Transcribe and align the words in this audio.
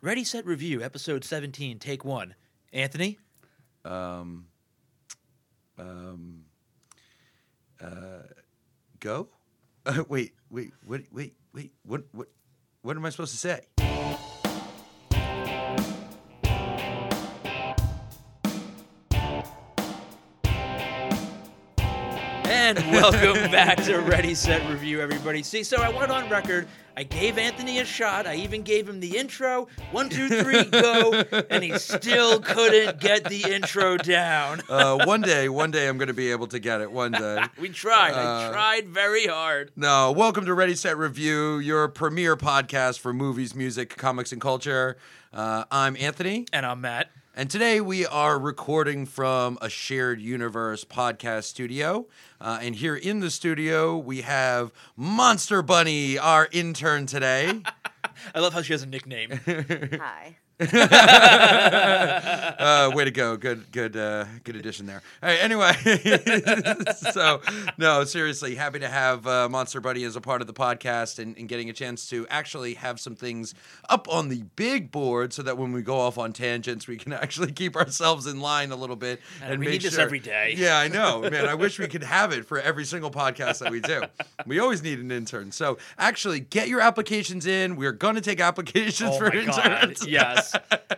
Ready, 0.00 0.22
Set, 0.22 0.46
Review, 0.46 0.80
episode 0.80 1.24
17, 1.24 1.80
take 1.80 2.04
one. 2.04 2.36
Anthony? 2.72 3.18
Um, 3.84 4.46
um, 5.76 6.44
uh, 7.82 8.22
go? 9.00 9.28
Uh, 9.84 10.04
wait, 10.08 10.34
wait, 10.50 10.70
wait, 10.86 11.08
wait, 11.10 11.34
wait. 11.52 11.72
What, 11.82 12.04
what, 12.12 12.28
what 12.82 12.96
am 12.96 13.04
I 13.04 13.10
supposed 13.10 13.32
to 13.32 13.38
say? 13.38 13.62
And 22.68 22.76
welcome 22.92 23.50
back 23.50 23.82
to 23.84 23.96
Ready, 24.00 24.34
Set, 24.34 24.68
Review, 24.70 25.00
everybody. 25.00 25.42
See, 25.42 25.62
so 25.62 25.78
I 25.78 25.88
went 25.88 26.10
on 26.10 26.28
record. 26.28 26.68
I 26.98 27.02
gave 27.02 27.38
Anthony 27.38 27.78
a 27.78 27.84
shot. 27.86 28.26
I 28.26 28.34
even 28.34 28.60
gave 28.60 28.86
him 28.86 29.00
the 29.00 29.16
intro. 29.16 29.68
One, 29.90 30.10
two, 30.10 30.28
three, 30.28 30.64
go. 30.64 31.22
And 31.48 31.64
he 31.64 31.78
still 31.78 32.40
couldn't 32.40 33.00
get 33.00 33.24
the 33.24 33.42
intro 33.54 33.96
down. 33.96 34.60
Uh, 34.68 35.02
one 35.06 35.22
day, 35.22 35.48
one 35.48 35.70
day 35.70 35.88
I'm 35.88 35.96
going 35.96 36.08
to 36.08 36.12
be 36.14 36.30
able 36.30 36.46
to 36.48 36.58
get 36.58 36.82
it. 36.82 36.92
One 36.92 37.12
day. 37.12 37.42
We 37.58 37.70
tried. 37.70 38.12
I 38.12 38.20
Uh, 38.48 38.52
tried 38.52 38.88
very 38.88 39.26
hard. 39.26 39.72
No, 39.74 40.12
welcome 40.12 40.44
to 40.44 40.52
Ready 40.52 40.74
Set 40.74 40.98
Review, 40.98 41.56
your 41.60 41.88
premier 41.88 42.36
podcast 42.36 42.98
for 42.98 43.14
movies, 43.14 43.54
music, 43.54 43.96
comics, 43.96 44.30
and 44.30 44.42
culture. 44.42 44.98
Uh, 45.32 45.64
I'm 45.70 45.96
Anthony, 45.96 46.44
And 46.52 46.66
I'm 46.66 46.82
Matt. 46.82 47.10
And 47.38 47.48
today 47.48 47.80
we 47.80 48.04
are 48.04 48.36
recording 48.36 49.06
from 49.06 49.58
a 49.62 49.68
shared 49.68 50.20
universe 50.20 50.82
podcast 50.82 51.44
studio. 51.44 52.08
Uh, 52.40 52.58
and 52.60 52.74
here 52.74 52.96
in 52.96 53.20
the 53.20 53.30
studio, 53.30 53.96
we 53.96 54.22
have 54.22 54.72
Monster 54.96 55.62
Bunny, 55.62 56.18
our 56.18 56.48
intern 56.50 57.06
today. 57.06 57.62
I 58.34 58.40
love 58.40 58.54
how 58.54 58.62
she 58.62 58.72
has 58.72 58.82
a 58.82 58.86
nickname. 58.86 59.40
Hi. 59.46 60.36
Uh, 62.58 62.90
way 62.94 63.04
to 63.04 63.10
go! 63.10 63.36
Good, 63.36 63.70
good, 63.70 63.96
uh, 63.96 64.24
good 64.44 64.56
addition 64.56 64.86
there. 64.86 65.02
All 65.22 65.28
right, 65.28 65.38
anyway, 65.40 65.72
so 67.12 67.40
no, 67.78 68.04
seriously, 68.04 68.54
happy 68.56 68.80
to 68.80 68.88
have 68.88 69.26
uh, 69.26 69.48
Monster 69.48 69.80
Bunny 69.80 70.04
as 70.04 70.16
a 70.16 70.20
part 70.20 70.40
of 70.40 70.46
the 70.46 70.52
podcast 70.52 71.18
and, 71.18 71.36
and 71.36 71.48
getting 71.48 71.70
a 71.70 71.72
chance 71.72 72.08
to 72.10 72.26
actually 72.28 72.74
have 72.74 72.98
some 72.98 73.14
things 73.14 73.54
up 73.88 74.08
on 74.08 74.28
the 74.28 74.42
big 74.56 74.90
board, 74.90 75.32
so 75.32 75.42
that 75.42 75.56
when 75.56 75.72
we 75.72 75.82
go 75.82 75.98
off 75.98 76.18
on 76.18 76.32
tangents, 76.32 76.88
we 76.88 76.96
can 76.96 77.12
actually 77.12 77.52
keep 77.52 77.76
ourselves 77.76 78.26
in 78.26 78.40
line 78.40 78.72
a 78.72 78.76
little 78.76 78.96
bit. 78.96 79.20
Man, 79.40 79.52
and 79.52 79.60
we 79.60 79.66
make 79.66 79.72
need 79.74 79.82
this 79.82 79.98
every 79.98 80.18
day. 80.20 80.54
Yeah, 80.56 80.78
I 80.78 80.88
know, 80.88 81.20
man. 81.20 81.46
I 81.46 81.54
wish 81.54 81.78
we 81.78 81.86
could 81.86 82.02
have 82.02 82.32
it 82.32 82.44
for 82.44 82.58
every 82.58 82.84
single 82.84 83.10
podcast 83.10 83.60
that 83.60 83.70
we 83.70 83.80
do. 83.80 84.02
We 84.46 84.58
always 84.58 84.82
need 84.82 84.98
an 84.98 85.10
intern. 85.12 85.52
So 85.52 85.78
actually, 85.98 86.40
get 86.40 86.68
your 86.68 86.80
applications 86.80 87.46
in. 87.46 87.76
We're 87.76 87.92
gonna 87.92 88.20
take 88.20 88.40
applications 88.40 89.10
oh 89.12 89.18
for 89.18 89.24
my 89.24 89.44
God. 89.44 89.82
interns. 89.82 90.06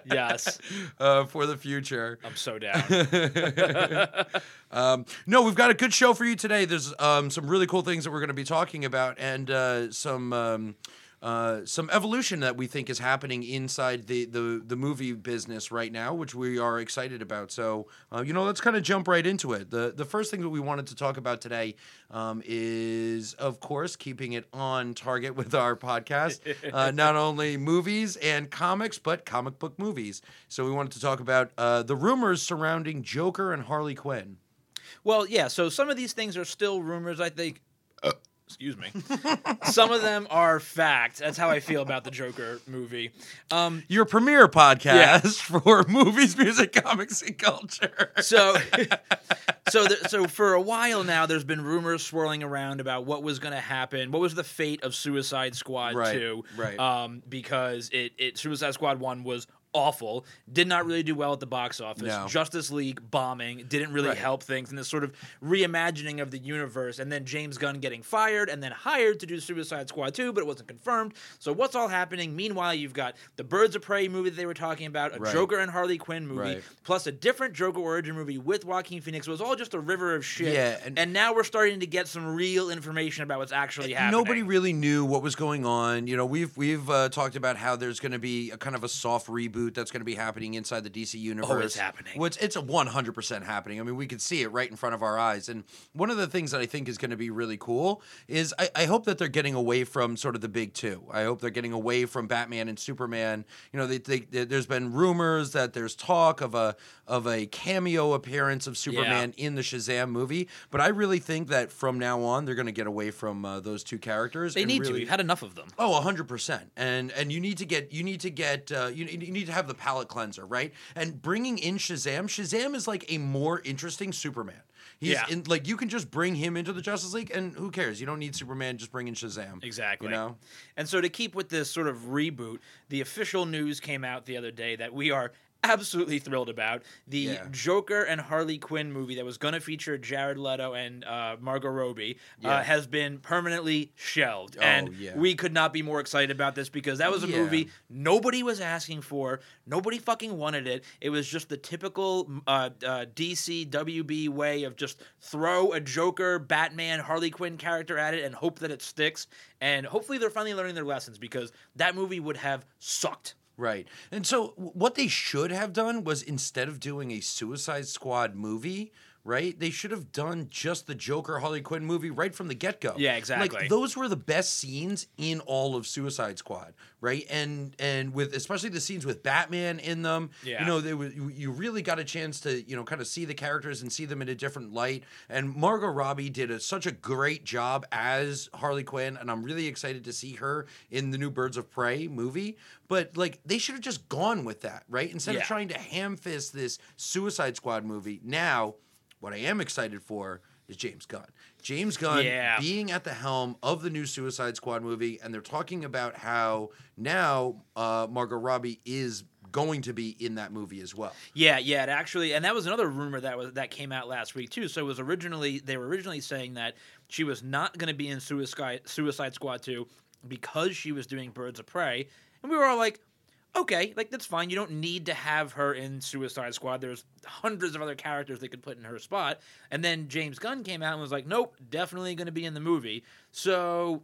Yes. 0.04 0.40
Yes. 0.40 0.58
uh, 0.98 1.24
for 1.24 1.46
the 1.46 1.56
future. 1.56 2.18
I'm 2.24 2.36
so 2.36 2.58
down. 2.58 2.82
um, 4.70 5.04
no, 5.26 5.42
we've 5.42 5.54
got 5.54 5.70
a 5.70 5.74
good 5.74 5.92
show 5.92 6.14
for 6.14 6.24
you 6.24 6.36
today. 6.36 6.64
There's 6.64 6.92
um, 6.98 7.30
some 7.30 7.48
really 7.48 7.66
cool 7.66 7.82
things 7.82 8.04
that 8.04 8.10
we're 8.10 8.20
going 8.20 8.28
to 8.28 8.34
be 8.34 8.44
talking 8.44 8.84
about, 8.84 9.18
and 9.18 9.50
uh, 9.50 9.92
some 9.92 10.32
um, 10.32 10.74
uh, 11.22 11.60
some 11.64 11.90
evolution 11.92 12.40
that 12.40 12.56
we 12.56 12.66
think 12.66 12.88
is 12.88 12.98
happening 12.98 13.42
inside 13.42 14.06
the, 14.06 14.24
the 14.24 14.62
the 14.64 14.76
movie 14.76 15.12
business 15.12 15.70
right 15.70 15.92
now, 15.92 16.14
which 16.14 16.34
we 16.34 16.58
are 16.58 16.80
excited 16.80 17.20
about. 17.20 17.50
So, 17.50 17.88
uh, 18.10 18.22
you 18.22 18.32
know, 18.32 18.44
let's 18.44 18.60
kind 18.60 18.74
of 18.76 18.82
jump 18.82 19.06
right 19.06 19.26
into 19.26 19.52
it. 19.52 19.70
the 19.70 19.92
The 19.94 20.04
first 20.06 20.30
thing 20.30 20.41
that 20.41 20.48
we 20.48 20.60
wanted 20.60 20.86
to 20.88 20.94
talk 20.94 21.18
about 21.18 21.41
today 21.41 21.74
um, 22.10 22.42
is, 22.46 23.34
of 23.34 23.60
course, 23.60 23.96
keeping 23.96 24.32
it 24.32 24.46
on 24.52 24.94
target 24.94 25.34
with 25.41 25.54
our 25.54 25.76
podcast. 25.76 26.41
Uh, 26.72 26.91
not 26.91 27.16
only 27.16 27.56
movies 27.56 28.16
and 28.16 28.50
comics, 28.50 28.98
but 28.98 29.26
comic 29.26 29.58
book 29.58 29.78
movies. 29.78 30.22
So, 30.48 30.64
we 30.64 30.70
wanted 30.70 30.92
to 30.92 31.00
talk 31.00 31.20
about 31.20 31.50
uh, 31.58 31.82
the 31.82 31.96
rumors 31.96 32.41
surrounding 32.42 33.02
Joker 33.02 33.52
and 33.52 33.64
Harley 33.64 33.94
Quinn. 33.94 34.38
Well, 35.04 35.26
yeah. 35.26 35.48
So 35.48 35.68
some 35.68 35.88
of 35.88 35.97
these 35.97 36.12
things 36.12 36.37
are 36.37 36.44
still 36.44 36.82
rumors. 36.82 37.20
I 37.20 37.28
think. 37.31 37.60
Excuse 38.50 38.77
me. 38.77 38.91
some 39.62 39.93
of 39.93 40.03
them 40.03 40.27
are 40.28 40.59
fact. 40.59 41.19
That's 41.19 41.38
how 41.38 41.50
I 41.50 41.61
feel 41.61 41.83
about 41.83 42.03
the 42.03 42.11
Joker 42.11 42.61
movie. 42.66 43.12
Um, 43.53 43.84
Your 43.88 44.05
premiere 44.05 44.49
podcast 44.49 45.37
for 45.41 45.84
movies, 45.88 46.37
music, 46.37 46.72
comics, 46.72 47.22
and 47.22 47.38
culture. 47.38 48.11
so, 48.21 48.56
so, 49.69 49.84
the, 49.84 50.09
so 50.09 50.27
for 50.27 50.55
a 50.55 50.61
while 50.61 51.05
now, 51.05 51.27
there's 51.27 51.44
been 51.44 51.62
rumors 51.62 52.03
swirling 52.03 52.43
around 52.43 52.81
about 52.81 53.05
what 53.05 53.22
was 53.22 53.38
going 53.38 53.55
to 53.55 53.61
happen. 53.61 54.11
What 54.11 54.21
was 54.21 54.34
the 54.34 54.44
fate 54.44 54.82
of 54.82 54.97
Suicide 54.97 55.55
Squad 55.55 55.94
Right, 55.94 56.12
Two? 56.15 56.44
right. 56.56 56.78
Um, 56.78 57.22
because 57.28 57.88
it, 57.93 58.12
it 58.19 58.37
Suicide 58.37 58.75
Squad 58.75 58.99
One 58.99 59.22
was 59.22 59.47
awful, 59.72 60.25
did 60.53 60.66
not 60.66 60.84
really 60.86 61.03
do 61.03 61.14
well 61.14 61.32
at 61.32 61.41
the 61.41 61.47
box 61.47 61.81
office. 61.81 62.03
No. 62.08 62.26
Justice 62.28 62.70
League 62.70 63.00
bombing 63.10 63.64
didn't 63.69 63.92
really 63.92 64.08
Right. 64.08 64.19
help 64.19 64.42
things, 64.42 64.70
and 64.70 64.78
this 64.78 64.88
sort 64.88 65.04
of 65.04 65.12
reimagining 65.42 66.20
of 66.20 66.31
the 66.31 66.38
universe. 66.38 66.98
And 66.98 67.10
then 67.10 67.25
James 67.25 67.58
Gunn 67.58 67.78
getting 67.81 68.03
fired 68.03 68.48
and 68.48 68.62
then 68.62 68.72
hired 68.72 69.20
to 69.20 69.26
do 69.26 69.38
Suicide 69.41 69.88
Squad 69.88 70.14
2, 70.14 70.32
but 70.32 70.41
it 70.42 70.47
wasn't 70.47 70.69
confirmed. 70.69 71.14
So 71.38 71.53
what's 71.53 71.75
all 71.75 71.88
happening? 71.88 72.34
Meanwhile, 72.34 72.75
you've 72.75 72.92
got 72.92 73.14
the 73.36 73.44
Birds 73.44 73.76
of 73.76 73.82
Prey 73.82 74.08
movie 74.08 74.31
that 74.31 74.36
they 74.36 74.47
were 74.47 74.54
talking 74.54 74.86
about, 74.86 75.16
a 75.16 75.20
Right. 75.20 75.32
Joker 75.32 75.58
and 75.58 75.70
Harley 75.70 75.98
Quinn 75.98 76.26
movie, 76.26 76.41
Right. 76.41 76.62
plus 76.84 77.06
a 77.06 77.12
different 77.12 77.54
Joker 77.54 77.81
origin 77.81 78.14
movie 78.14 78.38
with 78.38 78.64
Joaquin 78.64 79.00
Phoenix. 79.00 79.26
It 79.26 79.31
was 79.31 79.41
all 79.41 79.56
just 79.56 79.75
a 79.75 79.81
river 79.81 80.14
of 80.14 80.25
shit. 80.25 80.54
Yeah, 80.54 80.78
and, 80.84 80.98
and- 80.98 81.12
now 81.12 81.34
we're 81.34 81.44
starting 81.44 81.81
to 81.81 81.87
get 81.87 82.06
some 82.08 82.25
real 82.34 82.70
information 82.70 83.25
about 83.25 83.38
what's 83.41 83.52
actually 83.52 83.92
happening. 83.92 84.19
Nobody 84.19 84.42
really 84.42 84.72
knew 84.72 85.04
what 85.04 85.22
was 85.22 85.34
going 85.34 85.66
on. 85.66 86.06
You 86.06 86.16
know, 86.16 86.25
we've 86.26 86.56
we've 86.56 86.88
uh, 86.88 87.08
talked 87.08 87.37
about 87.37 87.56
how 87.56 87.76
there's 87.76 87.98
going 88.00 88.12
to 88.12 88.19
be 88.19 88.50
a 88.50 88.56
kind 88.56 88.76
of 88.76 88.84
a 88.84 88.88
soft 88.88 89.26
reboot 89.26 89.59
that's 89.69 89.91
going 89.91 90.00
to 90.00 90.04
be 90.06 90.15
happening 90.15 90.54
inside 90.54 90.84
the 90.84 90.91
DC 90.91 91.15
universe. 91.21 91.50
Oh, 91.50 91.59
it's 91.59 91.76
happening. 91.76 92.15
Well, 92.16 92.26
it's, 92.28 92.38
it's 92.38 92.56
a 92.56 92.62
100% 92.62 93.44
happening. 93.44 93.78
I 93.81 93.82
mean, 93.82 93.97
we 93.97 94.06
can 94.06 94.19
see 94.19 94.41
it 94.43 94.48
right 94.53 94.71
in 94.71 94.76
front 94.76 94.94
of 94.94 95.03
our 95.03 95.19
eyes. 95.19 95.48
And 95.50 95.65
one 95.93 96.09
of 96.10 96.16
the 96.16 96.26
things 96.26 96.53
that 96.53 96.60
I 96.62 96.66
think 96.66 96.88
is 96.88 96.97
going 96.97 97.10
to 97.10 97.16
be 97.16 97.28
really 97.31 97.59
cool 97.59 98.00
is 98.28 98.54
I, 98.59 98.70
I 98.75 98.84
hope 98.87 99.04
that 99.04 99.19
they're 99.19 99.28
getting 99.28 99.54
away 99.54 99.84
from 99.84 100.16
sort 100.16 100.34
of 100.34 100.41
the 100.41 100.49
big 100.49 100.72
two. 100.72 101.04
I 101.12 101.25
hope 101.25 101.41
they're 101.43 101.50
getting 101.50 101.72
away 101.72 102.06
from 102.06 102.26
Batman 102.26 102.69
and 102.69 102.78
Superman. 102.78 103.44
You 103.72 103.78
know, 103.81 103.87
they, 103.87 103.99
they, 103.99 104.20
they- 104.20 104.44
there's 104.44 104.66
been 104.66 104.93
rumors 104.93 105.50
that 105.53 105.75
there's 105.75 105.94
talk 105.94 106.41
of 106.41 106.54
a 106.54 106.76
of 107.06 107.26
a 107.26 107.44
cameo 107.47 108.12
appearance 108.12 108.66
of 108.69 108.78
Superman 108.78 109.34
in 109.37 109.56
the 109.56 109.62
Shazam 109.62 110.10
movie, 110.10 110.49
but 110.70 110.81
I 110.81 110.88
really 110.88 111.19
think 111.19 111.49
that 111.49 111.72
from 111.72 111.99
now 111.99 112.22
on 112.22 112.44
they're 112.44 112.54
going 112.54 112.66
to 112.66 112.72
get 112.72 112.87
away 112.87 113.10
from 113.10 113.44
uh, 113.44 113.59
those 113.59 113.82
two 113.82 113.99
characters. 113.99 114.54
They 114.54 114.65
need 114.65 114.84
to. 114.84 114.91
really- 114.91 115.00
We've 115.00 115.09
had 115.09 115.19
enough 115.20 115.43
of 115.43 115.54
them. 115.56 115.66
Oh, 115.78 116.00
100%. 116.04 116.60
and 116.76 117.10
and 117.12 117.32
you 117.32 117.41
need 117.41 117.59
to 117.59 117.66
get 117.66 117.93
you 117.93 118.04
need 118.04 118.20
to 118.20 118.31
get 118.31 118.70
uh, 118.70 118.87
you, 118.93 119.06
you 119.06 119.32
need 119.32 119.47
to 119.47 119.50
have 119.50 119.66
the 119.69 119.75
palate 119.75 120.09
cleanser, 120.09 120.44
right? 120.47 120.72
And 120.94 121.21
bringing 121.21 121.59
in 121.59 121.77
Shazam, 121.77 122.25
Shazam 122.25 122.75
is 122.75 122.87
like 122.88 123.05
a 123.12 123.19
more 123.19 123.61
interesting 123.65 124.12
Superman. 124.12 124.62
He's 124.99 125.12
Yeah. 125.12 125.27
in, 125.31 125.44
like 125.47 125.66
you 125.66 125.77
can 125.78 125.88
just 125.88 126.11
bring 126.11 126.34
him 126.34 126.56
into 126.59 126.72
the 126.75 126.83
Justice 126.83 127.15
League, 127.15 127.31
and 127.34 127.55
who 127.55 127.71
cares? 127.71 128.00
You 128.00 128.06
don't 128.06 128.19
need 128.19 128.37
Superman. 128.37 128.77
Just 128.77 128.93
bring 128.93 129.09
in 129.09 129.15
Shazam. 129.15 129.65
Exactly. 129.65 130.09
You 130.09 130.15
know. 130.15 130.37
And 130.77 130.87
so 130.88 131.00
to 131.00 131.09
keep 131.09 131.34
with 131.34 131.49
this 131.49 131.71
sort 131.71 131.87
of 131.87 131.97
reboot, 132.09 132.59
the 132.91 133.00
official 133.00 133.47
news 133.47 133.81
came 133.81 134.05
out 134.05 134.27
the 134.27 134.37
other 134.37 134.50
day 134.50 134.77
that 134.77 134.93
we 134.93 135.11
are 135.11 135.33
absolutely 135.62 136.19
thrilled 136.19 136.48
about 136.48 136.82
the 137.06 137.19
Yeah. 137.19 137.47
Joker 137.50 138.03
and 138.03 138.21
Harley 138.21 138.59
Quinn 138.59 138.93
movie 138.93 139.15
that 139.16 139.25
was 139.25 139.38
going 139.38 139.54
to 139.54 139.60
feature 139.60 139.98
Jared 139.98 140.38
Leto 140.38 140.72
and 140.75 141.04
uh, 141.04 141.37
Margot 141.41 141.69
Robbie 141.69 142.19
uh, 142.44 142.62
has 142.62 142.87
been 142.87 143.19
permanently 143.19 143.93
shelved, 143.94 144.56
Oh, 144.59 144.62
and 144.62 144.94
yeah. 144.97 145.16
we 145.16 145.34
could 145.34 145.53
not 145.53 145.72
be 145.72 145.82
more 145.82 146.00
excited 146.00 146.31
about 146.31 146.54
this 146.54 146.69
because 146.69 146.99
that 146.99 147.10
was 147.10 147.25
a 147.25 147.28
Yeah. 147.28 147.38
movie 147.43 147.69
nobody 147.88 148.43
was 148.43 148.60
asking 148.60 149.03
for, 149.03 149.41
nobody 149.66 149.99
fucking 149.99 150.37
wanted 150.37 150.66
it. 150.66 150.84
It 151.00 151.10
was 151.10 151.28
just 151.28 151.49
the 151.49 151.56
typical 151.56 152.31
uh, 152.47 152.70
uh, 152.84 153.04
DC 153.15 153.69
WB 153.70 154.28
way 154.28 154.65
of 154.65 154.76
just 154.76 155.03
throw 155.20 155.72
a 155.72 155.81
Joker, 155.81 156.38
Batman, 156.38 157.00
Harley 157.00 157.31
Quinn 157.31 157.56
character 157.56 157.99
at 157.99 158.15
it 158.15 158.25
and 158.25 158.34
hope 158.34 158.59
that 158.60 158.70
it 158.70 158.82
sticks. 158.82 159.26
And 159.60 159.84
hopefully 159.84 160.19
they're 160.19 160.31
finally 160.31 160.54
learning 160.54 160.75
their 160.75 160.84
lessons 160.84 161.19
because 161.19 161.53
that 161.76 161.94
movie 161.94 162.20
would 162.20 162.38
have 162.38 162.65
sucked. 162.78 163.34
Right. 163.60 163.87
And 164.11 164.26
so 164.26 164.55
what 164.56 164.94
they 164.94 165.06
should 165.06 165.50
have 165.50 165.75
done 165.75 166.02
was 166.02 166.23
instead 166.23 166.67
of 166.67 166.81
doing 166.81 167.11
a 167.11 167.20
Suicide 167.20 167.87
Squad 167.87 168.34
movie, 168.34 168.90
right? 169.25 169.58
They 169.58 169.70
should 169.70 169.90
have 169.90 170.12
done 170.12 170.46
just 170.50 170.87
the 170.87 170.94
Joker 170.94 171.38
Harley 171.40 171.61
Quinn 171.61 171.84
movie 171.84 172.11
right 172.11 172.34
from 172.34 172.49
the 172.49 172.55
get-go. 172.55 172.94
Yeah, 172.96 173.17
exactly. 173.17 173.49
Like 173.61 173.69
those 173.69 173.96
were 173.96 174.08
the 174.08 174.17
best 174.17 174.55
scenes 174.58 175.06
in 175.19 175.40
all 175.40 175.76
of 175.76 175.87
Suicide 175.87 176.38
Squad, 176.38 176.72
right? 177.00 177.26
And 177.31 177.75
and 177.78 178.14
with 178.14 178.34
especially 178.34 178.70
the 178.70 178.81
scenes 178.81 179.05
with 179.05 179.22
Batman 179.22 179.78
in 179.78 180.02
them, 180.02 180.31
Yeah. 180.43 180.61
you 180.61 180.67
know, 180.67 180.81
they 180.81 180.94
were, 180.94 181.08
you 181.08 181.28
you 181.28 181.50
really 181.50 181.82
got 181.82 181.99
a 181.99 182.05
chance 182.05 182.40
to, 182.40 182.62
you 182.62 182.76
know, 182.76 182.84
kind 182.84 183.00
of 183.00 183.06
see 183.06 183.25
the 183.25 183.34
characters 183.34 183.82
and 183.82 183.93
see 183.93 184.05
them 184.06 184.22
in 184.22 184.28
a 184.28 184.34
different 184.34 184.72
light. 184.72 185.05
And 185.28 185.55
Margot 185.55 185.88
Robbie 185.88 186.31
did 186.31 186.50
a, 186.50 186.58
such 186.61 186.87
a 186.87 186.93
great 186.93 187.44
job 187.44 187.84
as 187.93 188.49
Harley 188.55 188.84
Quinn, 188.84 189.17
and 189.19 189.31
I'm 189.31 189.43
really 189.43 189.67
excited 189.67 190.05
to 190.05 190.12
see 190.12 190.32
her 190.37 190.67
in 190.90 191.11
the 191.11 191.19
new 191.19 191.31
Birds 191.31 191.56
of 191.56 191.70
Prey 191.70 192.08
movie. 192.08 192.56
But 192.88 193.17
like 193.17 193.40
they 193.44 193.58
should 193.58 193.75
have 193.75 193.84
just 193.84 194.08
gone 194.08 194.44
with 194.44 194.62
that, 194.62 194.84
right? 194.88 195.11
Instead 195.12 195.34
Yeah. 195.34 195.40
of 195.43 195.46
trying 195.46 195.69
to 195.69 195.78
ham 195.78 196.17
fist 196.17 196.52
this 196.52 196.78
Suicide 196.96 197.56
Squad 197.56 197.84
movie. 197.84 198.20
Now, 198.25 198.75
what 199.20 199.32
I 199.32 199.37
am 199.38 199.61
excited 199.61 200.02
for 200.02 200.40
is 200.69 200.76
James 200.76 201.06
Gunn. 201.06 201.26
James 201.62 201.96
Gunn 201.96 202.25
Yeah. 202.25 202.58
being 202.61 202.90
at 202.90 203.05
the 203.05 203.12
helm 203.14 203.56
of 203.62 203.82
the 203.82 203.90
new 203.90 204.06
Suicide 204.06 204.56
Squad 204.56 204.82
movie, 204.82 205.19
and 205.22 205.32
they're 205.34 205.40
talking 205.40 205.84
about 205.84 206.17
how 206.17 206.70
now 206.96 207.62
uh, 207.76 208.06
Margot 208.11 208.37
Robbie 208.37 208.81
is 208.84 209.25
going 209.52 209.82
to 209.82 209.93
be 209.93 210.11
in 210.25 210.37
that 210.37 210.52
movie 210.52 210.81
as 210.81 210.94
well. 210.94 211.12
Yeah, 211.34 211.58
yeah, 211.58 211.82
it 211.82 211.88
actually, 211.88 212.34
and 212.34 212.44
that 212.44 212.55
was 212.55 212.67
another 212.67 212.87
rumor 212.88 213.20
that 213.20 213.37
was 213.37 213.52
that 213.55 213.72
came 213.72 213.90
out 213.90 214.06
last 214.06 214.37
week 214.37 214.50
too. 214.50 214.69
So 214.69 214.81
it 214.82 214.84
was 214.84 215.00
originally 215.00 215.58
they 215.58 215.76
were 215.76 215.88
originally 215.88 216.20
saying 216.20 216.55
that 216.55 216.75
she 217.08 217.25
was 217.25 217.43
not 217.43 217.76
going 217.76 217.88
to 217.88 217.94
be 217.94 218.06
in 218.08 218.20
Suicide 218.20 218.82
Suicide 218.84 219.34
Squad 219.34 219.62
two 219.62 219.88
because 220.28 220.76
she 220.76 220.93
was 220.93 221.06
doing 221.08 221.31
Birds 221.31 221.58
of 221.58 221.67
Prey, 221.67 222.06
and 222.43 222.52
we 222.52 222.56
were 222.56 222.64
all 222.64 222.76
like, 222.78 223.00
okay, 223.56 223.93
like 223.97 224.11
that's 224.11 224.26
fine. 224.26 224.50
You 224.50 224.56
don't 224.56 224.73
need 224.73 225.06
to 225.06 225.14
have 225.14 225.52
her 225.52 225.75
in 225.75 226.00
Suicide 226.00 226.55
Squad. 226.55 226.81
There's 226.81 227.05
hundreds 227.25 227.75
of 227.75 227.82
other 227.82 227.94
characters 227.94 228.41
they 228.41 228.49
could 228.49 228.62
put 228.62 228.79
in 228.79 228.85
her 228.85 228.99
spot. 228.99 229.41
And 229.70 229.85
then 229.85 230.08
James 230.08 230.38
Gunn 230.38 230.62
came 230.62 230.82
out 230.82 230.93
and 230.93 231.00
was 231.00 231.12
like, 231.12 231.26
nope, 231.26 231.56
definitely 231.70 232.14
going 232.14 232.26
to 232.26 232.32
be 232.32 232.44
in 232.44 232.55
the 232.55 232.61
movie. 232.61 233.05
So 233.32 234.02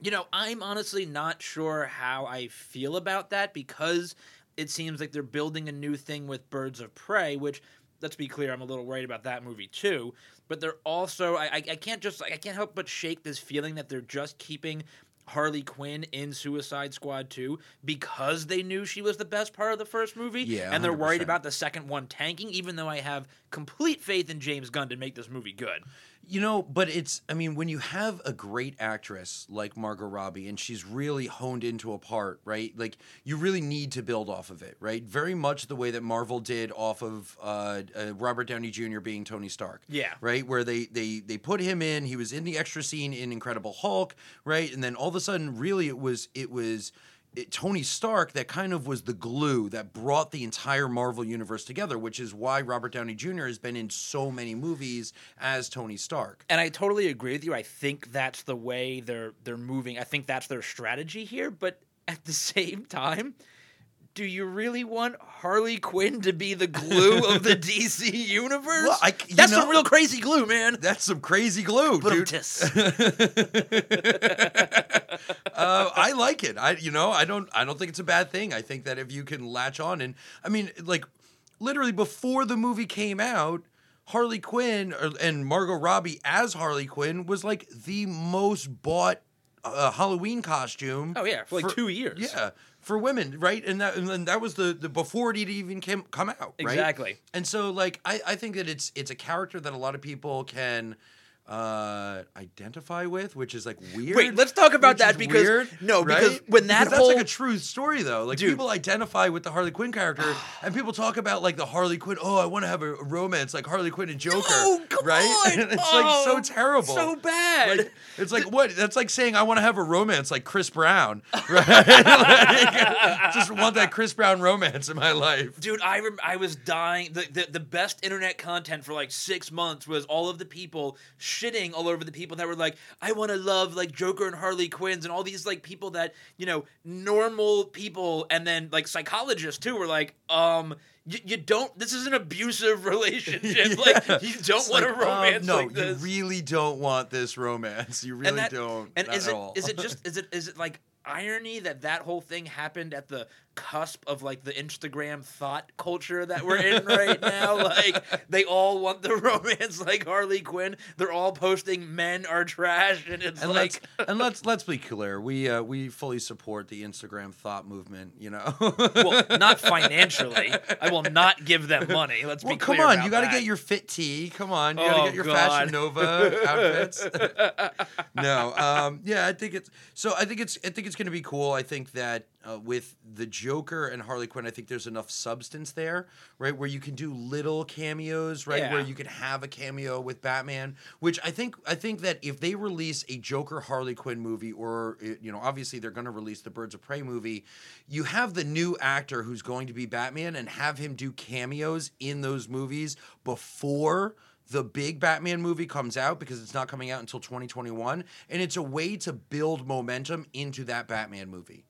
you 0.00 0.10
know, 0.10 0.26
I'm 0.32 0.62
honestly 0.62 1.06
not 1.06 1.40
sure 1.40 1.86
how 1.86 2.26
I 2.26 2.48
feel 2.48 2.96
about 2.96 3.30
that 3.30 3.54
because 3.54 4.14
it 4.56 4.70
seems 4.70 5.00
like 5.00 5.12
they're 5.12 5.22
building 5.22 5.68
a 5.68 5.72
new 5.72 5.96
thing 5.96 6.26
with 6.26 6.50
Birds 6.50 6.80
of 6.80 6.94
Prey, 6.94 7.36
which 7.36 7.62
let's 8.02 8.16
be 8.16 8.28
clear, 8.28 8.52
I'm 8.52 8.60
a 8.60 8.66
little 8.66 8.84
worried 8.84 9.04
about 9.04 9.24
that 9.24 9.42
movie 9.42 9.66
too. 9.66 10.12
But 10.46 10.60
they're 10.60 10.76
also 10.84 11.36
I, 11.36 11.54
I 11.54 11.60
can't 11.76 12.02
just 12.02 12.22
I 12.22 12.36
can't 12.36 12.54
help 12.54 12.74
but 12.74 12.86
shake 12.86 13.22
this 13.22 13.38
feeling 13.38 13.76
that 13.76 13.88
they're 13.88 14.02
just 14.02 14.36
keeping 14.36 14.82
Harley 15.26 15.62
Quinn 15.62 16.04
in 16.12 16.32
Suicide 16.32 16.92
Squad 16.94 17.30
2 17.30 17.58
because 17.84 18.46
they 18.46 18.62
knew 18.62 18.84
she 18.84 19.02
was 19.02 19.16
the 19.16 19.24
best 19.24 19.52
part 19.52 19.72
of 19.72 19.78
the 19.78 19.84
first 19.86 20.16
movie. 20.16 20.42
Yeah, 20.42 20.70
And 20.72 20.82
they're 20.84 20.92
worried 20.92 21.20
100%. 21.20 21.24
about 21.24 21.42
the 21.42 21.50
second 21.50 21.88
one 21.88 22.06
tanking, 22.06 22.50
even 22.50 22.76
though 22.76 22.88
I 22.88 23.00
have 23.00 23.26
complete 23.50 24.00
faith 24.02 24.28
in 24.30 24.40
James 24.40 24.70
Gunn 24.70 24.88
to 24.90 24.96
make 24.96 25.14
this 25.14 25.28
movie 25.30 25.52
good. 25.52 25.82
You 26.26 26.40
know, 26.40 26.62
but 26.62 26.88
it's, 26.88 27.22
I 27.28 27.34
mean, 27.34 27.54
when 27.54 27.68
you 27.68 27.78
have 27.78 28.20
a 28.24 28.32
great 28.32 28.76
actress 28.78 29.46
like 29.50 29.76
Margot 29.76 30.06
Robbie 30.06 30.48
and 30.48 30.58
she's 30.58 30.84
really 30.84 31.26
honed 31.26 31.64
into 31.64 31.92
a 31.92 31.98
part, 31.98 32.40
right? 32.44 32.72
Like, 32.76 32.96
you 33.24 33.36
really 33.36 33.60
need 33.60 33.92
to 33.92 34.02
build 34.02 34.30
off 34.30 34.50
of 34.50 34.62
it, 34.62 34.76
right? 34.80 35.02
Very 35.02 35.34
much 35.34 35.66
the 35.66 35.76
way 35.76 35.90
that 35.90 36.02
Marvel 36.02 36.40
did 36.40 36.72
off 36.74 37.02
of 37.02 37.36
uh, 37.42 37.82
uh, 37.96 38.14
Robert 38.14 38.44
Downey 38.44 38.70
Jr. 38.70 39.00
being 39.00 39.24
Tony 39.24 39.48
Stark. 39.48 39.82
Yeah. 39.88 40.14
Right? 40.20 40.46
Where 40.46 40.64
they, 40.64 40.86
they, 40.86 41.20
they 41.20 41.38
put 41.38 41.60
him 41.60 41.82
in, 41.82 42.04
he 42.04 42.16
was 42.16 42.32
in 42.32 42.44
the 42.44 42.58
extra 42.58 42.82
scene 42.82 43.12
in 43.12 43.32
Incredible 43.32 43.72
Hulk, 43.72 44.14
right? 44.44 44.72
And 44.72 44.82
then 44.82 44.94
all 44.94 45.08
of 45.08 45.16
a 45.16 45.20
sudden, 45.20 45.58
really, 45.58 45.88
it 45.88 45.98
was, 45.98 46.28
it 46.34 46.50
was, 46.50 46.92
it, 47.36 47.50
Tony 47.50 47.82
Stark 47.82 48.32
that 48.32 48.48
kind 48.48 48.72
of 48.72 48.86
was 48.86 49.02
the 49.02 49.12
glue 49.12 49.68
that 49.70 49.92
brought 49.92 50.30
the 50.30 50.44
entire 50.44 50.88
Marvel 50.88 51.24
universe 51.24 51.64
together, 51.64 51.98
which 51.98 52.20
is 52.20 52.34
why 52.34 52.60
Robert 52.60 52.92
Downey 52.92 53.14
Jr. 53.14 53.46
has 53.46 53.58
been 53.58 53.76
in 53.76 53.90
so 53.90 54.30
many 54.30 54.54
movies 54.54 55.12
as 55.40 55.68
Tony 55.68 55.96
Stark. 55.96 56.44
and 56.48 56.60
I 56.60 56.68
totally 56.68 57.08
agree 57.08 57.32
with 57.32 57.44
you. 57.44 57.54
I 57.54 57.62
think 57.62 58.12
that's 58.12 58.42
the 58.42 58.56
way 58.56 59.00
they're 59.00 59.32
they're 59.44 59.56
moving. 59.56 59.98
I 59.98 60.04
think 60.04 60.26
that's 60.26 60.46
their 60.46 60.62
strategy 60.62 61.24
here. 61.24 61.50
But 61.50 61.80
at 62.06 62.24
the 62.24 62.32
same 62.54 62.84
time, 62.86 63.34
do 64.14 64.24
you 64.24 64.44
really 64.44 64.84
want 64.84 65.16
Harley 65.20 65.76
Quinn 65.78 66.20
to 66.22 66.32
be 66.32 66.54
the 66.54 66.66
glue 66.68 67.18
of 67.34 67.42
the 67.42 67.56
DC 67.56 68.12
universe? 68.12 68.88
Well, 68.88 68.98
I- 69.02 69.10
that's 69.30 69.50
know- 69.52 69.60
some 69.60 69.68
real 69.68 69.82
crazy 69.84 70.20
glue, 70.20 70.46
man. 70.46 70.76
That's 70.80 71.04
some 71.04 71.20
crazy 71.20 71.62
glue, 71.62 72.00
dude. 72.00 72.02
Brutus. 72.02 72.62
uh, 75.54 75.90
I 75.94 76.12
like 76.16 76.44
it. 76.44 76.56
I 76.58 76.72
you 76.72 76.90
know 76.90 77.10
I 77.10 77.24
don't 77.24 77.48
I 77.52 77.64
don't 77.64 77.78
think 77.78 77.90
it's 77.90 77.98
a 77.98 78.04
bad 78.04 78.30
thing. 78.30 78.52
I 78.52 78.62
think 78.62 78.84
that 78.84 78.98
if 78.98 79.12
you 79.12 79.24
can 79.24 79.44
latch 79.46 79.80
on 79.80 80.00
and 80.00 80.14
I 80.44 80.48
mean 80.48 80.70
like 80.82 81.04
literally 81.60 81.92
before 81.92 82.44
the 82.44 82.56
movie 82.56 82.86
came 82.86 83.20
out, 83.20 83.62
Harley 84.06 84.38
Quinn 84.38 84.92
or, 84.92 85.12
and 85.20 85.46
Margot 85.46 85.74
Robbie 85.74 86.20
as 86.24 86.54
Harley 86.54 86.86
Quinn 86.86 87.26
was 87.26 87.44
like 87.44 87.68
the 87.68 88.06
most 88.06 88.82
bought 88.82 89.20
uh, 89.64 89.90
Halloween 89.92 90.42
costume. 90.42 91.14
Oh, 91.16 91.24
yeah, 91.24 91.44
for, 91.44 91.62
like, 91.62 91.74
two 91.74 91.88
years. 91.88 92.18
Yeah, 92.20 92.50
for 92.84 92.98
women, 92.98 93.40
right? 93.40 93.64
And 93.64 93.80
that 93.80 93.96
and 93.96 94.28
that 94.28 94.40
was 94.40 94.54
the, 94.54 94.72
the 94.74 94.88
before 94.88 95.30
it 95.30 95.36
even 95.36 95.80
came 95.80 96.02
come 96.10 96.30
out, 96.30 96.40
right? 96.40 96.54
Exactly. 96.58 97.18
And 97.32 97.46
so 97.46 97.70
like 97.70 98.00
I, 98.04 98.20
I 98.26 98.34
think 98.36 98.56
that 98.56 98.68
it's 98.68 98.92
it's 98.94 99.10
a 99.10 99.14
character 99.14 99.58
that 99.60 99.72
a 99.72 99.76
lot 99.76 99.94
of 99.94 100.00
people 100.00 100.44
can 100.44 100.96
uh 101.46 102.22
identify 102.38 103.04
with 103.04 103.36
which 103.36 103.54
is 103.54 103.66
like 103.66 103.76
weird 103.94 104.16
Wait, 104.16 104.34
let's 104.34 104.50
talk 104.52 104.72
about 104.72 104.94
which 104.94 104.98
that 105.00 105.10
is 105.10 105.16
because- 105.18 105.42
weird, 105.42 105.68
no, 105.82 106.02
because 106.02 106.30
right? 106.40 106.48
when 106.48 106.66
that 106.68 106.84
Because 106.84 106.98
that's 106.98 107.14
like 107.16 107.20
a 107.24 107.28
true 107.28 107.58
story 107.58 108.02
though 108.02 108.24
like 108.24 108.38
Dude. 108.38 108.48
people 108.50 108.70
identify 108.70 109.28
with 109.28 109.42
the 109.42 109.50
harley 109.50 109.70
quinn 109.70 109.92
character 109.92 110.24
and 110.62 110.74
people 110.74 110.94
talk 110.94 111.18
about 111.18 111.42
like 111.42 111.56
the 111.58 111.66
harley 111.66 111.98
quinn 111.98 112.16
oh 112.22 112.38
i 112.38 112.46
want 112.46 112.62
to 112.64 112.68
have 112.68 112.80
a 112.80 112.94
romance 112.94 113.52
like 113.52 113.66
harley 113.66 113.90
quinn 113.90 114.08
and 114.08 114.18
joker 114.18 114.40
No, 114.48 114.80
come 114.88 115.04
right 115.04 115.22
on. 115.52 115.60
and 115.60 115.70
it's 115.72 115.82
Oh, 115.84 116.00
like 116.00 116.24
so 116.46 116.54
terrible 116.54 116.94
So 116.94 117.16
bad. 117.16 117.78
like, 117.78 117.92
it's 118.16 118.32
like 118.32 118.44
what? 118.50 118.74
That's 118.74 118.96
like 118.96 119.10
saying 119.10 119.36
I 119.36 119.42
want 119.42 119.58
to 119.58 119.62
have 119.62 119.76
a 119.76 119.82
romance 119.82 120.30
like 120.30 120.44
Chris 120.44 120.70
Brown, 120.70 121.22
right? 121.50 121.66
Like, 121.86 123.32
just 123.34 123.50
want 123.50 123.74
that 123.74 123.90
Chris 123.90 124.14
Brown 124.14 124.40
romance 124.40 124.88
in 124.88 124.96
my 124.96 125.12
life. 125.12 125.58
Dude, 125.60 125.80
I 125.82 126.00
rem- 126.00 126.18
I 126.22 126.36
was 126.36 126.56
dying. 126.56 127.12
The, 127.12 127.26
the 127.30 127.46
the 127.50 127.60
best 127.60 128.04
internet 128.04 128.38
content 128.38 128.84
for 128.84 128.92
like 128.92 129.10
six 129.10 129.50
months 129.52 129.86
was 129.86 130.04
all 130.06 130.28
of 130.28 130.38
the 130.38 130.44
people 130.44 130.96
shitting 131.34 131.74
all 131.74 131.88
over 131.88 132.04
the 132.04 132.12
people 132.12 132.36
that 132.38 132.46
were 132.46 132.56
like, 132.56 132.76
I 133.02 133.12
want 133.12 133.30
to 133.30 133.36
love 133.36 133.74
like 133.74 133.92
Joker 133.92 134.26
and 134.26 134.34
Harley 134.36 134.68
Quinns 134.68 135.04
and 135.04 135.12
all 135.12 135.22
these 135.22 135.44
like 135.46 135.62
people 135.62 135.90
that 135.90 136.14
you 136.36 136.46
know 136.46 136.64
normal 136.84 137.64
people 137.64 138.26
and 138.30 138.46
then 138.46 138.68
like 138.72 138.86
psychologists 138.88 139.58
too 139.58 139.76
were 139.76 139.86
like, 139.86 140.14
um, 140.30 140.74
you, 141.06 141.18
you 141.24 141.36
don't. 141.36 141.76
This 141.78 141.92
is 141.92 142.06
an 142.06 142.14
abusive 142.14 142.84
relationship. 142.94 143.78
Like 143.84 144.22
you 144.22 144.32
don't 144.34 144.60
It's 144.60 144.70
want 144.70 144.84
like, 144.84 144.96
a 144.96 144.98
romance 144.98 145.42
um, 145.42 145.46
no, 145.46 145.56
like 145.56 145.72
this. 145.72 145.98
you 146.00 146.04
really 146.04 146.40
don't 146.42 146.78
want 146.78 147.10
this 147.10 147.36
romance. 147.36 148.04
You 148.04 148.14
really 148.14 148.28
and 148.28 148.38
that, 148.38 148.50
don't. 148.50 148.90
And 148.96 149.08
is 149.12 149.26
it 149.26 149.36
is 149.56 149.68
it 149.68 149.78
just 149.84 150.06
is 150.06 150.16
it 150.16 150.26
is 150.32 150.48
it 150.48 150.56
like 150.56 150.80
irony 151.04 151.58
that 151.60 151.82
that 151.82 152.00
whole 152.02 152.22
thing 152.22 152.46
happened 152.46 152.94
at 152.94 153.08
the 153.08 153.26
cusp 153.54 154.04
of 154.06 154.22
like 154.22 154.44
the 154.44 154.52
Instagram 154.52 155.22
thought 155.24 155.70
culture 155.76 156.24
that 156.26 156.44
we're 156.44 156.56
in 156.56 156.84
right 156.84 157.20
now? 157.20 157.54
Like 157.64 158.28
they 158.30 158.44
all 158.44 158.80
want 158.80 159.02
the 159.02 159.14
romance 159.16 159.80
like 159.80 160.06
Harley 160.06 160.40
Quinn. 160.40 160.76
They're 160.96 161.12
all 161.12 161.32
posting 161.32 161.94
men 161.94 162.26
are 162.26 162.44
trash, 162.44 163.08
and 163.08 163.22
it's 163.22 163.42
and 163.42 163.52
like. 163.52 163.80
let's 163.98 164.08
and 164.10 164.18
let's 164.18 164.44
let's 164.46 164.62
be 164.64 164.78
clear. 164.78 165.20
We 165.20 165.48
uh, 165.48 165.62
we 165.62 165.88
fully 165.88 166.18
support 166.18 166.68
the 166.68 166.82
Instagram 166.84 167.32
thought 167.34 167.66
movement. 167.66 168.14
You 168.18 168.30
know. 168.30 168.54
well, 168.60 169.24
not 169.38 169.60
financially. 169.74 170.52
I 170.80 170.90
will 170.90 171.02
not 171.02 171.44
give 171.44 171.68
them 171.68 171.86
money. 171.90 172.24
Let's 172.24 172.44
Well, 172.44 172.54
be 172.54 172.58
clear. 172.58 172.78
come 172.78 172.86
on, 172.86 173.04
you 173.04 173.10
got 173.10 173.20
to 173.20 173.26
that. 173.26 173.32
get 173.32 173.42
your 173.44 173.56
fit 173.56 173.88
tee. 173.88 174.30
Come 174.34 174.52
on, 174.52 174.76
you 174.78 174.84
got 174.84 174.94
Oh, 175.00 175.04
to 175.04 175.08
get 175.10 175.14
your 175.14 175.24
God. 175.24 175.36
Fashion 175.36 175.72
Nova 175.72 176.48
outfits. 176.48 177.06
no, 178.14 178.54
um, 178.56 179.00
yeah, 179.04 179.26
I 179.26 179.32
think 179.32 179.54
it's 179.54 179.70
so. 179.94 180.14
I 180.18 180.24
think 180.24 180.40
it's 180.40 180.58
I 180.64 180.70
think 180.70 180.86
it's 180.86 180.96
going 180.96 181.06
to 181.06 181.12
be 181.12 181.22
cool. 181.22 181.52
I 181.52 181.62
think 181.62 181.92
that 181.92 182.26
uh, 182.48 182.58
with 182.58 182.96
the 183.14 183.26
Joker 183.26 183.86
and 183.88 184.02
Harley 184.02 184.26
Quinn, 184.26 184.46
I 184.46 184.50
think 184.50 184.68
there's 184.68 184.86
enough 184.86 185.10
substance 185.10 185.72
there, 185.72 186.06
right, 186.38 186.56
where 186.56 186.68
you 186.68 186.80
can 186.80 186.94
do 186.94 187.12
little 187.12 187.64
cameos, 187.64 188.46
right, 188.46 188.70
where 188.72 188.80
you 188.80 188.94
can 188.94 189.06
have 189.06 189.42
a 189.42 189.48
cameo 189.48 190.00
with 190.00 190.20
Batman. 190.22 190.76
Which 191.00 191.18
I 191.24 191.30
think 191.30 191.56
I 191.66 191.74
think 191.74 192.00
that 192.02 192.18
if 192.22 192.40
they 192.40 192.54
release 192.54 193.04
a 193.08 193.18
Joker 193.18 193.60
Harley 193.60 193.94
Quinn 193.94 194.20
movie, 194.20 194.52
or 194.52 194.98
uh, 195.02 195.14
you 195.20 195.32
know, 195.32 195.38
obviously 195.38 195.78
they're 195.78 195.90
going 195.90 196.04
to 196.06 196.10
release 196.10 196.40
the 196.42 196.50
Birds 196.50 196.74
of 196.74 196.82
Prey 196.82 197.02
movie, 197.02 197.44
you 197.88 198.04
have 198.04 198.34
the 198.34 198.44
new 198.44 198.76
actor 198.80 199.22
who's 199.22 199.42
going 199.42 199.66
to 199.66 199.72
be 199.72 199.86
Batman 199.86 200.36
and 200.36 200.48
have 200.48 200.78
him 200.78 200.94
do 200.94 201.12
cameos 201.12 201.90
in 202.00 202.20
those 202.20 202.48
movies 202.48 202.96
before 203.24 204.14
the 204.50 204.62
big 204.62 205.00
Batman 205.00 205.40
movie 205.40 205.66
comes 205.66 205.96
out 205.96 206.20
because 206.20 206.42
it's 206.42 206.54
not 206.54 206.68
coming 206.68 206.90
out 206.90 207.00
until 207.00 207.20
2021 207.20 208.04
and 208.28 208.42
it's 208.42 208.56
a 208.56 208.62
way 208.62 208.96
to 208.96 209.12
build 209.12 209.66
momentum 209.66 210.26
into 210.32 210.64
that 210.64 210.86
Batman 210.86 211.30
movie. 211.30 211.64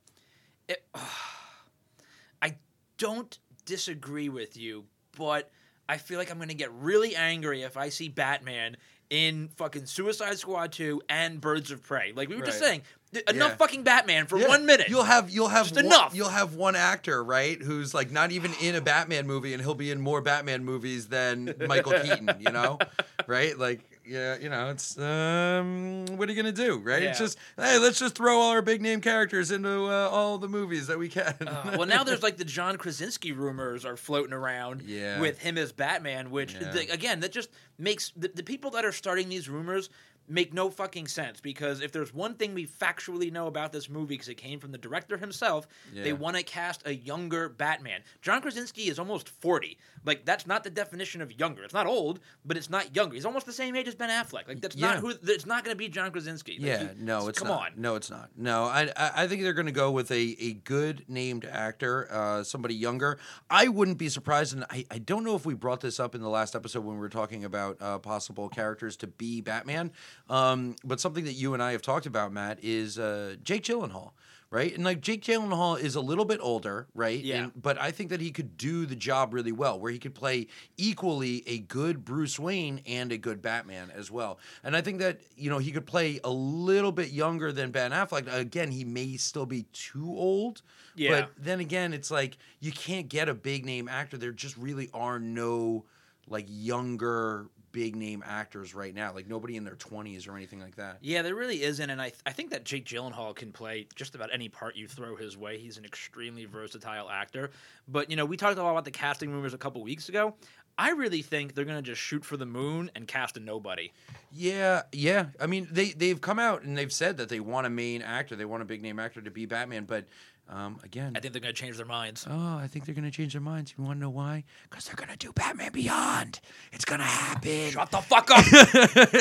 It, 0.68 0.84
I 2.42 2.56
don't 2.98 3.36
disagree 3.66 4.28
with 4.28 4.56
you, 4.56 4.84
but 5.16 5.50
I 5.88 5.96
feel 5.98 6.18
like 6.18 6.30
I'm 6.30 6.38
going 6.38 6.48
to 6.48 6.54
get 6.54 6.72
really 6.72 7.14
angry 7.16 7.62
if 7.62 7.76
I 7.76 7.88
see 7.88 8.08
Batman 8.08 8.76
in 9.10 9.48
fucking 9.56 9.86
Suicide 9.86 10.38
Squad 10.38 10.72
2 10.72 11.02
and 11.08 11.40
Birds 11.40 11.70
of 11.70 11.82
Prey. 11.82 12.12
Like 12.16 12.28
we 12.28 12.36
were 12.36 12.42
just 12.44 12.58
saying, 12.58 12.82
th- 13.12 13.24
enough 13.28 13.50
Yeah. 13.50 13.56
fucking 13.56 13.82
Batman 13.82 14.26
for 14.26 14.38
Yeah, 14.38 14.48
one 14.48 14.64
minute. 14.64 14.88
You'll 14.88 15.04
have 15.04 15.28
you'll 15.30 15.48
have 15.48 15.64
Just 15.66 15.76
one, 15.76 15.84
enough. 15.86 16.14
You'll 16.14 16.30
have 16.30 16.54
one 16.54 16.74
actor, 16.74 17.22
right, 17.22 17.60
who's 17.60 17.92
like 17.92 18.10
not 18.10 18.32
even 18.32 18.52
in 18.62 18.74
a 18.74 18.80
Batman 18.80 19.26
movie 19.26 19.52
and 19.52 19.62
he'll 19.62 19.74
be 19.74 19.90
in 19.90 20.00
more 20.00 20.22
Batman 20.22 20.64
movies 20.64 21.08
than 21.08 21.54
Michael 21.68 21.92
Keaton, 21.92 22.30
you 22.40 22.50
know? 22.50 22.78
Right? 23.26 23.58
Like 23.58 23.93
yeah, 24.06 24.36
you 24.38 24.48
know, 24.48 24.70
it's 24.70 24.98
um 24.98 26.06
what 26.16 26.28
are 26.28 26.32
you 26.32 26.40
going 26.42 26.52
to 26.54 26.62
do, 26.64 26.78
right? 26.78 27.02
It's 27.02 27.18
just 27.18 27.38
hey, 27.56 27.78
let's 27.78 27.98
just 27.98 28.14
throw 28.14 28.38
all 28.38 28.50
our 28.50 28.62
big 28.62 28.82
name 28.82 29.00
characters 29.00 29.50
into 29.50 29.70
uh, 29.86 30.08
all 30.10 30.38
the 30.38 30.48
movies 30.48 30.86
that 30.88 30.98
we 30.98 31.08
can. 31.08 31.34
Uh, 31.46 31.74
well, 31.78 31.86
now 31.86 32.04
there's 32.04 32.22
like 32.22 32.36
the 32.36 32.44
John 32.44 32.76
Krasinski 32.76 33.32
rumors 33.32 33.84
are 33.84 33.96
floating 33.96 34.32
around 34.32 34.82
Yeah. 34.82 35.20
with 35.20 35.38
him 35.40 35.56
as 35.58 35.72
Batman, 35.72 36.30
which 36.30 36.54
Yeah. 36.54 36.70
the, 36.70 36.92
again 36.92 37.20
that 37.20 37.32
just 37.32 37.50
makes 37.78 38.12
the, 38.16 38.28
the 38.34 38.42
people 38.42 38.70
that 38.72 38.84
are 38.84 38.92
starting 38.92 39.28
these 39.28 39.48
rumors 39.48 39.90
make 40.28 40.52
no 40.54 40.70
fucking 40.70 41.06
sense 41.06 41.40
because 41.40 41.80
if 41.80 41.92
there's 41.92 42.12
one 42.14 42.34
thing 42.34 42.54
we 42.54 42.66
factually 42.66 43.30
know 43.30 43.46
about 43.46 43.72
this 43.72 43.88
movie 43.90 44.14
because 44.14 44.28
it 44.28 44.36
came 44.36 44.58
from 44.58 44.72
the 44.72 44.78
director 44.78 45.16
himself 45.16 45.66
they 45.92 46.12
want 46.12 46.36
to 46.36 46.42
cast 46.42 46.86
a 46.86 46.94
younger 46.94 47.48
batman 47.48 48.00
john 48.22 48.40
krasinski 48.40 48.88
is 48.88 48.98
almost 48.98 49.28
40 49.28 49.76
like 50.06 50.24
that's 50.24 50.46
not 50.46 50.64
the 50.64 50.70
definition 50.70 51.20
of 51.20 51.38
younger 51.38 51.62
it's 51.62 51.74
not 51.74 51.86
old 51.86 52.20
but 52.44 52.56
it's 52.56 52.70
not 52.70 52.94
younger 52.96 53.14
he's 53.14 53.26
almost 53.26 53.44
the 53.46 53.52
same 53.52 53.76
age 53.76 53.86
as 53.88 53.94
ben 53.94 54.08
affleck 54.10 54.48
like 54.48 54.60
that's 54.60 54.76
Yeah. 54.76 54.94
not 54.94 54.98
who 54.98 55.10
it's 55.10 55.46
not 55.46 55.62
going 55.64 55.74
to 55.74 55.78
be 55.78 55.88
john 55.88 56.10
krasinski 56.10 56.52
Like, 56.52 56.62
Yeah, 56.66 56.88
he- 56.94 57.02
no, 57.04 57.28
it's 57.28 57.38
come 57.38 57.48
not. 57.48 57.60
on 57.60 57.72
No, 57.76 57.94
it's 57.96 58.10
not. 58.10 58.30
No, 58.36 58.64
I 58.64 58.90
I, 58.96 59.10
I 59.24 59.28
think 59.28 59.42
they're 59.42 59.52
going 59.52 59.66
to 59.66 59.72
go 59.72 59.90
with 59.90 60.10
a, 60.10 60.36
a 60.40 60.52
good 60.54 61.04
named 61.08 61.44
actor, 61.44 62.08
uh, 62.10 62.42
somebody 62.44 62.74
younger. 62.74 63.18
I 63.50 63.68
wouldn't 63.68 63.98
be 63.98 64.08
surprised, 64.08 64.54
and 64.54 64.64
I, 64.70 64.84
I 64.90 64.98
don't 64.98 65.24
know 65.24 65.34
if 65.36 65.44
we 65.44 65.54
brought 65.54 65.80
this 65.80 65.98
up 66.00 66.14
in 66.14 66.20
the 66.20 66.28
last 66.28 66.54
episode 66.54 66.84
when 66.84 66.94
we 66.96 67.00
were 67.00 67.08
talking 67.08 67.44
about 67.44 67.76
uh, 67.80 67.98
possible 67.98 68.48
characters 68.48 68.96
to 68.98 69.06
be 69.06 69.40
Batman. 69.40 69.92
Um, 70.28 70.76
but 70.84 71.00
something 71.00 71.24
that 71.24 71.34
you 71.34 71.54
and 71.54 71.62
I 71.62 71.72
have 71.72 71.82
talked 71.82 72.06
about, 72.06 72.32
Matt, 72.32 72.58
is 72.62 72.98
uh, 72.98 73.36
Jake 73.42 73.62
Gyllenhaal. 73.64 74.12
Right, 74.50 74.72
and 74.72 74.84
like 74.84 75.00
Jake 75.00 75.24
Gyllenhaal 75.24 75.80
is 75.80 75.96
a 75.96 76.00
little 76.00 76.24
bit 76.24 76.38
older, 76.40 76.86
right? 76.94 77.18
Yeah. 77.18 77.44
And- 77.44 77.52
but 77.60 77.80
I 77.80 77.90
think 77.90 78.10
that 78.10 78.20
he 78.20 78.30
could 78.30 78.56
do 78.56 78.86
the 78.86 78.94
job 78.94 79.34
really 79.34 79.50
well, 79.50 79.80
where 79.80 79.90
he 79.90 79.98
could 79.98 80.14
play 80.14 80.46
equally 80.76 81.42
a 81.48 81.58
good 81.58 82.04
Bruce 82.04 82.38
Wayne 82.38 82.80
and 82.86 83.10
a 83.10 83.18
good 83.18 83.42
Batman 83.42 83.90
as 83.92 84.12
well. 84.12 84.38
And 84.62 84.76
I 84.76 84.80
think 84.80 85.00
that 85.00 85.22
you 85.36 85.50
know 85.50 85.58
he 85.58 85.72
could 85.72 85.86
play 85.86 86.20
a 86.22 86.30
little 86.30 86.92
bit 86.92 87.10
younger 87.10 87.50
than 87.50 87.72
Ben 87.72 87.90
Affleck. 87.90 88.32
Again, 88.32 88.70
he 88.70 88.84
may 88.84 89.16
still 89.16 89.46
be 89.46 89.64
too 89.72 90.06
old. 90.16 90.62
Yeah. 90.94 91.22
But 91.22 91.30
then 91.36 91.58
again, 91.58 91.92
it's 91.92 92.12
like 92.12 92.36
you 92.60 92.70
can't 92.70 93.08
get 93.08 93.28
a 93.28 93.34
big 93.34 93.64
name 93.64 93.88
actor. 93.88 94.16
There 94.18 94.30
just 94.30 94.56
really 94.56 94.88
are 94.94 95.18
no 95.18 95.84
like 96.28 96.46
younger 96.48 97.48
big 97.74 97.96
name 97.96 98.22
actors 98.24 98.72
right 98.72 98.94
now. 98.94 99.12
Like 99.12 99.28
nobody 99.28 99.56
in 99.56 99.64
their 99.64 99.74
twenties 99.74 100.26
or 100.28 100.36
anything 100.36 100.60
like 100.60 100.76
that. 100.76 100.98
Yeah, 101.02 101.22
there 101.22 101.34
really 101.34 101.62
isn't, 101.62 101.90
and 101.90 102.00
I 102.00 102.12
I 102.24 102.30
think 102.30 102.50
that 102.50 102.64
Jake 102.64 102.86
Gyllenhaal 102.86 103.34
can 103.34 103.52
play 103.52 103.88
just 103.94 104.14
about 104.14 104.30
any 104.32 104.48
part 104.48 104.76
you 104.76 104.86
throw 104.86 105.16
his 105.16 105.36
way. 105.36 105.58
He's 105.58 105.76
an 105.76 105.84
extremely 105.84 106.46
versatile 106.46 107.10
actor. 107.10 107.50
But 107.88 108.08
you 108.08 108.16
know, 108.16 108.24
we 108.24 108.38
talked 108.38 108.56
a 108.56 108.62
lot 108.62 108.70
about 108.70 108.84
the 108.84 108.92
casting 108.92 109.30
rumors 109.32 109.52
a 109.52 109.58
couple 109.58 109.82
weeks 109.82 110.08
ago. 110.08 110.34
I 110.78 110.90
really 110.90 111.22
think 111.22 111.54
they're 111.54 111.64
gonna 111.64 111.82
just 111.82 112.00
shoot 112.00 112.24
for 112.24 112.36
the 112.36 112.46
moon 112.46 112.90
and 112.94 113.06
cast 113.06 113.36
a 113.36 113.40
nobody. 113.40 113.92
Yeah, 114.32 114.82
yeah. 114.92 115.26
I 115.40 115.46
mean, 115.46 115.68
they 115.70 115.90
they've 115.90 116.20
come 116.20 116.38
out 116.38 116.62
and 116.62 116.78
they've 116.78 116.92
said 116.92 117.16
that 117.16 117.28
they 117.28 117.40
want 117.40 117.66
a 117.66 117.70
main 117.70 118.02
actor, 118.02 118.36
they 118.36 118.44
want 118.44 118.62
a 118.62 118.66
big 118.66 118.82
name 118.82 118.98
actor 119.00 119.20
to 119.20 119.30
be 119.30 119.46
Batman. 119.46 119.84
But 119.84 120.06
um, 120.48 120.78
again, 120.84 121.12
I 121.16 121.20
think 121.20 121.32
they're 121.32 121.40
gonna 121.40 121.52
change 121.52 121.76
their 121.76 121.86
minds. 121.86 122.26
oh, 122.28 122.56
I 122.58 122.66
think 122.66 122.84
they're 122.84 122.94
gonna 122.94 123.10
change 123.10 123.32
their 123.32 123.40
minds. 123.40 123.74
You 123.76 123.84
want 123.84 123.96
to 123.96 124.00
know 124.00 124.10
why? 124.10 124.44
Because 124.68 124.84
they're 124.84 124.94
gonna 124.94 125.16
do 125.16 125.32
Batman 125.32 125.72
Beyond. 125.72 126.40
It's 126.72 126.84
gonna 126.84 127.04
happen. 127.04 127.70
Shut 127.70 127.90
the 127.90 127.98
fuck 127.98 128.30
up! 128.30 128.44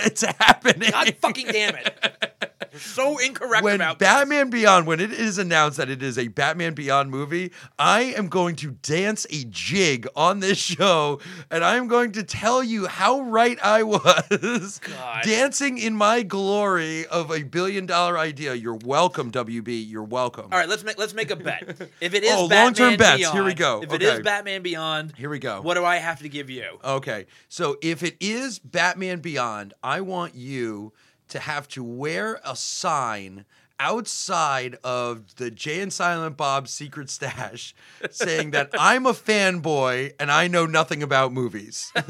it's 0.06 0.22
happening. 0.22 0.92
God 0.92 1.16
fucking 1.22 1.48
damn 1.48 1.76
it! 1.76 2.33
You're 2.74 2.80
so 2.80 3.20
incorrect 3.20 3.64
when 3.64 3.76
about 3.76 4.00
this. 4.00 4.08
Batman 4.08 4.50
Beyond, 4.50 4.88
when 4.88 5.00
it 5.00 5.12
is 5.14 5.38
announced 5.38 5.78
that 5.78 5.92
it 5.92 6.02
is 6.02 6.18
a 6.18 6.28
Batman 6.28 6.74
Beyond 6.74 7.12
movie, 7.12 7.52
I 7.78 8.02
am 8.02 8.30
going 8.30 8.56
to 8.58 8.72
dance 8.72 9.28
a 9.30 9.44
jig 9.46 10.08
on 10.16 10.40
this 10.40 10.58
show, 10.58 11.20
and 11.52 11.64
I 11.64 11.76
am 11.76 11.88
going 11.88 12.14
to 12.14 12.24
tell 12.24 12.64
you 12.64 12.88
how 12.88 13.22
right 13.22 13.60
I 13.64 13.84
was. 13.84 14.80
God. 14.84 15.24
Dancing 15.24 15.78
in 15.78 15.96
my 15.96 16.24
glory 16.24 17.06
of 17.06 17.30
a 17.30 17.44
billion 17.44 17.86
dollar 17.86 18.18
idea. 18.18 18.56
You're 18.56 18.80
welcome, 18.84 19.32
WB. 19.32 19.88
You're 19.88 20.02
welcome. 20.02 20.46
All 20.52 20.58
right, 20.58 20.68
let's 20.68 20.84
make 20.84 20.98
let's 20.98 21.14
make 21.14 21.30
a 21.30 21.36
bet. 21.36 21.90
If 22.02 22.16
it 22.16 22.24
is 22.24 22.34
Oh, 22.34 22.48
long-term 22.48 22.98
bets. 22.98 23.18
Beyond, 23.18 23.36
Here 23.38 23.44
we 23.46 23.54
go. 23.54 23.84
If 23.84 23.94
it 23.94 24.02
is 24.02 24.22
Batman 24.22 24.64
Beyond, 24.64 25.14
Here 25.16 25.30
we 25.30 25.38
go. 25.38 25.62
what 25.62 25.76
do 25.76 25.86
I 25.86 25.98
have 25.98 26.20
to 26.22 26.30
give 26.30 26.50
you? 26.50 26.80
Okay, 26.84 27.28
so 27.50 27.78
if 27.84 28.02
it 28.02 28.18
is 28.20 28.58
Batman 28.58 29.20
Beyond, 29.20 29.76
I 29.84 30.02
want 30.02 30.34
you 30.34 30.92
to 31.34 31.40
have 31.40 31.68
to 31.70 31.84
wear 31.84 32.40
a 32.46 32.56
sign 32.56 33.46
outside 33.80 34.78
of 34.84 35.36
the 35.36 35.50
Jay 35.52 35.82
and 35.82 35.92
Silent 35.92 36.38
Bob 36.38 36.68
secret 36.68 37.10
stash 37.10 37.74
saying 38.12 38.52
that 38.52 38.70
I'm 38.80 39.06
a 39.06 39.14
fanboy 39.14 40.14
and 40.20 40.32
I 40.32 40.48
know 40.48 40.66
nothing 40.66 41.02
about 41.04 41.34
movies. 41.34 41.92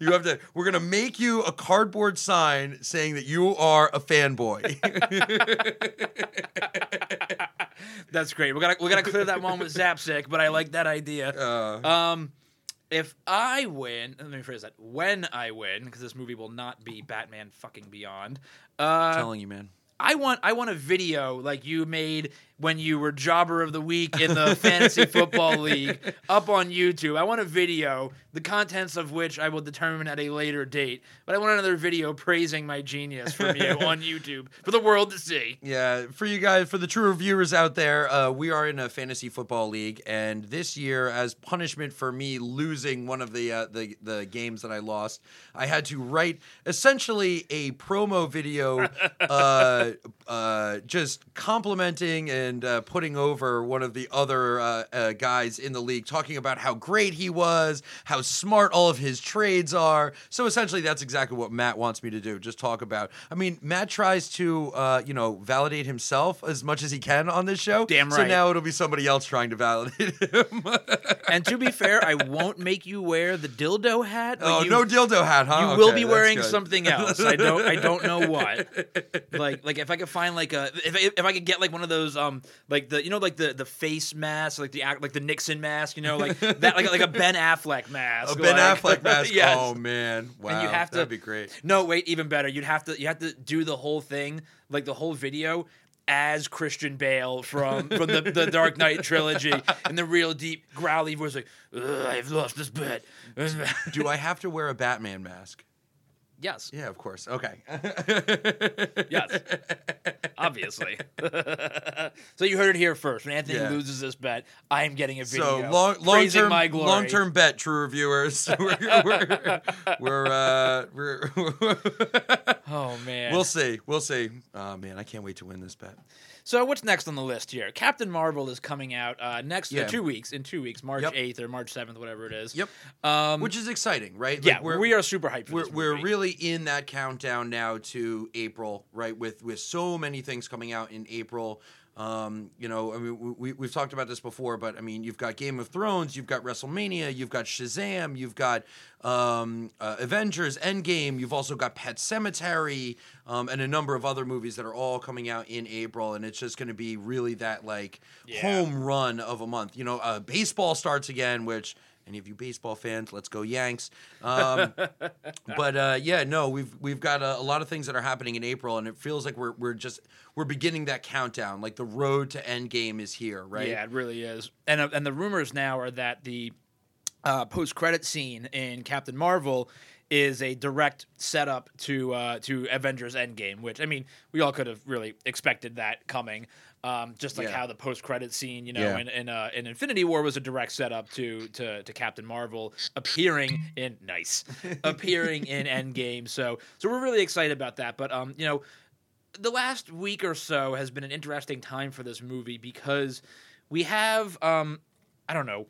you 0.00 0.12
have 0.12 0.24
to 0.24 0.38
we're 0.54 0.64
going 0.64 0.74
to 0.74 0.80
make 0.80 1.18
you 1.20 1.42
a 1.42 1.52
cardboard 1.52 2.18
sign 2.18 2.78
saying 2.82 3.14
that 3.14 3.26
you 3.26 3.54
are 3.56 3.90
a 3.94 4.00
fanboy. 4.00 4.76
That's 8.10 8.32
great. 8.34 8.54
We're 8.54 8.60
gonna 8.60 8.76
we're 8.80 8.90
gonna 8.90 9.02
clear 9.02 9.24
that 9.24 9.40
one 9.42 9.58
with 9.58 9.72
Zapsic, 9.72 10.28
but 10.28 10.40
I 10.40 10.48
like 10.48 10.72
that 10.72 10.86
idea. 10.86 11.30
Uh, 11.30 11.80
Um, 11.86 12.32
if 12.90 13.14
I 13.26 13.66
win, 13.66 14.16
let 14.18 14.30
me 14.30 14.42
phrase 14.42 14.62
that. 14.62 14.74
When 14.78 15.26
I 15.32 15.50
win, 15.50 15.84
because 15.84 16.00
this 16.00 16.14
movie 16.14 16.34
will 16.34 16.50
not 16.50 16.84
be 16.84 17.02
Batman 17.02 17.50
fucking 17.52 17.86
Beyond. 17.90 18.40
Uh, 18.78 19.14
telling 19.14 19.40
you, 19.40 19.46
man. 19.46 19.70
I 19.98 20.14
want 20.14 20.40
I 20.42 20.52
want 20.52 20.70
a 20.70 20.74
video 20.74 21.36
like 21.36 21.64
you 21.64 21.86
made 21.86 22.32
when 22.58 22.78
you 22.78 22.98
were 22.98 23.12
jobber 23.12 23.62
of 23.62 23.72
the 23.72 23.80
week 23.80 24.18
in 24.20 24.34
the 24.34 24.56
fantasy 24.60 25.04
football 25.04 25.58
league 25.58 26.14
up 26.28 26.48
on 26.48 26.70
YouTube. 26.70 27.18
I 27.18 27.22
want 27.24 27.40
a 27.40 27.44
video, 27.44 28.12
the 28.32 28.40
contents 28.40 28.96
of 28.96 29.12
which 29.12 29.38
I 29.38 29.50
will 29.50 29.60
determine 29.60 30.08
at 30.08 30.18
a 30.18 30.30
later 30.30 30.64
date. 30.64 31.02
But 31.26 31.34
I 31.34 31.38
want 31.38 31.52
another 31.52 31.76
video 31.76 32.14
praising 32.14 32.66
my 32.66 32.80
genius 32.80 33.34
from 33.34 33.56
you 33.56 33.66
on 33.80 34.00
YouTube 34.00 34.46
for 34.62 34.70
the 34.70 34.80
world 34.80 35.10
to 35.10 35.18
see. 35.18 35.58
Yeah, 35.62 36.06
for 36.12 36.24
you 36.24 36.38
guys, 36.38 36.68
for 36.68 36.78
the 36.78 36.86
true 36.86 37.12
viewers 37.14 37.52
out 37.52 37.74
there, 37.74 38.10
uh, 38.10 38.30
we 38.30 38.50
are 38.50 38.66
in 38.66 38.78
a 38.78 38.88
fantasy 38.88 39.28
football 39.28 39.68
league, 39.68 40.00
and 40.06 40.44
this 40.44 40.76
year, 40.76 41.08
as 41.08 41.34
punishment 41.34 41.92
for 41.92 42.10
me 42.10 42.38
losing 42.38 43.06
one 43.06 43.20
of 43.20 43.32
the 43.32 43.52
uh, 43.52 43.66
the 43.66 43.96
the 44.00 44.24
games 44.24 44.62
that 44.62 44.72
I 44.72 44.78
lost, 44.78 45.20
I 45.54 45.66
had 45.66 45.84
to 45.86 46.00
write 46.00 46.40
essentially 46.64 47.44
a 47.50 47.72
promo 47.72 48.30
video, 48.30 48.88
uh, 49.20 49.92
uh, 50.26 50.78
just 50.86 51.22
complimenting 51.34 52.30
and 52.30 52.45
uh, 52.64 52.80
putting 52.82 53.16
over 53.16 53.62
one 53.64 53.82
of 53.82 53.94
the 53.94 54.08
other 54.12 54.60
uh, 54.60 54.84
uh, 54.92 55.12
guys 55.12 55.58
in 55.58 55.72
the 55.72 55.80
league, 55.80 56.06
talking 56.06 56.36
about 56.36 56.58
how 56.58 56.74
great 56.74 57.14
he 57.14 57.30
was, 57.30 57.82
how 58.04 58.20
smart 58.22 58.72
all 58.72 58.88
of 58.90 58.98
his 58.98 59.20
trades 59.20 59.74
are. 59.74 60.12
So 60.30 60.46
essentially, 60.46 60.80
that's 60.80 61.02
exactly 61.02 61.36
what 61.36 61.52
Matt 61.52 61.78
wants 61.78 62.02
me 62.02 62.10
to 62.10 62.20
do. 62.20 62.38
Just 62.38 62.58
talk 62.58 62.82
about. 62.82 63.10
I 63.30 63.34
mean, 63.34 63.58
Matt 63.62 63.88
tries 63.88 64.28
to, 64.34 64.72
uh, 64.72 65.02
you 65.06 65.14
know, 65.14 65.36
validate 65.42 65.86
himself 65.86 66.42
as 66.44 66.62
much 66.64 66.82
as 66.82 66.90
he 66.90 66.98
can 66.98 67.28
on 67.28 67.46
this 67.46 67.60
show. 67.60 67.86
Damn 67.86 68.10
right. 68.10 68.16
So 68.16 68.26
now 68.26 68.50
it'll 68.50 68.62
be 68.62 68.70
somebody 68.70 69.06
else 69.06 69.24
trying 69.24 69.50
to 69.50 69.56
validate 69.56 70.14
him. 70.32 70.64
And 71.28 71.44
to 71.46 71.58
be 71.58 71.70
fair, 71.70 72.04
I 72.04 72.14
won't 72.14 72.58
make 72.58 72.86
you 72.86 73.02
wear 73.02 73.36
the 73.36 73.48
dildo 73.48 74.06
hat. 74.06 74.38
oh, 74.40 74.62
you- 74.62 74.70
no 74.70 74.84
dildo 74.84 75.24
hat, 75.24 75.46
huh? 75.46 75.72
You 75.72 75.78
will 75.78 75.92
be 75.92 76.04
wearing 76.04 76.36
good. 76.36 76.44
something 76.44 76.86
else. 76.88 77.20
I 77.20 77.36
don't. 77.36 77.62
I 77.66 77.76
don't 77.76 78.02
know 78.04 78.28
what. 78.28 78.68
Like, 79.32 79.64
like 79.64 79.78
if 79.78 79.90
I 79.90 79.96
could 79.96 80.08
find 80.08 80.34
like 80.34 80.52
a, 80.52 80.70
if, 80.84 80.96
if 81.18 81.24
I 81.24 81.32
could 81.32 81.44
get 81.44 81.60
like 81.60 81.72
one 81.72 81.82
of 81.82 81.88
those, 81.88 82.16
um, 82.16 82.35
Um, 82.36 82.42
like 82.68 82.88
the, 82.88 83.02
you 83.02 83.10
know, 83.10 83.18
like 83.18 83.36
the 83.36 83.52
the 83.52 83.64
face 83.64 84.14
mask, 84.14 84.58
like 84.58 84.72
the 84.72 84.82
act, 84.82 85.02
like 85.02 85.12
the 85.12 85.20
Nixon 85.20 85.60
mask, 85.60 85.96
you 85.96 86.02
know, 86.02 86.16
like 86.16 86.38
that, 86.40 86.62
like 86.76 86.90
like 86.90 87.00
a 87.00 87.06
Ben 87.08 87.34
Affleck 87.34 87.90
mask. 87.90 88.36
A 88.36 88.42
Ben 88.42 88.56
like- 88.56 88.78
Affleck 88.80 89.02
mask. 89.02 89.32
yes. 89.34 89.56
Oh 89.58 89.74
man, 89.74 90.30
wow, 90.40 90.50
and 90.50 90.62
you 90.62 90.68
have 90.68 90.90
to- 90.90 90.96
that'd 90.96 91.08
be 91.08 91.16
great. 91.18 91.50
No, 91.62 91.84
wait, 91.84 92.06
even 92.08 92.28
better. 92.28 92.48
You'd 92.48 92.64
have 92.64 92.84
to 92.84 93.00
you 93.00 93.06
have 93.08 93.18
to 93.20 93.32
do 93.32 93.64
the 93.64 93.76
whole 93.76 94.00
thing, 94.00 94.42
like 94.70 94.84
the 94.84 94.94
whole 94.94 95.14
video 95.14 95.66
as 96.08 96.46
Christian 96.46 96.96
Bale 96.96 97.42
from 97.42 97.88
from 97.88 98.06
the, 98.06 98.20
the 98.22 98.46
Dark 98.46 98.78
Knight 98.78 99.02
trilogy 99.02 99.52
and 99.84 99.98
the 99.98 100.04
real 100.04 100.34
deep 100.34 100.72
growly 100.72 101.16
voice 101.16 101.34
like, 101.34 101.48
"Ugh, 101.74 101.82
I've 102.06 102.30
lost 102.30 102.56
this 102.56 102.70
bet. 102.70 103.04
Do 103.92 104.06
I 104.06 104.14
have 104.16 104.38
to 104.40 104.50
wear 104.50 104.68
a 104.68 104.74
Batman 104.74 105.24
mask? 105.24 105.64
Yes. 106.40 106.70
Yeah, 106.72 106.88
of 106.88 106.98
course. 106.98 107.26
Okay. 107.28 107.54
Yes. 109.10 109.40
Obviously. 110.38 110.98
so 112.36 112.44
you 112.44 112.56
heard 112.56 112.70
it 112.74 112.78
here 112.78 112.94
first. 112.94 113.24
When 113.26 113.34
Anthony 113.34 113.58
Yeah. 113.58 113.70
loses 113.70 114.00
this 114.00 114.14
bet, 114.14 114.44
I 114.70 114.84
am 114.84 114.94
getting 114.94 115.20
a 115.20 115.24
video. 115.24 115.62
So 115.62 115.70
long, 115.70 115.96
long 116.00 116.28
term, 116.28 116.48
my 116.50 116.66
glory. 116.68 116.86
long 116.88 117.06
term 117.06 117.32
bet, 117.32 117.58
true 117.58 117.82
reviewers. 117.82 118.48
we're, 118.58 118.76
we're, 119.04 119.60
we're, 120.00 120.26
uh, 120.26 120.86
we're 120.94 121.30
Oh 122.68 122.96
man. 123.06 123.32
we'll 123.32 123.44
see, 123.44 123.80
we'll 123.86 124.00
see. 124.00 124.30
Oh 124.54 124.76
man, 124.76 124.98
I 124.98 125.02
can't 125.04 125.24
wait 125.24 125.36
to 125.36 125.44
win 125.46 125.60
this 125.60 125.74
bet. 125.74 125.94
So 126.46 126.64
what's 126.64 126.84
next 126.84 127.08
on 127.08 127.16
the 127.16 127.22
list 127.22 127.50
here? 127.50 127.72
Captain 127.72 128.08
Marvel 128.08 128.48
is 128.50 128.60
coming 128.60 128.94
out 128.94 129.20
uh, 129.20 129.42
next 129.42 129.72
Yeah. 129.72 129.86
two 129.88 130.02
weeks 130.02 130.30
in 130.32 130.44
two 130.44 130.62
weeks, 130.62 130.82
March 130.84 131.02
Yep. 131.02 131.12
eighth 131.16 131.40
or 131.40 131.48
March 131.48 131.72
seventh, 131.72 131.98
whatever 131.98 132.24
it 132.24 132.32
is. 132.32 132.54
Yep. 132.54 132.68
Um, 133.02 133.40
Which 133.40 133.56
is 133.56 133.66
exciting, 133.66 134.16
right? 134.16 134.38
yeah, 134.44 134.54
Like, 134.54 134.62
we're, 134.62 134.78
we 134.78 134.94
are 134.94 135.02
super 135.02 135.28
hyped. 135.28 135.48
For 135.48 135.54
we're, 135.54 135.64
this 135.64 135.72
we're 135.72 136.00
really 136.00 136.30
in 136.30 136.64
that 136.66 136.86
countdown 136.86 137.50
now 137.50 137.78
to 137.78 138.30
April, 138.34 138.86
right? 138.92 139.16
With 139.18 139.42
with 139.42 139.58
so 139.58 139.98
many 139.98 140.20
things 140.22 140.46
coming 140.46 140.72
out 140.72 140.92
in 140.92 141.04
April. 141.10 141.60
Um, 141.96 142.50
you 142.58 142.68
know, 142.68 142.92
I 142.92 142.98
mean, 142.98 143.36
we, 143.38 143.54
we've 143.54 143.72
talked 143.72 143.94
about 143.94 144.06
this 144.06 144.20
before, 144.20 144.58
but 144.58 144.76
I 144.76 144.82
mean, 144.82 145.02
you've 145.02 145.16
got 145.16 145.36
Game 145.36 145.58
of 145.58 145.68
Thrones, 145.68 146.14
you've 146.14 146.26
got 146.26 146.42
WrestleMania, 146.44 147.14
you've 147.16 147.30
got 147.30 147.46
Shazam, 147.46 148.18
you've 148.18 148.34
got 148.34 148.64
um, 149.02 149.70
uh, 149.80 149.96
Avengers, 149.98 150.58
Endgame, 150.58 151.18
you've 151.18 151.32
also 151.32 151.54
got 151.54 151.74
Pet 151.74 151.96
Sematary, 151.96 152.96
um, 153.26 153.48
and 153.48 153.62
a 153.62 153.66
number 153.68 153.94
of 153.94 154.04
other 154.04 154.26
movies 154.26 154.56
that 154.56 154.66
are 154.66 154.74
all 154.74 154.98
coming 154.98 155.30
out 155.30 155.48
in 155.48 155.66
April, 155.68 156.12
and 156.12 156.22
it's 156.24 156.38
just 156.38 156.58
going 156.58 156.68
to 156.68 156.74
be 156.74 156.98
really 156.98 157.32
that 157.34 157.64
like 157.64 158.00
Yeah. 158.26 158.42
home 158.42 158.82
run 158.84 159.18
of 159.18 159.40
a 159.40 159.46
month. 159.46 159.74
You 159.74 159.84
know, 159.84 159.98
uh, 159.98 160.20
baseball 160.20 160.74
starts 160.74 161.08
again, 161.08 161.46
which 161.46 161.76
Any 162.06 162.18
of 162.18 162.28
you 162.28 162.34
baseball 162.36 162.76
fans, 162.76 163.12
let's 163.12 163.28
go 163.28 163.42
Yanks. 163.42 163.90
Um, 164.22 164.72
but 165.56 165.76
uh, 165.76 165.98
yeah, 166.00 166.22
no, 166.22 166.48
we've 166.48 166.74
we've 166.80 167.00
got 167.00 167.22
a, 167.22 167.36
a 167.38 167.42
lot 167.42 167.62
of 167.62 167.68
things 167.68 167.86
that 167.86 167.96
are 167.96 168.02
happening 168.02 168.36
in 168.36 168.44
April, 168.44 168.78
and 168.78 168.86
it 168.86 168.96
feels 168.96 169.24
like 169.24 169.36
we're 169.36 169.52
we're 169.52 169.74
just 169.74 170.00
we're 170.36 170.44
beginning 170.44 170.84
that 170.84 171.02
countdown. 171.02 171.60
Like 171.60 171.74
the 171.74 171.84
road 171.84 172.30
to 172.30 172.42
Endgame 172.42 173.00
is 173.00 173.12
here, 173.12 173.44
right? 173.44 173.68
Yeah, 173.68 173.82
it 173.82 173.90
really 173.90 174.22
is. 174.22 174.52
And 174.68 174.80
uh, 174.80 174.88
and 174.92 175.04
the 175.04 175.12
rumors 175.12 175.52
now 175.52 175.80
are 175.80 175.90
that 175.90 176.22
the 176.22 176.52
uh, 177.24 177.44
post 177.44 177.74
credit 177.74 178.04
scene 178.04 178.48
in 178.52 178.82
Captain 178.82 179.16
Marvel 179.16 179.68
is 180.08 180.40
a 180.40 180.54
direct 180.54 181.06
setup 181.16 181.70
to 181.78 182.14
uh, 182.14 182.38
to 182.40 182.68
Avengers 182.70 183.16
Endgame, 183.16 183.60
which 183.60 183.80
I 183.80 183.86
mean 183.86 184.04
we 184.32 184.40
all 184.40 184.52
could 184.52 184.68
have 184.68 184.80
really 184.86 185.14
expected 185.24 185.76
that 185.76 186.06
coming. 186.06 186.46
Um, 186.86 187.14
just 187.18 187.36
like 187.36 187.48
Yeah. 187.48 187.56
how 187.56 187.66
the 187.66 187.74
post 187.74 188.02
credit 188.02 188.32
scene, 188.32 188.64
you 188.66 188.72
know, 188.72 188.80
Yeah. 188.80 188.98
in 188.98 189.08
in, 189.08 189.28
uh, 189.28 189.50
in 189.54 189.66
Infinity 189.66 190.04
War 190.04 190.22
was 190.22 190.36
a 190.36 190.40
direct 190.40 190.70
setup 190.72 191.10
to 191.10 191.48
to 191.48 191.82
to 191.82 191.92
Captain 191.92 192.24
Marvel 192.24 192.72
appearing 192.94 193.60
in 193.76 193.96
nice 194.00 194.44
appearing 194.84 195.46
in 195.46 195.66
Endgame. 195.66 196.28
So 196.28 196.58
so 196.78 196.88
we're 196.88 197.02
really 197.02 197.22
excited 197.22 197.52
about 197.52 197.76
that. 197.76 197.96
But 197.96 198.12
um, 198.12 198.34
you 198.38 198.46
know, 198.46 198.62
the 199.38 199.50
last 199.50 199.90
week 199.90 200.22
or 200.22 200.34
so 200.34 200.74
has 200.74 200.90
been 200.90 201.02
an 201.04 201.10
interesting 201.10 201.60
time 201.60 201.90
for 201.90 202.02
this 202.04 202.22
movie 202.22 202.58
because 202.58 203.20
we 203.68 203.82
have 203.82 204.40
um 204.42 204.80
I 205.28 205.34
don't 205.34 205.46
know 205.46 205.66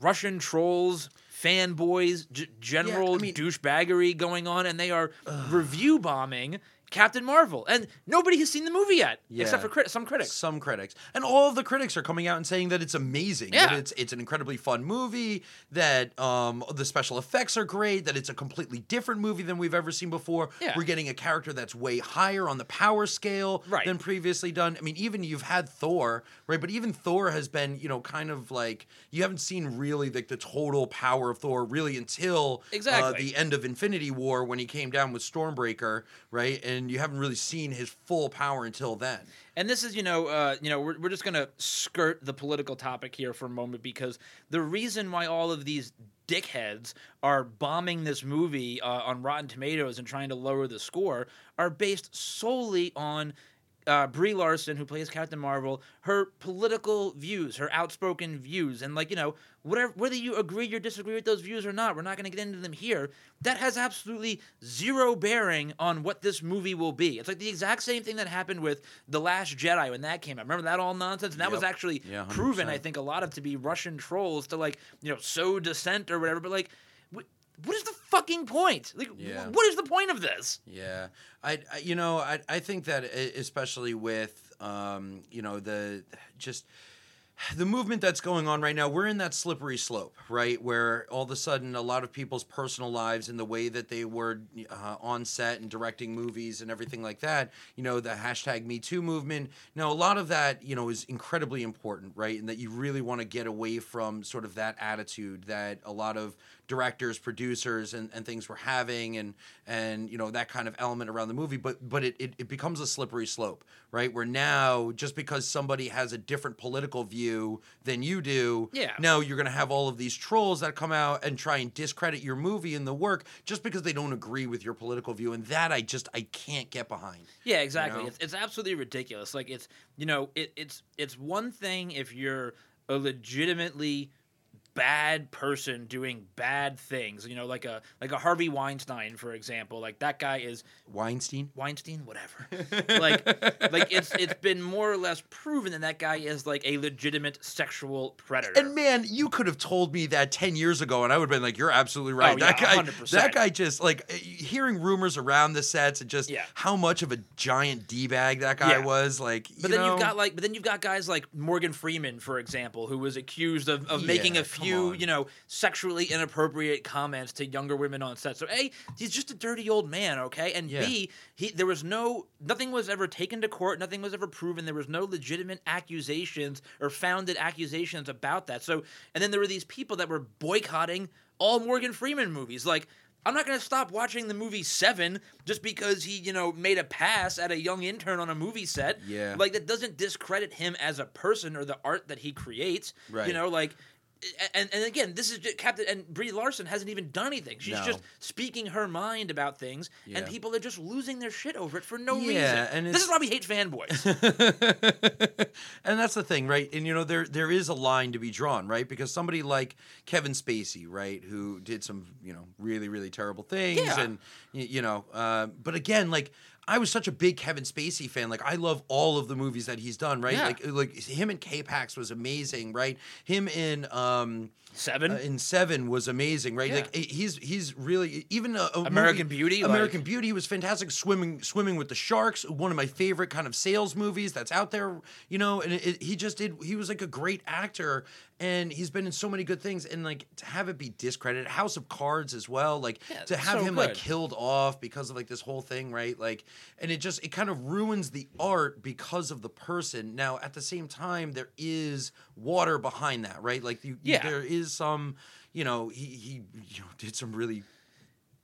Russian 0.00 0.38
trolls, 0.38 1.08
fanboys, 1.32 2.30
g- 2.32 2.48
general 2.60 3.14
I 3.14 3.18
mean- 3.18 3.34
douchebaggery 3.34 4.16
going 4.16 4.46
on, 4.46 4.66
and 4.66 4.78
they 4.80 4.90
are 4.90 5.12
review 5.48 5.98
bombing 5.98 6.58
Captain 6.90 7.24
Marvel, 7.24 7.66
and 7.66 7.86
nobody 8.06 8.38
has 8.38 8.50
seen 8.50 8.64
the 8.64 8.70
movie 8.70 8.96
yet 8.96 9.20
except 9.36 9.60
for 9.62 9.68
crit- 9.68 9.90
some 9.90 10.06
critics. 10.06 10.32
Some 10.32 10.60
critics, 10.60 10.94
and 11.14 11.24
all 11.24 11.48
of 11.48 11.54
the 11.56 11.64
critics 11.64 11.96
are 11.96 12.02
coming 12.02 12.26
out 12.28 12.36
and 12.36 12.46
saying 12.46 12.68
that 12.68 12.80
it's 12.82 12.94
amazing. 12.94 13.52
Yeah. 13.52 13.66
that 13.66 13.78
it's 13.78 13.92
it's 13.96 14.12
an 14.12 14.20
incredibly 14.20 14.56
fun 14.56 14.84
movie. 14.84 15.42
That 15.72 16.18
um, 16.18 16.62
the 16.74 16.84
special 16.84 17.18
effects 17.18 17.56
are 17.56 17.64
great. 17.64 18.04
That 18.04 18.16
it's 18.16 18.28
a 18.28 18.34
completely 18.34 18.78
different 18.80 19.20
movie 19.20 19.42
than 19.42 19.58
we've 19.58 19.74
ever 19.74 19.90
seen 19.90 20.10
before. 20.10 20.50
Yeah. 20.60 20.74
We're 20.76 20.84
getting 20.84 21.08
a 21.08 21.14
character 21.14 21.52
that's 21.52 21.74
way 21.74 21.98
higher 21.98 22.48
on 22.48 22.58
the 22.58 22.64
power 22.66 23.06
scale 23.06 23.64
Right. 23.68 23.84
than 23.84 23.98
previously 23.98 24.52
done. 24.52 24.76
I 24.78 24.82
mean, 24.82 24.96
even 24.96 25.24
you've 25.24 25.42
had 25.42 25.68
Thor, 25.68 26.22
right? 26.46 26.60
But 26.60 26.70
even 26.70 26.92
Thor 26.92 27.30
has 27.32 27.48
been, 27.48 27.78
you 27.80 27.88
know, 27.88 28.00
kind 28.00 28.30
of 28.30 28.50
like 28.50 28.86
you 29.10 29.22
haven't 29.22 29.38
seen 29.38 29.76
really 29.76 30.08
like 30.10 30.28
the 30.28 30.36
total 30.36 30.86
power 30.86 31.30
of 31.30 31.38
Thor 31.38 31.64
really 31.64 31.96
until 31.96 32.62
uh, 32.72 32.76
Exactly. 32.76 33.24
the 33.24 33.36
end 33.36 33.52
of 33.52 33.64
Infinity 33.64 34.10
War 34.12 34.44
when 34.44 34.58
he 34.58 34.66
came 34.66 34.90
down 34.90 35.12
with 35.12 35.22
Stormbreaker, 35.22 36.02
right? 36.30 36.62
And 36.64 36.75
you 36.88 36.98
haven't 36.98 37.18
really 37.18 37.34
seen 37.34 37.72
his 37.72 37.90
full 38.04 38.28
power 38.28 38.64
until 38.64 38.96
then. 38.96 39.20
And 39.56 39.68
this 39.68 39.82
is, 39.82 39.96
you 39.96 40.02
know, 40.02 40.26
uh, 40.26 40.56
you 40.60 40.70
know, 40.70 40.80
we're, 40.80 40.98
we're 40.98 41.08
just 41.08 41.24
gonna 41.24 41.48
skirt 41.58 42.24
the 42.24 42.34
political 42.34 42.76
topic 42.76 43.14
here 43.14 43.32
for 43.32 43.46
a 43.46 43.50
moment 43.50 43.82
because 43.82 44.18
the 44.50 44.60
reason 44.60 45.10
why 45.10 45.26
all 45.26 45.50
of 45.50 45.64
these 45.64 45.92
dickheads 46.28 46.92
are 47.22 47.44
bombing 47.44 48.04
this 48.04 48.24
movie 48.24 48.80
uh, 48.80 48.88
on 48.88 49.22
Rotten 49.22 49.48
Tomatoes 49.48 49.98
and 49.98 50.06
trying 50.06 50.28
to 50.28 50.34
lower 50.34 50.66
the 50.66 50.78
score 50.78 51.28
are 51.58 51.70
based 51.70 52.14
solely 52.14 52.92
on 52.96 53.32
uh, 53.86 54.06
Brie 54.06 54.34
Larson, 54.34 54.76
who 54.76 54.84
plays 54.84 55.08
Captain 55.08 55.38
Marvel, 55.38 55.82
her 56.00 56.26
political 56.40 57.12
views, 57.12 57.56
her 57.56 57.72
outspoken 57.72 58.38
views, 58.38 58.82
and 58.82 58.94
like 58.94 59.10
you 59.10 59.16
know, 59.16 59.34
whatever 59.62 59.92
whether 59.96 60.14
you 60.14 60.36
agree 60.36 60.72
or 60.74 60.78
disagree 60.78 61.14
with 61.14 61.24
those 61.24 61.40
views 61.40 61.64
or 61.64 61.72
not, 61.72 61.94
we're 61.96 62.02
not 62.02 62.16
going 62.16 62.30
to 62.30 62.36
get 62.36 62.46
into 62.46 62.58
them 62.58 62.72
here. 62.72 63.10
That 63.42 63.58
has 63.58 63.76
absolutely 63.76 64.40
zero 64.64 65.14
bearing 65.14 65.72
on 65.78 66.02
what 66.02 66.22
this 66.22 66.42
movie 66.42 66.74
will 66.74 66.92
be. 66.92 67.18
It's 67.18 67.28
like 67.28 67.38
the 67.38 67.48
exact 67.48 67.82
same 67.82 68.02
thing 68.02 68.16
that 68.16 68.28
happened 68.28 68.60
with 68.60 68.82
The 69.08 69.20
Last 69.20 69.56
Jedi 69.56 69.90
when 69.90 70.00
that 70.02 70.22
came 70.22 70.38
out. 70.38 70.46
Remember 70.46 70.62
that 70.64 70.80
all 70.80 70.94
nonsense? 70.94 71.34
And 71.34 71.40
that 71.40 71.50
was 71.52 71.62
actually 71.62 72.02
Yeah, 72.10 72.24
proven, 72.28 72.68
I 72.68 72.78
think, 72.78 72.96
a 72.96 73.00
lot 73.02 73.22
of 73.22 73.30
to 73.34 73.40
be 73.40 73.56
Russian 73.56 73.98
trolls 73.98 74.46
to 74.48 74.56
like 74.56 74.78
you 75.02 75.12
know 75.12 75.18
sow 75.18 75.60
dissent 75.60 76.10
or 76.10 76.18
whatever. 76.18 76.40
But 76.40 76.50
like, 76.50 76.70
what 77.64 77.76
is 77.76 77.82
the 77.84 77.94
fucking 78.10 78.46
point? 78.46 78.92
Like, 78.96 79.08
Yeah. 79.16 79.48
what 79.48 79.66
is 79.66 79.76
the 79.76 79.82
point 79.84 80.10
of 80.10 80.20
this? 80.20 80.60
Yeah, 80.66 81.08
I, 81.42 81.58
I 81.72 81.78
you 81.78 81.94
know 81.94 82.18
I 82.18 82.40
I 82.48 82.58
think 82.60 82.84
that 82.84 83.04
especially 83.04 83.94
with 83.94 84.52
um 84.60 85.22
you 85.30 85.42
know 85.42 85.60
the 85.60 86.04
just 86.38 86.66
the 87.54 87.66
movement 87.66 88.00
that's 88.00 88.22
going 88.22 88.48
on 88.48 88.62
right 88.62 88.74
now, 88.74 88.88
we're 88.88 89.06
in 89.06 89.18
that 89.18 89.34
slippery 89.34 89.76
slope, 89.76 90.14
right? 90.30 90.60
Where 90.62 91.06
all 91.10 91.22
of 91.22 91.30
a 91.30 91.36
sudden, 91.36 91.76
a 91.76 91.82
lot 91.82 92.02
of 92.02 92.10
people's 92.10 92.44
personal 92.44 92.90
lives 92.90 93.28
and 93.28 93.38
the 93.38 93.44
way 93.44 93.68
that 93.68 93.88
they 93.88 94.06
were 94.06 94.40
uh, 94.70 94.96
on 95.02 95.26
set 95.26 95.60
and 95.60 95.68
directing 95.70 96.14
movies 96.14 96.62
and 96.62 96.70
everything 96.70 97.02
like 97.02 97.20
that, 97.20 97.52
you 97.74 97.82
know, 97.82 98.00
the 98.00 98.08
hashtag 98.10 98.64
Me 98.64 98.78
Too 98.78 99.02
movement. 99.02 99.50
Now, 99.74 99.92
a 99.92 99.92
lot 99.92 100.16
of 100.16 100.28
that, 100.28 100.62
you 100.62 100.74
know, 100.74 100.88
is 100.88 101.04
incredibly 101.04 101.62
important, 101.62 102.12
right? 102.14 102.40
And 102.40 102.48
that 102.48 102.56
you 102.56 102.70
really 102.70 103.02
want 103.02 103.20
to 103.20 103.26
get 103.26 103.46
away 103.46 103.80
from 103.80 104.24
sort 104.24 104.46
of 104.46 104.54
that 104.54 104.76
attitude 104.80 105.44
that 105.44 105.80
a 105.84 105.92
lot 105.92 106.16
of 106.16 106.36
directors, 106.68 107.18
producers, 107.18 107.94
and, 107.94 108.10
and 108.12 108.26
things 108.26 108.48
we're 108.48 108.56
having, 108.56 109.16
and 109.16 109.34
and 109.66 110.10
you 110.10 110.18
know 110.18 110.30
that 110.30 110.48
kind 110.48 110.68
of 110.68 110.74
element 110.78 111.10
around 111.10 111.28
the 111.28 111.34
movie. 111.34 111.56
But 111.56 111.88
but 111.88 112.04
it, 112.04 112.16
it, 112.18 112.34
it 112.38 112.48
becomes 112.48 112.80
a 112.80 112.86
slippery 112.86 113.26
slope, 113.26 113.64
right? 113.90 114.12
Where 114.12 114.24
now 114.24 114.92
just 114.92 115.14
because 115.14 115.48
somebody 115.48 115.88
has 115.88 116.12
a 116.12 116.18
different 116.18 116.58
political 116.58 117.04
view 117.04 117.60
than 117.84 118.02
you 118.02 118.20
do, 118.20 118.70
Yeah. 118.72 118.92
now 118.98 119.20
you're 119.20 119.36
gonna 119.36 119.50
have 119.50 119.70
all 119.70 119.88
of 119.88 119.96
these 119.96 120.14
trolls 120.16 120.60
that 120.60 120.74
come 120.74 120.92
out 120.92 121.24
and 121.24 121.38
try 121.38 121.58
and 121.58 121.72
discredit 121.72 122.22
your 122.22 122.36
movie 122.36 122.74
and 122.74 122.86
the 122.86 122.94
work 122.94 123.24
just 123.44 123.62
because 123.62 123.82
they 123.82 123.92
don't 123.92 124.12
agree 124.12 124.46
with 124.46 124.64
your 124.64 124.74
political 124.74 125.14
view, 125.14 125.32
and 125.32 125.44
that 125.46 125.72
I 125.72 125.80
just 125.82 126.08
I 126.14 126.22
can't 126.32 126.70
get 126.70 126.88
behind. 126.88 127.22
Yeah, 127.44 127.60
exactly. 127.60 128.02
know? 128.02 128.08
It's, 128.08 128.18
it's 128.18 128.34
absolutely 128.34 128.74
ridiculous. 128.74 129.34
Like 129.34 129.50
it's 129.50 129.68
you 129.96 130.06
know 130.06 130.30
it, 130.34 130.52
it's 130.56 130.82
it's 130.98 131.18
one 131.18 131.50
thing 131.52 131.92
if 131.92 132.14
you're 132.14 132.54
a 132.88 132.96
legitimately 132.96 134.10
bad 134.76 135.30
person 135.32 135.86
doing 135.86 136.26
bad 136.36 136.78
things. 136.78 137.26
You 137.26 137.34
know, 137.34 137.46
like 137.46 137.64
a 137.64 137.82
like 138.00 138.12
a 138.12 138.18
Harvey 138.18 138.48
Weinstein, 138.48 139.16
for 139.16 139.32
example. 139.32 139.80
Like 139.80 139.98
that 139.98 140.20
guy 140.20 140.38
is 140.38 140.62
Weinstein. 140.92 141.50
Weinstein, 141.56 142.04
whatever. 142.04 142.46
like 143.00 143.26
like 143.72 143.90
it's 143.90 144.12
it's 144.14 144.34
been 144.34 144.62
more 144.62 144.92
or 144.92 144.96
less 144.96 145.22
proven 145.30 145.72
that 145.72 145.80
that 145.80 145.98
guy 145.98 146.16
is 146.16 146.46
like 146.46 146.62
a 146.64 146.78
legitimate 146.78 147.44
sexual 147.44 148.10
predator. 148.18 148.60
And 148.60 148.74
man, 148.74 149.04
you 149.08 149.28
could 149.28 149.46
have 149.46 149.58
told 149.58 149.92
me 149.92 150.06
that 150.06 150.30
ten 150.30 150.54
years 150.54 150.80
ago, 150.80 151.02
and 151.04 151.12
I 151.12 151.18
would 151.18 151.30
have 151.30 151.34
been 151.36 151.42
like, 151.42 151.58
"You're 151.58 151.70
absolutely 151.72 152.12
right." 152.12 152.34
Oh, 152.34 152.38
yeah, 152.38 152.52
that 152.52 152.60
guy, 152.60 152.76
100%. 152.76 153.10
that 153.10 153.34
guy, 153.34 153.48
just 153.48 153.82
like 153.82 154.02
uh, 154.10 154.14
hearing 154.14 154.80
rumors 154.80 155.16
around 155.16 155.54
the 155.54 155.62
sets 155.62 156.00
and 156.00 156.10
just 156.10 156.30
Yeah. 156.30 156.44
how 156.54 156.76
much 156.76 157.02
of 157.02 157.12
a 157.12 157.18
giant 157.36 157.88
d 157.88 158.06
bag 158.06 158.40
that 158.40 158.58
guy 158.58 158.72
Yeah. 158.78 158.84
was. 158.84 159.18
Like, 159.20 159.48
But 159.60 159.70
then 159.70 159.80
know, 159.80 159.92
you've 159.92 160.00
got 160.00 160.16
like, 160.16 160.34
but 160.34 160.42
then 160.42 160.52
you've 160.54 160.62
got 160.62 160.80
guys 160.80 161.08
like 161.08 161.26
Morgan 161.34 161.72
Freeman, 161.72 162.20
for 162.20 162.38
example, 162.38 162.86
who 162.86 162.98
was 162.98 163.16
accused 163.16 163.68
of, 163.68 163.88
of 163.88 164.04
making 164.04 164.36
a 164.36 164.40
come 164.42 164.44
few, 164.66 164.88
on. 164.90 165.00
you 165.00 165.06
know, 165.06 165.26
sexually 165.46 166.04
inappropriate 166.04 166.84
comments 166.84 167.32
to 167.34 167.46
younger 167.46 167.76
women 167.76 168.02
on 168.02 168.16
set. 168.16 168.36
So 168.36 168.46
a, 168.50 168.70
he's 168.98 169.10
just 169.10 169.30
a 169.30 169.34
dirty 169.34 169.68
old 169.70 169.90
man, 169.90 170.18
okay, 170.18 170.52
and 170.52 170.70
Yeah. 170.70 170.84
b, 170.84 171.10
he 171.34 171.50
there 171.50 171.66
was 171.66 171.84
no, 171.84 172.26
nothing 172.40 172.70
was 172.72 172.88
ever 172.88 173.06
taken 173.06 173.40
to 173.42 173.48
court, 173.48 173.78
nothing 173.78 174.02
was 174.02 174.14
ever 174.14 174.26
proven. 174.26 174.64
There 174.64 174.74
was 174.74 174.88
no 174.88 175.04
legitimate 175.04 175.60
accusations 175.66 176.62
or 176.80 176.90
founded 176.90 177.36
accusations 177.38 178.08
about 178.08 178.46
that. 178.48 178.62
So, 178.62 178.82
and 179.14 179.22
then 179.22 179.30
there 179.30 179.40
were 179.40 179.46
these 179.46 179.64
people 179.64 179.96
that 179.98 180.08
were 180.08 180.20
boycotting 180.20 181.08
all 181.38 181.60
Morgan 181.60 181.92
Freeman 181.92 182.32
movies, 182.32 182.66
like. 182.66 182.86
I'm 183.24 183.34
not 183.34 183.44
going 183.44 183.58
to 183.58 183.64
stop 183.64 183.90
watching 183.90 184.28
the 184.28 184.34
movie 184.34 184.62
Seven 184.62 185.18
just 185.44 185.60
because 185.60 186.04
he, 186.04 186.16
you 186.18 186.32
know, 186.32 186.52
made 186.52 186.78
a 186.78 186.84
pass 186.84 187.40
at 187.40 187.50
a 187.50 187.60
young 187.60 187.82
intern 187.82 188.20
on 188.20 188.30
a 188.30 188.36
movie 188.36 188.66
set. 188.66 189.00
Yeah. 189.04 189.34
Like 189.36 189.52
that 189.54 189.66
doesn't 189.66 189.96
discredit 189.96 190.52
him 190.52 190.76
as 190.78 191.00
a 191.00 191.06
person 191.06 191.56
or 191.56 191.64
the 191.64 191.76
art 191.84 192.06
that 192.06 192.20
he 192.20 192.30
creates. 192.30 192.94
Right. 193.10 193.26
You 193.26 193.34
know, 193.34 193.48
like 193.48 193.74
and 194.54 194.68
and 194.72 194.84
again, 194.84 195.12
this 195.14 195.30
is 195.30 195.38
just 195.38 195.58
Captain 195.58 195.84
and 195.88 196.06
Brie 196.08 196.32
Larson 196.32 196.66
hasn't 196.66 196.90
even 196.90 197.10
done 197.10 197.26
anything. 197.28 197.58
She's 197.58 197.74
No. 197.74 197.84
just 197.84 198.00
speaking 198.18 198.66
her 198.66 198.88
mind 198.88 199.30
about 199.30 199.58
things, 199.58 199.90
and 200.12 200.26
people 200.26 200.54
are 200.54 200.58
just 200.58 200.78
losing 200.78 201.18
their 201.18 201.30
shit 201.30 201.56
over 201.56 201.78
it 201.78 201.84
for 201.84 201.98
no 201.98 202.16
Yeah, 202.16 202.28
reason. 202.28 202.68
and 202.72 202.86
this 202.94 203.02
is 203.02 203.08
why 203.08 203.18
we 203.20 203.28
hate 203.28 203.42
fanboys. 203.46 204.04
and 205.84 205.98
that's 205.98 206.14
the 206.14 206.22
thing, 206.24 206.46
right? 206.46 206.68
And 206.72 206.86
you 206.86 206.94
know, 206.94 207.04
there 207.04 207.26
there 207.26 207.50
is 207.50 207.68
a 207.68 207.74
line 207.74 208.12
to 208.12 208.18
be 208.18 208.30
drawn, 208.30 208.66
right? 208.68 208.88
Because 208.88 209.12
somebody 209.12 209.42
like 209.42 209.76
Kevin 210.06 210.32
Spacey, 210.32 210.86
right, 210.88 211.22
who 211.22 211.60
did 211.60 211.84
some, 211.84 212.06
you 212.22 212.32
know, 212.32 212.46
really 212.58 212.88
really 212.88 213.10
terrible 213.10 213.44
things, 213.44 213.80
Yeah. 213.80 214.00
and 214.00 214.18
you 214.52 214.82
know, 214.82 215.04
uh, 215.12 215.46
but 215.46 215.74
again, 215.74 216.10
like. 216.10 216.32
I 216.68 216.78
was 216.78 216.90
such 216.90 217.06
a 217.06 217.12
big 217.12 217.36
Kevin 217.36 217.64
Spacey 217.64 218.10
fan. 218.10 218.28
Like 218.28 218.42
I 218.44 218.56
love 218.56 218.82
all 218.88 219.18
of 219.18 219.28
the 219.28 219.36
movies 219.36 219.66
that 219.66 219.78
he's 219.78 219.96
done, 219.96 220.20
right? 220.20 220.34
Yeah. 220.34 220.46
Like 220.46 220.66
like 220.66 220.96
him 220.96 221.30
in 221.30 221.38
K-Pax 221.38 221.96
was 221.96 222.10
amazing, 222.10 222.72
right? 222.72 222.98
Him 223.24 223.48
in 223.48 223.86
um 223.92 224.50
Seven. 224.76 225.12
uh, 225.12 225.16
in 225.16 225.38
Seven 225.38 225.88
was 225.88 226.08
amazing, 226.08 226.56
right? 226.56 226.70
Yeah. 226.70 226.76
Like 226.76 226.94
he's 226.94 227.36
he's 227.38 227.76
really 227.76 228.26
even 228.30 228.56
a, 228.56 228.68
a 228.74 228.82
American 228.82 229.26
movie- 229.26 229.36
Beauty, 229.36 229.62
American 229.62 230.00
like- 230.00 230.04
Beauty 230.04 230.32
was 230.32 230.46
fantastic. 230.46 230.90
Swimming 230.90 231.42
swimming 231.42 231.76
with 231.76 231.88
the 231.88 231.94
sharks, 231.94 232.48
one 232.48 232.70
of 232.70 232.76
my 232.76 232.86
favorite 232.86 233.30
kind 233.30 233.46
of 233.46 233.54
sales 233.54 233.94
movies 233.96 234.32
that's 234.32 234.52
out 234.52 234.70
there. 234.70 235.00
You 235.28 235.38
know, 235.38 235.60
and 235.60 235.72
it, 235.72 235.86
it- 235.86 236.02
he 236.02 236.16
just 236.16 236.38
did. 236.38 236.56
He 236.62 236.76
was 236.76 236.88
like 236.88 237.02
a 237.02 237.06
great 237.06 237.42
actor, 237.46 238.04
and 238.38 238.72
he's 238.72 238.90
been 238.90 239.06
in 239.06 239.12
so 239.12 239.28
many 239.28 239.44
good 239.44 239.60
things. 239.60 239.84
And 239.86 240.04
like 240.04 240.26
to 240.36 240.44
have 240.46 240.68
it 240.68 240.78
be 240.78 240.92
discredited, 240.96 241.48
House 241.48 241.76
of 241.76 241.88
Cards 241.88 242.34
as 242.34 242.48
well. 242.48 242.80
Like 242.80 243.00
Yeah, 243.10 243.22
to 243.24 243.36
have 243.36 243.60
so 243.60 243.64
him 243.64 243.76
like 243.76 243.94
killed 243.94 244.34
off 244.36 244.80
because 244.80 245.10
of 245.10 245.16
like 245.16 245.26
this 245.26 245.40
whole 245.40 245.62
thing, 245.62 245.90
right? 245.90 246.18
Like, 246.18 246.44
and 246.78 246.90
it 246.90 246.98
just 247.00 247.24
it 247.24 247.28
kind 247.32 247.50
of 247.50 247.64
ruins 247.66 248.10
the 248.10 248.28
art 248.38 248.82
because 248.82 249.30
of 249.30 249.42
the 249.42 249.48
person. 249.48 250.14
Now 250.14 250.38
at 250.42 250.52
the 250.54 250.60
same 250.62 250.88
time, 250.88 251.32
there 251.32 251.48
is 251.56 252.12
water 252.36 252.78
behind 252.78 253.24
that, 253.24 253.42
right? 253.42 253.62
Like 253.62 253.84
you, 253.84 253.96
Yeah. 254.02 254.22
there 254.22 254.42
is 254.42 254.72
some 254.72 255.16
you 255.52 255.64
know, 255.64 255.88
he 255.88 256.04
he 256.04 256.32
you 256.68 256.80
know 256.80 256.86
did 256.98 257.16
some 257.16 257.34
really 257.34 257.62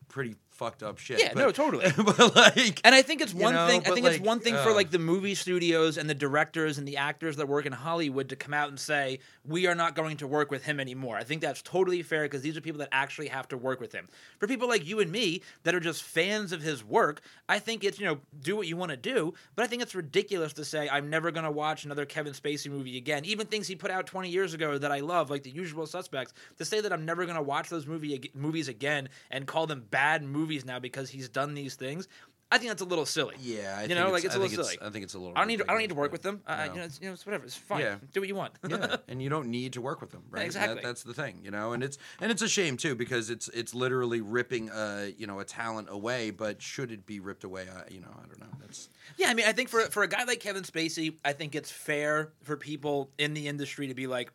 pretty 0.09 0.35
fucked 0.62 0.83
up 0.83 0.98
shit. 0.98 1.20
Yeah, 1.20 1.33
but, 1.35 1.40
no, 1.40 1.51
totally. 1.51 1.90
but 1.96 2.37
like, 2.37 2.81
And 2.85 2.94
I 2.94 3.03
think 3.03 3.20
it's 3.20 3.35
You 3.35 3.40
one 3.40 3.55
know, 3.55 3.66
thing. 3.66 3.81
I 3.87 3.90
think 3.90 4.07
it's 4.07 4.20
one 4.20 4.40
thing 4.40 4.55
for 4.55 4.70
uh, 4.70 4.75
like 4.75 4.90
the 4.90 4.98
movie 4.98 5.35
studios 5.35 5.98
and 5.98 6.09
the 6.09 6.14
directors 6.14 6.79
and 6.79 6.87
the 6.87 6.98
actors 6.98 7.37
that 7.37 7.48
work 7.48 7.66
in 7.66 7.72
Hollywood 7.72 8.29
to 8.29 8.37
come 8.37 8.55
out 8.55 8.68
and 8.68 8.79
say 8.79 9.18
we 9.44 9.66
are 9.66 9.75
not 9.75 9.94
going 9.94 10.18
to 10.18 10.27
work 10.27 10.51
with 10.51 10.64
him 10.64 10.79
anymore. 10.79 11.16
I 11.16 11.25
think 11.25 11.42
that's 11.42 11.62
totally 11.62 12.03
fair 12.03 12.22
because 12.25 12.42
these 12.42 12.57
are 12.57 12.61
people 12.61 12.79
that 12.79 12.90
actually 12.92 13.29
have 13.29 13.48
to 13.48 13.57
work 13.57 13.81
with 13.81 13.92
him. 13.92 14.09
For 14.38 14.46
people 14.46 14.68
like 14.68 14.87
you 14.87 15.01
and 15.01 15.11
me 15.11 15.42
that 15.64 15.75
are 15.75 15.81
just 15.81 16.03
fans 16.03 16.53
of 16.53 16.62
his 16.62 16.85
work, 16.85 17.20
I 17.48 17.59
think 17.59 17.83
it's 17.83 17.98
you 17.98 18.07
know 18.07 18.18
do 18.40 18.57
what 18.57 18.68
you 18.68 18.77
want 18.77 18.90
to 18.90 18.96
do. 18.96 19.35
But 19.57 19.64
I 19.64 19.66
think 19.66 19.83
it's 19.83 19.94
ridiculous 19.94 20.53
to 20.55 20.64
say 20.64 20.88
I'm 20.88 21.11
never 21.11 21.31
going 21.31 21.44
to 21.44 21.51
watch 21.51 21.85
another 21.85 22.05
Kevin 22.05 22.33
Spacey 22.33 22.70
movie 22.70 22.96
again. 22.96 23.25
Even 23.25 23.46
things 23.46 23.66
he 23.66 23.75
put 23.75 23.90
out 23.90 24.07
20 24.07 24.29
years 24.29 24.55
ago 24.55 24.79
that 24.79 24.92
I 24.92 25.01
love, 25.01 25.31
like 25.31 25.42
The 25.42 25.51
Usual 25.51 25.87
Suspects. 25.87 26.33
To 26.59 26.64
say 26.64 26.81
that 26.81 26.92
I'm 26.92 27.05
never 27.05 27.25
going 27.25 27.37
to 27.37 27.42
watch 27.42 27.68
those 27.68 27.87
movie 27.87 28.31
movies 28.35 28.68
again 28.68 29.09
and 29.31 29.46
call 29.46 29.66
them 29.66 29.85
bad 29.90 30.22
movies 30.22 30.52
now 30.65 30.79
because 30.79 31.11
he's 31.11 31.29
done 31.29 31.55
these 31.55 31.75
things. 31.75 32.09
I 32.53 32.59
think 32.59 32.69
that's 32.69 32.83
a 32.83 32.85
little 32.85 33.07
silly. 33.07 33.35
yeah, 33.41 33.77
I 33.79 33.83
you 33.83 33.88
think 33.88 33.99
know, 33.99 34.11
like 34.11 34.25
it's 34.25 34.35
I 34.35 34.38
a 34.38 34.43
little 34.43 34.62
silly. 34.62 34.77
I 34.83 34.91
think 34.91 35.05
it's 35.05 35.15
a 35.15 35.19
little. 35.19 35.33
I 35.35 35.41
don't 35.41 35.49
need. 35.49 35.62
I 35.62 35.73
don't 35.73 35.79
need 35.79 35.88
to 35.88 35.95
work 35.95 36.12
with 36.12 36.21
them. 36.21 36.43
Uh, 36.47 36.57
no. 36.57 36.65
you 36.65 36.79
know, 36.81 36.85
it's, 36.85 37.01
you 37.01 37.07
know, 37.07 37.15
it's 37.15 37.25
whatever. 37.25 37.45
It's 37.45 37.57
fine. 37.57 37.81
Yeah. 37.81 37.97
Do 38.12 38.21
what 38.21 38.29
you 38.29 38.35
want. 38.35 38.53
yeah, 38.69 38.97
and 39.09 39.23
you 39.23 39.31
don't 39.31 39.49
need 39.49 39.73
to 39.73 39.81
work 39.81 40.03
with 40.03 40.11
them, 40.11 40.25
right? 40.31 40.45
exactly. 40.45 40.75
That, 40.75 40.85
that's 40.85 41.03
the 41.03 41.15
thing, 41.15 41.41
you 41.43 41.51
know, 41.51 41.73
and 41.73 41.83
it's 41.83 41.97
and 42.21 42.31
it's 42.31 42.43
a 42.43 42.49
shame 42.49 42.77
too 42.77 42.95
because 42.95 43.31
it's 43.31 43.49
it's 43.49 43.75
literally 43.75 44.21
ripping 44.21 44.69
a 44.69 45.15
you 45.17 45.27
know 45.27 45.41
a 45.41 45.47
talent 45.47 45.88
away, 45.91 46.31
but 46.31 46.61
should 46.61 46.93
it 46.93 47.07
be 47.07 47.21
ripped 47.21 47.45
away? 47.45 47.69
I, 47.75 47.91
you 47.91 48.03
know, 48.03 48.11
I 48.15 48.27
don't 48.27 48.41
know. 48.41 48.59
That's 48.61 48.91
Yeah, 49.17 49.31
I 49.31 49.35
mean, 49.35 49.47
I 49.47 49.53
think 49.53 49.71
for 49.71 49.81
for 49.87 50.03
a 50.03 50.09
guy 50.09 50.25
like 50.25 50.41
Kevin 50.41 50.65
Spacey, 50.65 51.15
I 51.25 51.33
think 51.33 51.55
it's 51.55 51.71
fair 51.71 52.33
for 52.43 52.59
people 52.59 53.11
in 53.17 53.33
the 53.33 53.49
industry 53.49 53.87
to 53.87 53.95
be 53.95 54.07
like, 54.07 54.31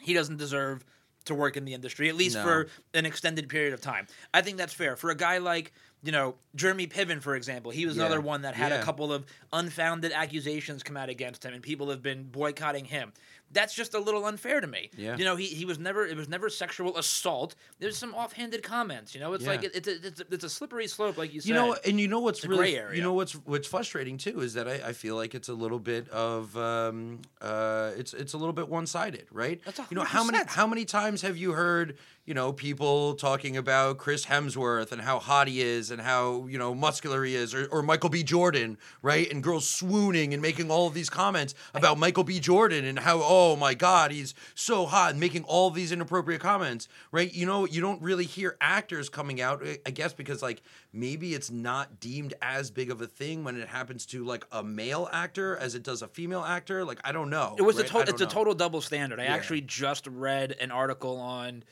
he 0.00 0.14
doesn't 0.14 0.36
deserve 0.36 0.84
to 1.24 1.34
work 1.34 1.56
in 1.56 1.64
the 1.64 1.74
industry 1.74 2.08
at 2.08 2.14
least 2.16 2.36
No. 2.36 2.42
for 2.42 2.68
an 2.94 3.04
extended 3.06 3.48
period 3.48 3.72
of 3.74 3.80
time. 3.80 4.06
I 4.32 4.40
think 4.42 4.56
that's 4.56 4.72
fair 4.72 4.96
for 4.96 5.10
a 5.10 5.16
guy 5.16 5.38
like. 5.38 5.72
You 6.00 6.12
know, 6.12 6.36
Jeremy 6.54 6.86
Piven, 6.86 7.20
for 7.20 7.34
example, 7.34 7.72
he 7.72 7.84
was 7.84 7.96
Yeah. 7.96 8.04
another 8.04 8.20
one 8.20 8.42
that 8.42 8.54
had 8.54 8.70
a 8.70 8.84
couple 8.84 9.12
of 9.12 9.26
unfounded 9.52 10.12
accusations 10.12 10.84
come 10.84 10.96
out 10.96 11.08
against 11.08 11.44
him, 11.44 11.52
and 11.52 11.60
people 11.60 11.90
have 11.90 12.02
been 12.02 12.22
boycotting 12.22 12.84
him. 12.84 13.12
That's 13.50 13.74
just 13.74 13.94
a 13.94 13.98
little 13.98 14.26
unfair 14.26 14.60
to 14.60 14.66
me. 14.66 14.90
Yeah. 14.96 15.16
You 15.16 15.24
know, 15.24 15.34
he, 15.36 15.46
he 15.46 15.64
was 15.64 15.78
never 15.78 16.06
it 16.06 16.16
was 16.16 16.28
never 16.28 16.50
sexual 16.50 16.96
assault. 16.98 17.54
There's 17.78 17.96
some 17.96 18.14
offhanded 18.14 18.62
comments. 18.62 19.14
You 19.14 19.20
know, 19.20 19.32
it's 19.32 19.44
Yeah. 19.44 19.50
like 19.50 19.64
it, 19.64 19.72
it's 19.74 19.88
a, 19.88 20.06
it's 20.06 20.20
a 20.20 20.24
it's 20.30 20.44
a 20.44 20.50
slippery 20.50 20.86
slope, 20.86 21.16
like 21.16 21.32
you 21.32 21.40
said. 21.40 21.48
you 21.48 21.54
know, 21.54 21.76
and 21.86 21.98
you 21.98 22.08
know 22.08 22.20
what's 22.20 22.40
It's 22.40 22.46
really 22.48 22.74
you 22.94 23.02
know 23.02 23.14
what's 23.14 23.32
what's 23.32 23.66
frustrating 23.66 24.18
too 24.18 24.40
is 24.40 24.54
that 24.54 24.68
I, 24.68 24.88
I 24.88 24.92
feel 24.92 25.16
like 25.16 25.34
it's 25.34 25.48
a 25.48 25.54
little 25.54 25.78
bit 25.78 26.08
of 26.10 26.56
um 26.56 27.20
uh 27.40 27.92
it's 27.96 28.12
it's 28.14 28.34
a 28.34 28.38
little 28.38 28.52
bit 28.52 28.68
one 28.68 28.86
sided, 28.86 29.26
right? 29.32 29.60
You 29.90 29.96
know 29.96 30.04
how 30.04 30.24
many 30.24 30.38
how 30.46 30.66
many 30.66 30.84
times 30.84 31.22
have 31.22 31.36
you 31.36 31.52
heard 31.52 31.96
you 32.28 32.34
know 32.34 32.52
people 32.52 33.14
talking 33.14 33.56
about 33.56 33.96
Chris 33.96 34.26
Hemsworth 34.26 34.92
and 34.92 35.00
how 35.00 35.18
hot 35.18 35.48
he 35.48 35.62
is 35.62 35.90
and 35.90 35.98
how 36.02 36.46
you 36.46 36.58
know 36.58 36.74
muscular 36.74 37.24
he 37.24 37.34
is, 37.34 37.54
or, 37.54 37.66
or 37.72 37.82
Michael 37.82 38.10
B. 38.10 38.22
Jordan, 38.22 38.76
right? 39.00 39.32
And 39.32 39.42
girls 39.42 39.66
swooning 39.66 40.34
and 40.34 40.42
making 40.42 40.70
all 40.70 40.86
of 40.86 40.92
these 40.92 41.08
comments 41.08 41.54
about 41.72 41.96
Michael 41.98 42.24
B. 42.24 42.38
Jordan 42.38 42.84
and 42.84 42.98
how 42.98 43.22
oh 43.24 43.56
my 43.56 43.72
god 43.72 44.10
he's 44.12 44.34
so 44.54 44.84
hot 44.84 45.12
and 45.12 45.20
making 45.20 45.44
all 45.44 45.70
these 45.70 45.90
inappropriate 45.90 46.42
comments, 46.42 46.86
right? 47.12 47.32
You 47.32 47.46
know 47.46 47.64
you 47.64 47.80
don't 47.80 48.02
really 48.02 48.26
hear 48.26 48.58
actors 48.60 49.08
coming 49.08 49.40
out, 49.40 49.64
I- 49.86 49.90
guess 49.90 50.12
because 50.12 50.42
like 50.42 50.60
maybe 50.92 51.32
it's 51.32 51.50
not 51.50 51.98
deemed 51.98 52.34
as 52.42 52.70
big 52.70 52.90
of 52.90 53.00
a 53.00 53.06
thing 53.06 53.42
when 53.42 53.56
it 53.58 53.68
happens 53.68 54.04
to 54.06 54.22
like 54.22 54.44
a 54.52 54.62
male 54.62 55.08
actor 55.14 55.56
as 55.56 55.74
it 55.74 55.82
does 55.82 56.02
a 56.02 56.08
female 56.08 56.44
actor. 56.44 56.84
Like 56.84 57.00
I 57.04 57.12
don't 57.12 57.30
know. 57.30 57.56
It 57.58 57.62
was 57.62 57.76
right? 57.78 57.86
a 57.86 57.88
total. 57.88 58.12
It's 58.12 58.22
a 58.22 58.26
total 58.26 58.52
double 58.52 58.82
standard. 58.82 59.18
I 59.18 59.24
Yeah. 59.24 59.34
actually 59.34 59.62
just 59.62 60.06
read 60.06 60.54
an 60.60 60.70
article 60.70 61.16
on. 61.16 61.64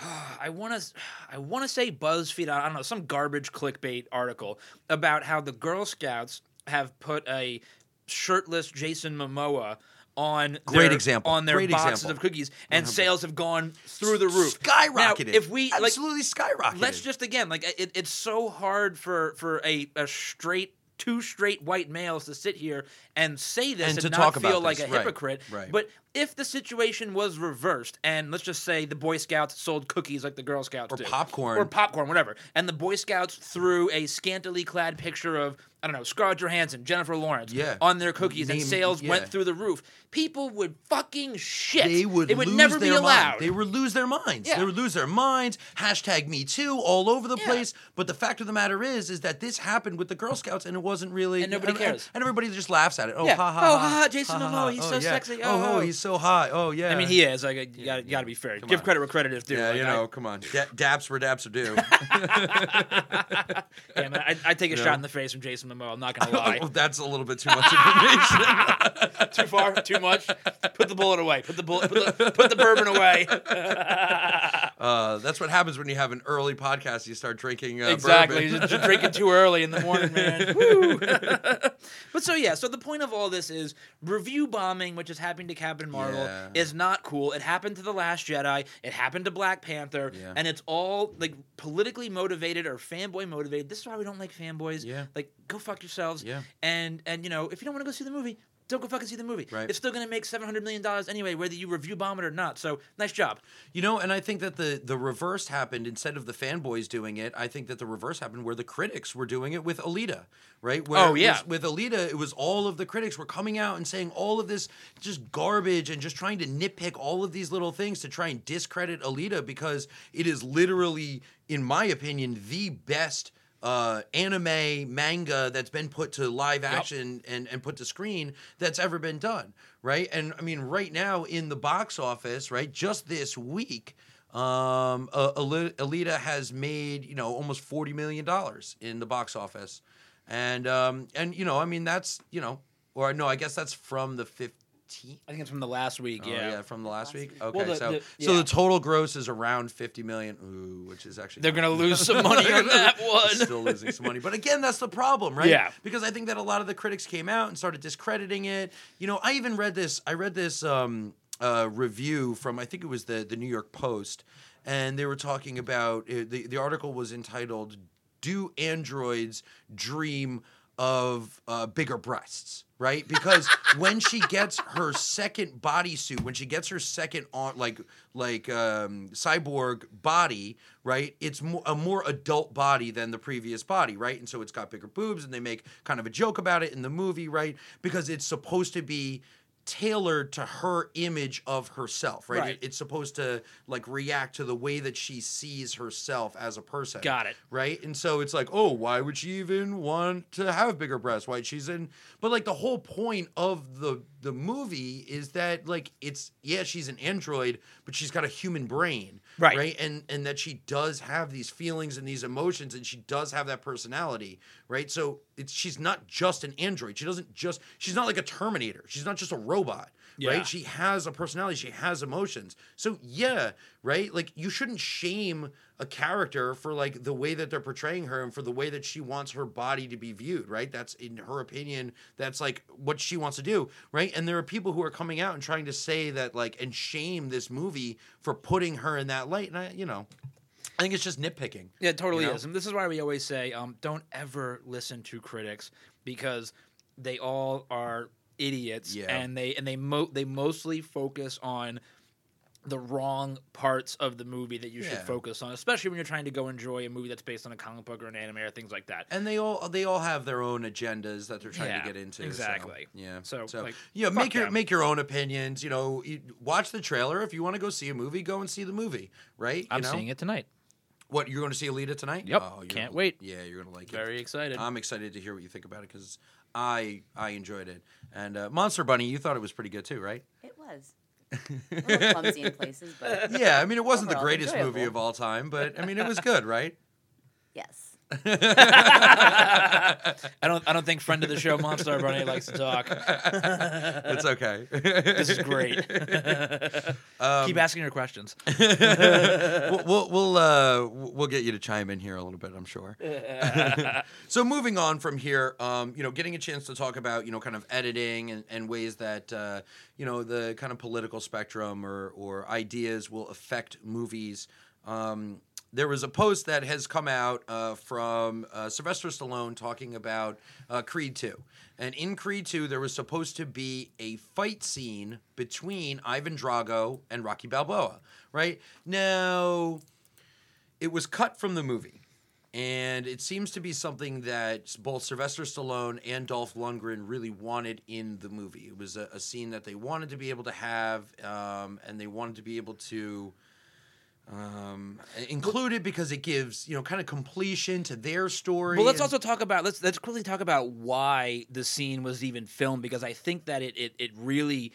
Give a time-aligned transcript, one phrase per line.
[0.40, 0.92] I want to.
[1.30, 2.48] I want to say BuzzFeed.
[2.48, 7.60] I don't know some garbage clickbait article about how the Girl Scouts have put a
[8.06, 9.78] shirtless Jason Momoa
[10.16, 11.30] on Great their, example.
[11.32, 12.10] on their Great boxes example.
[12.12, 12.88] of cookies, and 100%.
[12.90, 14.60] sales have gone through the roof.
[14.60, 15.26] skyrocketed.
[15.26, 16.80] Now, if we like, absolutely skyrocketed.
[16.80, 21.60] let's just again like it, it's so hard for for a, a straight two straight
[21.62, 22.84] white males to sit here
[23.16, 25.42] and say this And and, to not feel like this, a right, hypocrite.
[25.50, 25.70] Right.
[25.72, 30.22] but if the situation was reversed and let's just say the boy scouts sold cookies
[30.22, 31.04] like the girl scouts Or do.
[31.04, 31.58] popcorn.
[31.58, 32.36] or popcorn whatever.
[32.54, 36.84] And the boy scouts threw a scantily clad picture of I don't know Scarlett Johansson,
[36.84, 37.76] Jennifer Lawrence Yeah.
[37.80, 39.10] on their cookies and sales yeah.
[39.10, 39.82] went through the roof.
[40.12, 41.86] People would fucking shit.
[41.86, 43.30] They would, it would lose never their be allowed.
[43.30, 43.40] Mind.
[43.40, 44.46] They would lose their minds.
[44.48, 44.58] Yeah.
[44.58, 45.58] They would lose their minds.
[45.76, 47.74] Hashtag Me Too all over the place.
[47.96, 50.66] But the fact of the matter is, is that this happened with the Girl Scouts,
[50.66, 51.42] and it wasn't really.
[51.42, 52.08] And nobody cares.
[52.14, 53.14] And, everybody just laughs at it.
[53.18, 53.34] Oh, Yeah.
[53.36, 53.60] ha ha.
[53.60, 55.42] Oh, ha, ha, Jason Momoa, he's oh, so sexy.
[55.42, 55.76] Oh, Oh.
[55.76, 56.50] oh, he's so hot.
[56.52, 56.90] Oh, yeah.
[56.90, 57.42] I mean, he is.
[57.42, 58.60] Like, you got, you got to be fair.
[58.60, 58.84] Give on.
[58.84, 59.56] credit where credit is due.
[59.56, 60.40] Yeah, Like, you I- know, come on.
[60.52, 61.74] Da- daps where daps are due.
[63.96, 66.32] Yeah, man, I, I take a shot in the face from Jason I'm not gonna
[66.36, 66.60] lie.
[66.72, 69.28] That's a little bit too much information.
[69.32, 70.26] too far, too much.
[70.74, 71.42] Put the bullet away.
[71.42, 71.88] Put the bullet.
[71.90, 73.26] Put the, put the bourbon away.
[74.82, 77.06] uh, that's what happens when you have an early podcast.
[77.06, 78.48] You start drinking uh, exactly.
[78.50, 81.70] just drinking too early in the morning, man.
[82.12, 82.54] But so yeah.
[82.54, 86.24] So the point of all this is review bombing, which is happening to Captain Marvel,
[86.24, 86.48] Yeah.
[86.54, 87.32] is not cool.
[87.32, 88.66] It happened to the Last Jedi.
[88.82, 90.32] It happened to Black Panther, Yeah.
[90.36, 93.68] and it's all like politically motivated or fanboy motivated.
[93.68, 94.84] This is why we don't like fanboys.
[94.84, 95.06] Yeah.
[95.14, 96.24] Like, go fuck yourselves.
[96.24, 96.42] Yeah.
[96.62, 98.38] And and you know, if you don't want to go see the movie.
[98.72, 99.46] Don't go fucking see the movie.
[99.50, 99.68] Right.
[99.68, 102.30] It's still gonna make seven hundred million dollars anyway, whether you review bomb it or
[102.30, 102.58] not.
[102.58, 103.38] So nice job.
[103.74, 107.18] You know, and I think that the the reverse happened instead of the fanboys doing
[107.18, 107.34] it.
[107.36, 110.24] I think that the reverse happened where the critics were doing it with Alita,
[110.62, 110.88] right?
[110.88, 111.32] Where Oh, yeah.
[111.42, 114.40] was- with Alita, it was all of the critics were coming out and saying all
[114.40, 114.68] of this
[115.00, 118.42] just garbage and just trying to nitpick all of these little things to try and
[118.46, 123.32] discredit Alita because it is literally, in my opinion, the best.
[123.62, 128.80] Uh, anime manga that's been put to live action and, and put to screen that's
[128.80, 130.08] ever been done, right?
[130.12, 133.94] And I mean, right now in the box office, right, just this week,
[134.32, 139.82] um, uh, Alita has made you know almost forty million dollars in the box office,
[140.26, 142.58] and um, and you know, I mean, that's you know,
[142.94, 144.24] or no, I guess that's from the
[144.92, 145.20] fifteenth.
[145.26, 146.22] I think it's from the last week.
[146.24, 146.50] Oh, yeah.
[146.50, 147.40] yeah, from the last week.
[147.40, 150.36] Okay, the- so the- so the total gross is around fifty million.
[150.44, 153.28] Ooh, which is actually They're gonna lose some money on that one.
[153.30, 155.48] Still losing some money, but again, that's the problem, right?
[155.48, 155.70] Yeah.
[155.82, 158.72] Because I think that a lot of the critics came out and started discrediting it.
[158.98, 160.00] You know, I even read this.
[160.06, 163.72] I read this um, uh, review from I think it was the the New York
[163.72, 164.24] Post,
[164.64, 167.76] and they were talking about uh, the the article was entitled
[168.20, 169.42] "Do Androids
[169.74, 170.42] Dream
[170.78, 173.06] of uh, bigger breasts, right?
[173.06, 177.80] Because when she gets her second bodysuit, when she gets her second on like
[178.14, 181.14] like um, cyborg body, right?
[181.20, 184.18] It's mo- a more adult body than the previous body, right?
[184.18, 186.72] And so it's got bigger boobs, and they make kind of a joke about it
[186.72, 187.56] in the movie, right?
[187.82, 189.22] Because it's supposed to be
[189.64, 192.40] tailored to her image of herself, right?
[192.40, 192.50] Right.
[192.54, 196.62] It- it's supposed to like react to the way that she sees herself as a
[196.62, 197.00] person.
[197.00, 197.36] Got it.
[197.50, 197.82] Right?
[197.82, 201.28] And so it's like, oh, why would she even want to have bigger breasts?
[201.28, 205.90] Why she's in but like the whole point of the the movie is that like
[206.00, 209.20] it's yeah, she's an android, but she's got a human brain.
[209.38, 209.56] Right.
[209.56, 209.76] Right.
[209.80, 213.48] And and that she does have these feelings and these emotions and she does have
[213.48, 214.38] that personality.
[214.68, 214.90] Right.
[214.90, 216.96] So it's she's not just an android.
[216.96, 218.84] She doesn't just she's not like a Terminator.
[218.86, 219.90] She's not just a robot.
[220.22, 220.30] Yeah.
[220.30, 220.46] Right.
[220.46, 221.56] She has a personality.
[221.56, 222.56] She has emotions.
[222.76, 224.14] So yeah, right.
[224.14, 228.32] Like you shouldn't shame a character for like the way that they're portraying her and
[228.32, 230.48] for the way that she wants her body to be viewed.
[230.48, 230.70] Right.
[230.70, 231.92] That's in her opinion.
[232.16, 233.68] That's like what she wants to do.
[233.90, 234.12] Right.
[234.16, 236.74] And there are people who are coming out and trying to say that like and
[236.74, 239.48] shame this movie for putting her in that light.
[239.48, 240.06] And I, you know,
[240.78, 241.68] I think it's just nitpicking.
[241.80, 242.36] Yeah, it totally You know?
[242.36, 242.44] is.
[242.44, 245.70] And this is why we always say, um, don't ever listen to critics
[246.04, 246.52] because
[246.98, 249.14] they all are idiots Yeah.
[249.14, 251.80] and they and they mo- they mostly focus on
[252.64, 255.04] the wrong parts of the movie that you should Yeah.
[255.04, 257.56] focus on, especially when you're trying to go enjoy a movie that's based on a
[257.56, 259.06] comic book or an anime or things like that.
[259.10, 261.96] And they all they all have their own agendas that they're trying Yeah, to get
[261.96, 262.22] into.
[262.22, 262.86] so, exactly.
[262.94, 263.18] yeah.
[263.24, 264.52] So, like, yeah, fuck make your them.
[264.52, 265.64] make your own opinions.
[265.64, 268.22] You know, you, watch the trailer if you want to go see a movie.
[268.22, 269.10] Go and see the movie.
[269.36, 269.62] Right?
[269.64, 269.90] You I'm know?
[269.90, 270.46] seeing it tonight.
[271.08, 272.26] What you're going to see Alita tonight?
[272.28, 273.16] Yep, oh, you're can't gonna- wait.
[273.20, 273.96] Yeah, you're going to like it.
[273.96, 274.56] Very excited.
[274.56, 276.16] I'm excited to hear what you think about it because
[276.54, 277.82] I I enjoyed it.
[278.12, 280.24] And uh, Monster Bunny, you thought it was pretty good too, right?
[280.42, 280.94] It was.
[281.32, 284.84] A little clumsy in places, but Yeah, I mean it wasn't the Overall greatest movie
[284.84, 286.76] of all time, but I mean it was good, right?
[287.54, 287.91] yes.
[288.24, 292.86] I don't I don't think friend of the show Monster Bunny likes to talk.
[292.90, 294.66] It's okay.
[294.70, 295.78] This is great.
[297.20, 298.34] Um, Keep asking your questions.
[298.58, 302.64] we'll we'll we'll, uh, we'll get you to chime in here a little bit, I'm
[302.64, 302.96] sure.
[304.28, 307.32] so moving on from here, um, you know, getting a chance to talk about you
[307.32, 309.60] know kind of editing and, and ways that uh,
[309.96, 314.48] you know the kind of political spectrum or or ideas will affect movies.
[314.84, 315.40] Um,
[315.72, 320.38] there was a post that has come out uh, from uh, Sylvester Stallone talking about
[320.68, 321.42] uh, Creed 2.
[321.78, 327.00] And in Creed 2, there was supposed to be a fight scene between Ivan Drago
[327.10, 328.00] and Rocky Balboa,
[328.32, 328.60] right?
[328.84, 329.80] Now,
[330.80, 332.02] it was cut from the movie.
[332.54, 337.80] And it seems to be something that both Sylvester Stallone and Dolph Lundgren really wanted
[337.88, 338.66] in the movie.
[338.66, 341.98] It was a, a scene that they wanted to be able to have, um, and
[341.98, 343.32] they wanted to be able to
[344.32, 348.78] um, include it because it gives you know kind of completion to their story.
[348.78, 352.24] Well, let's and- also talk about let's let's quickly talk about why the scene was
[352.24, 354.72] even filmed because I think that it it, it really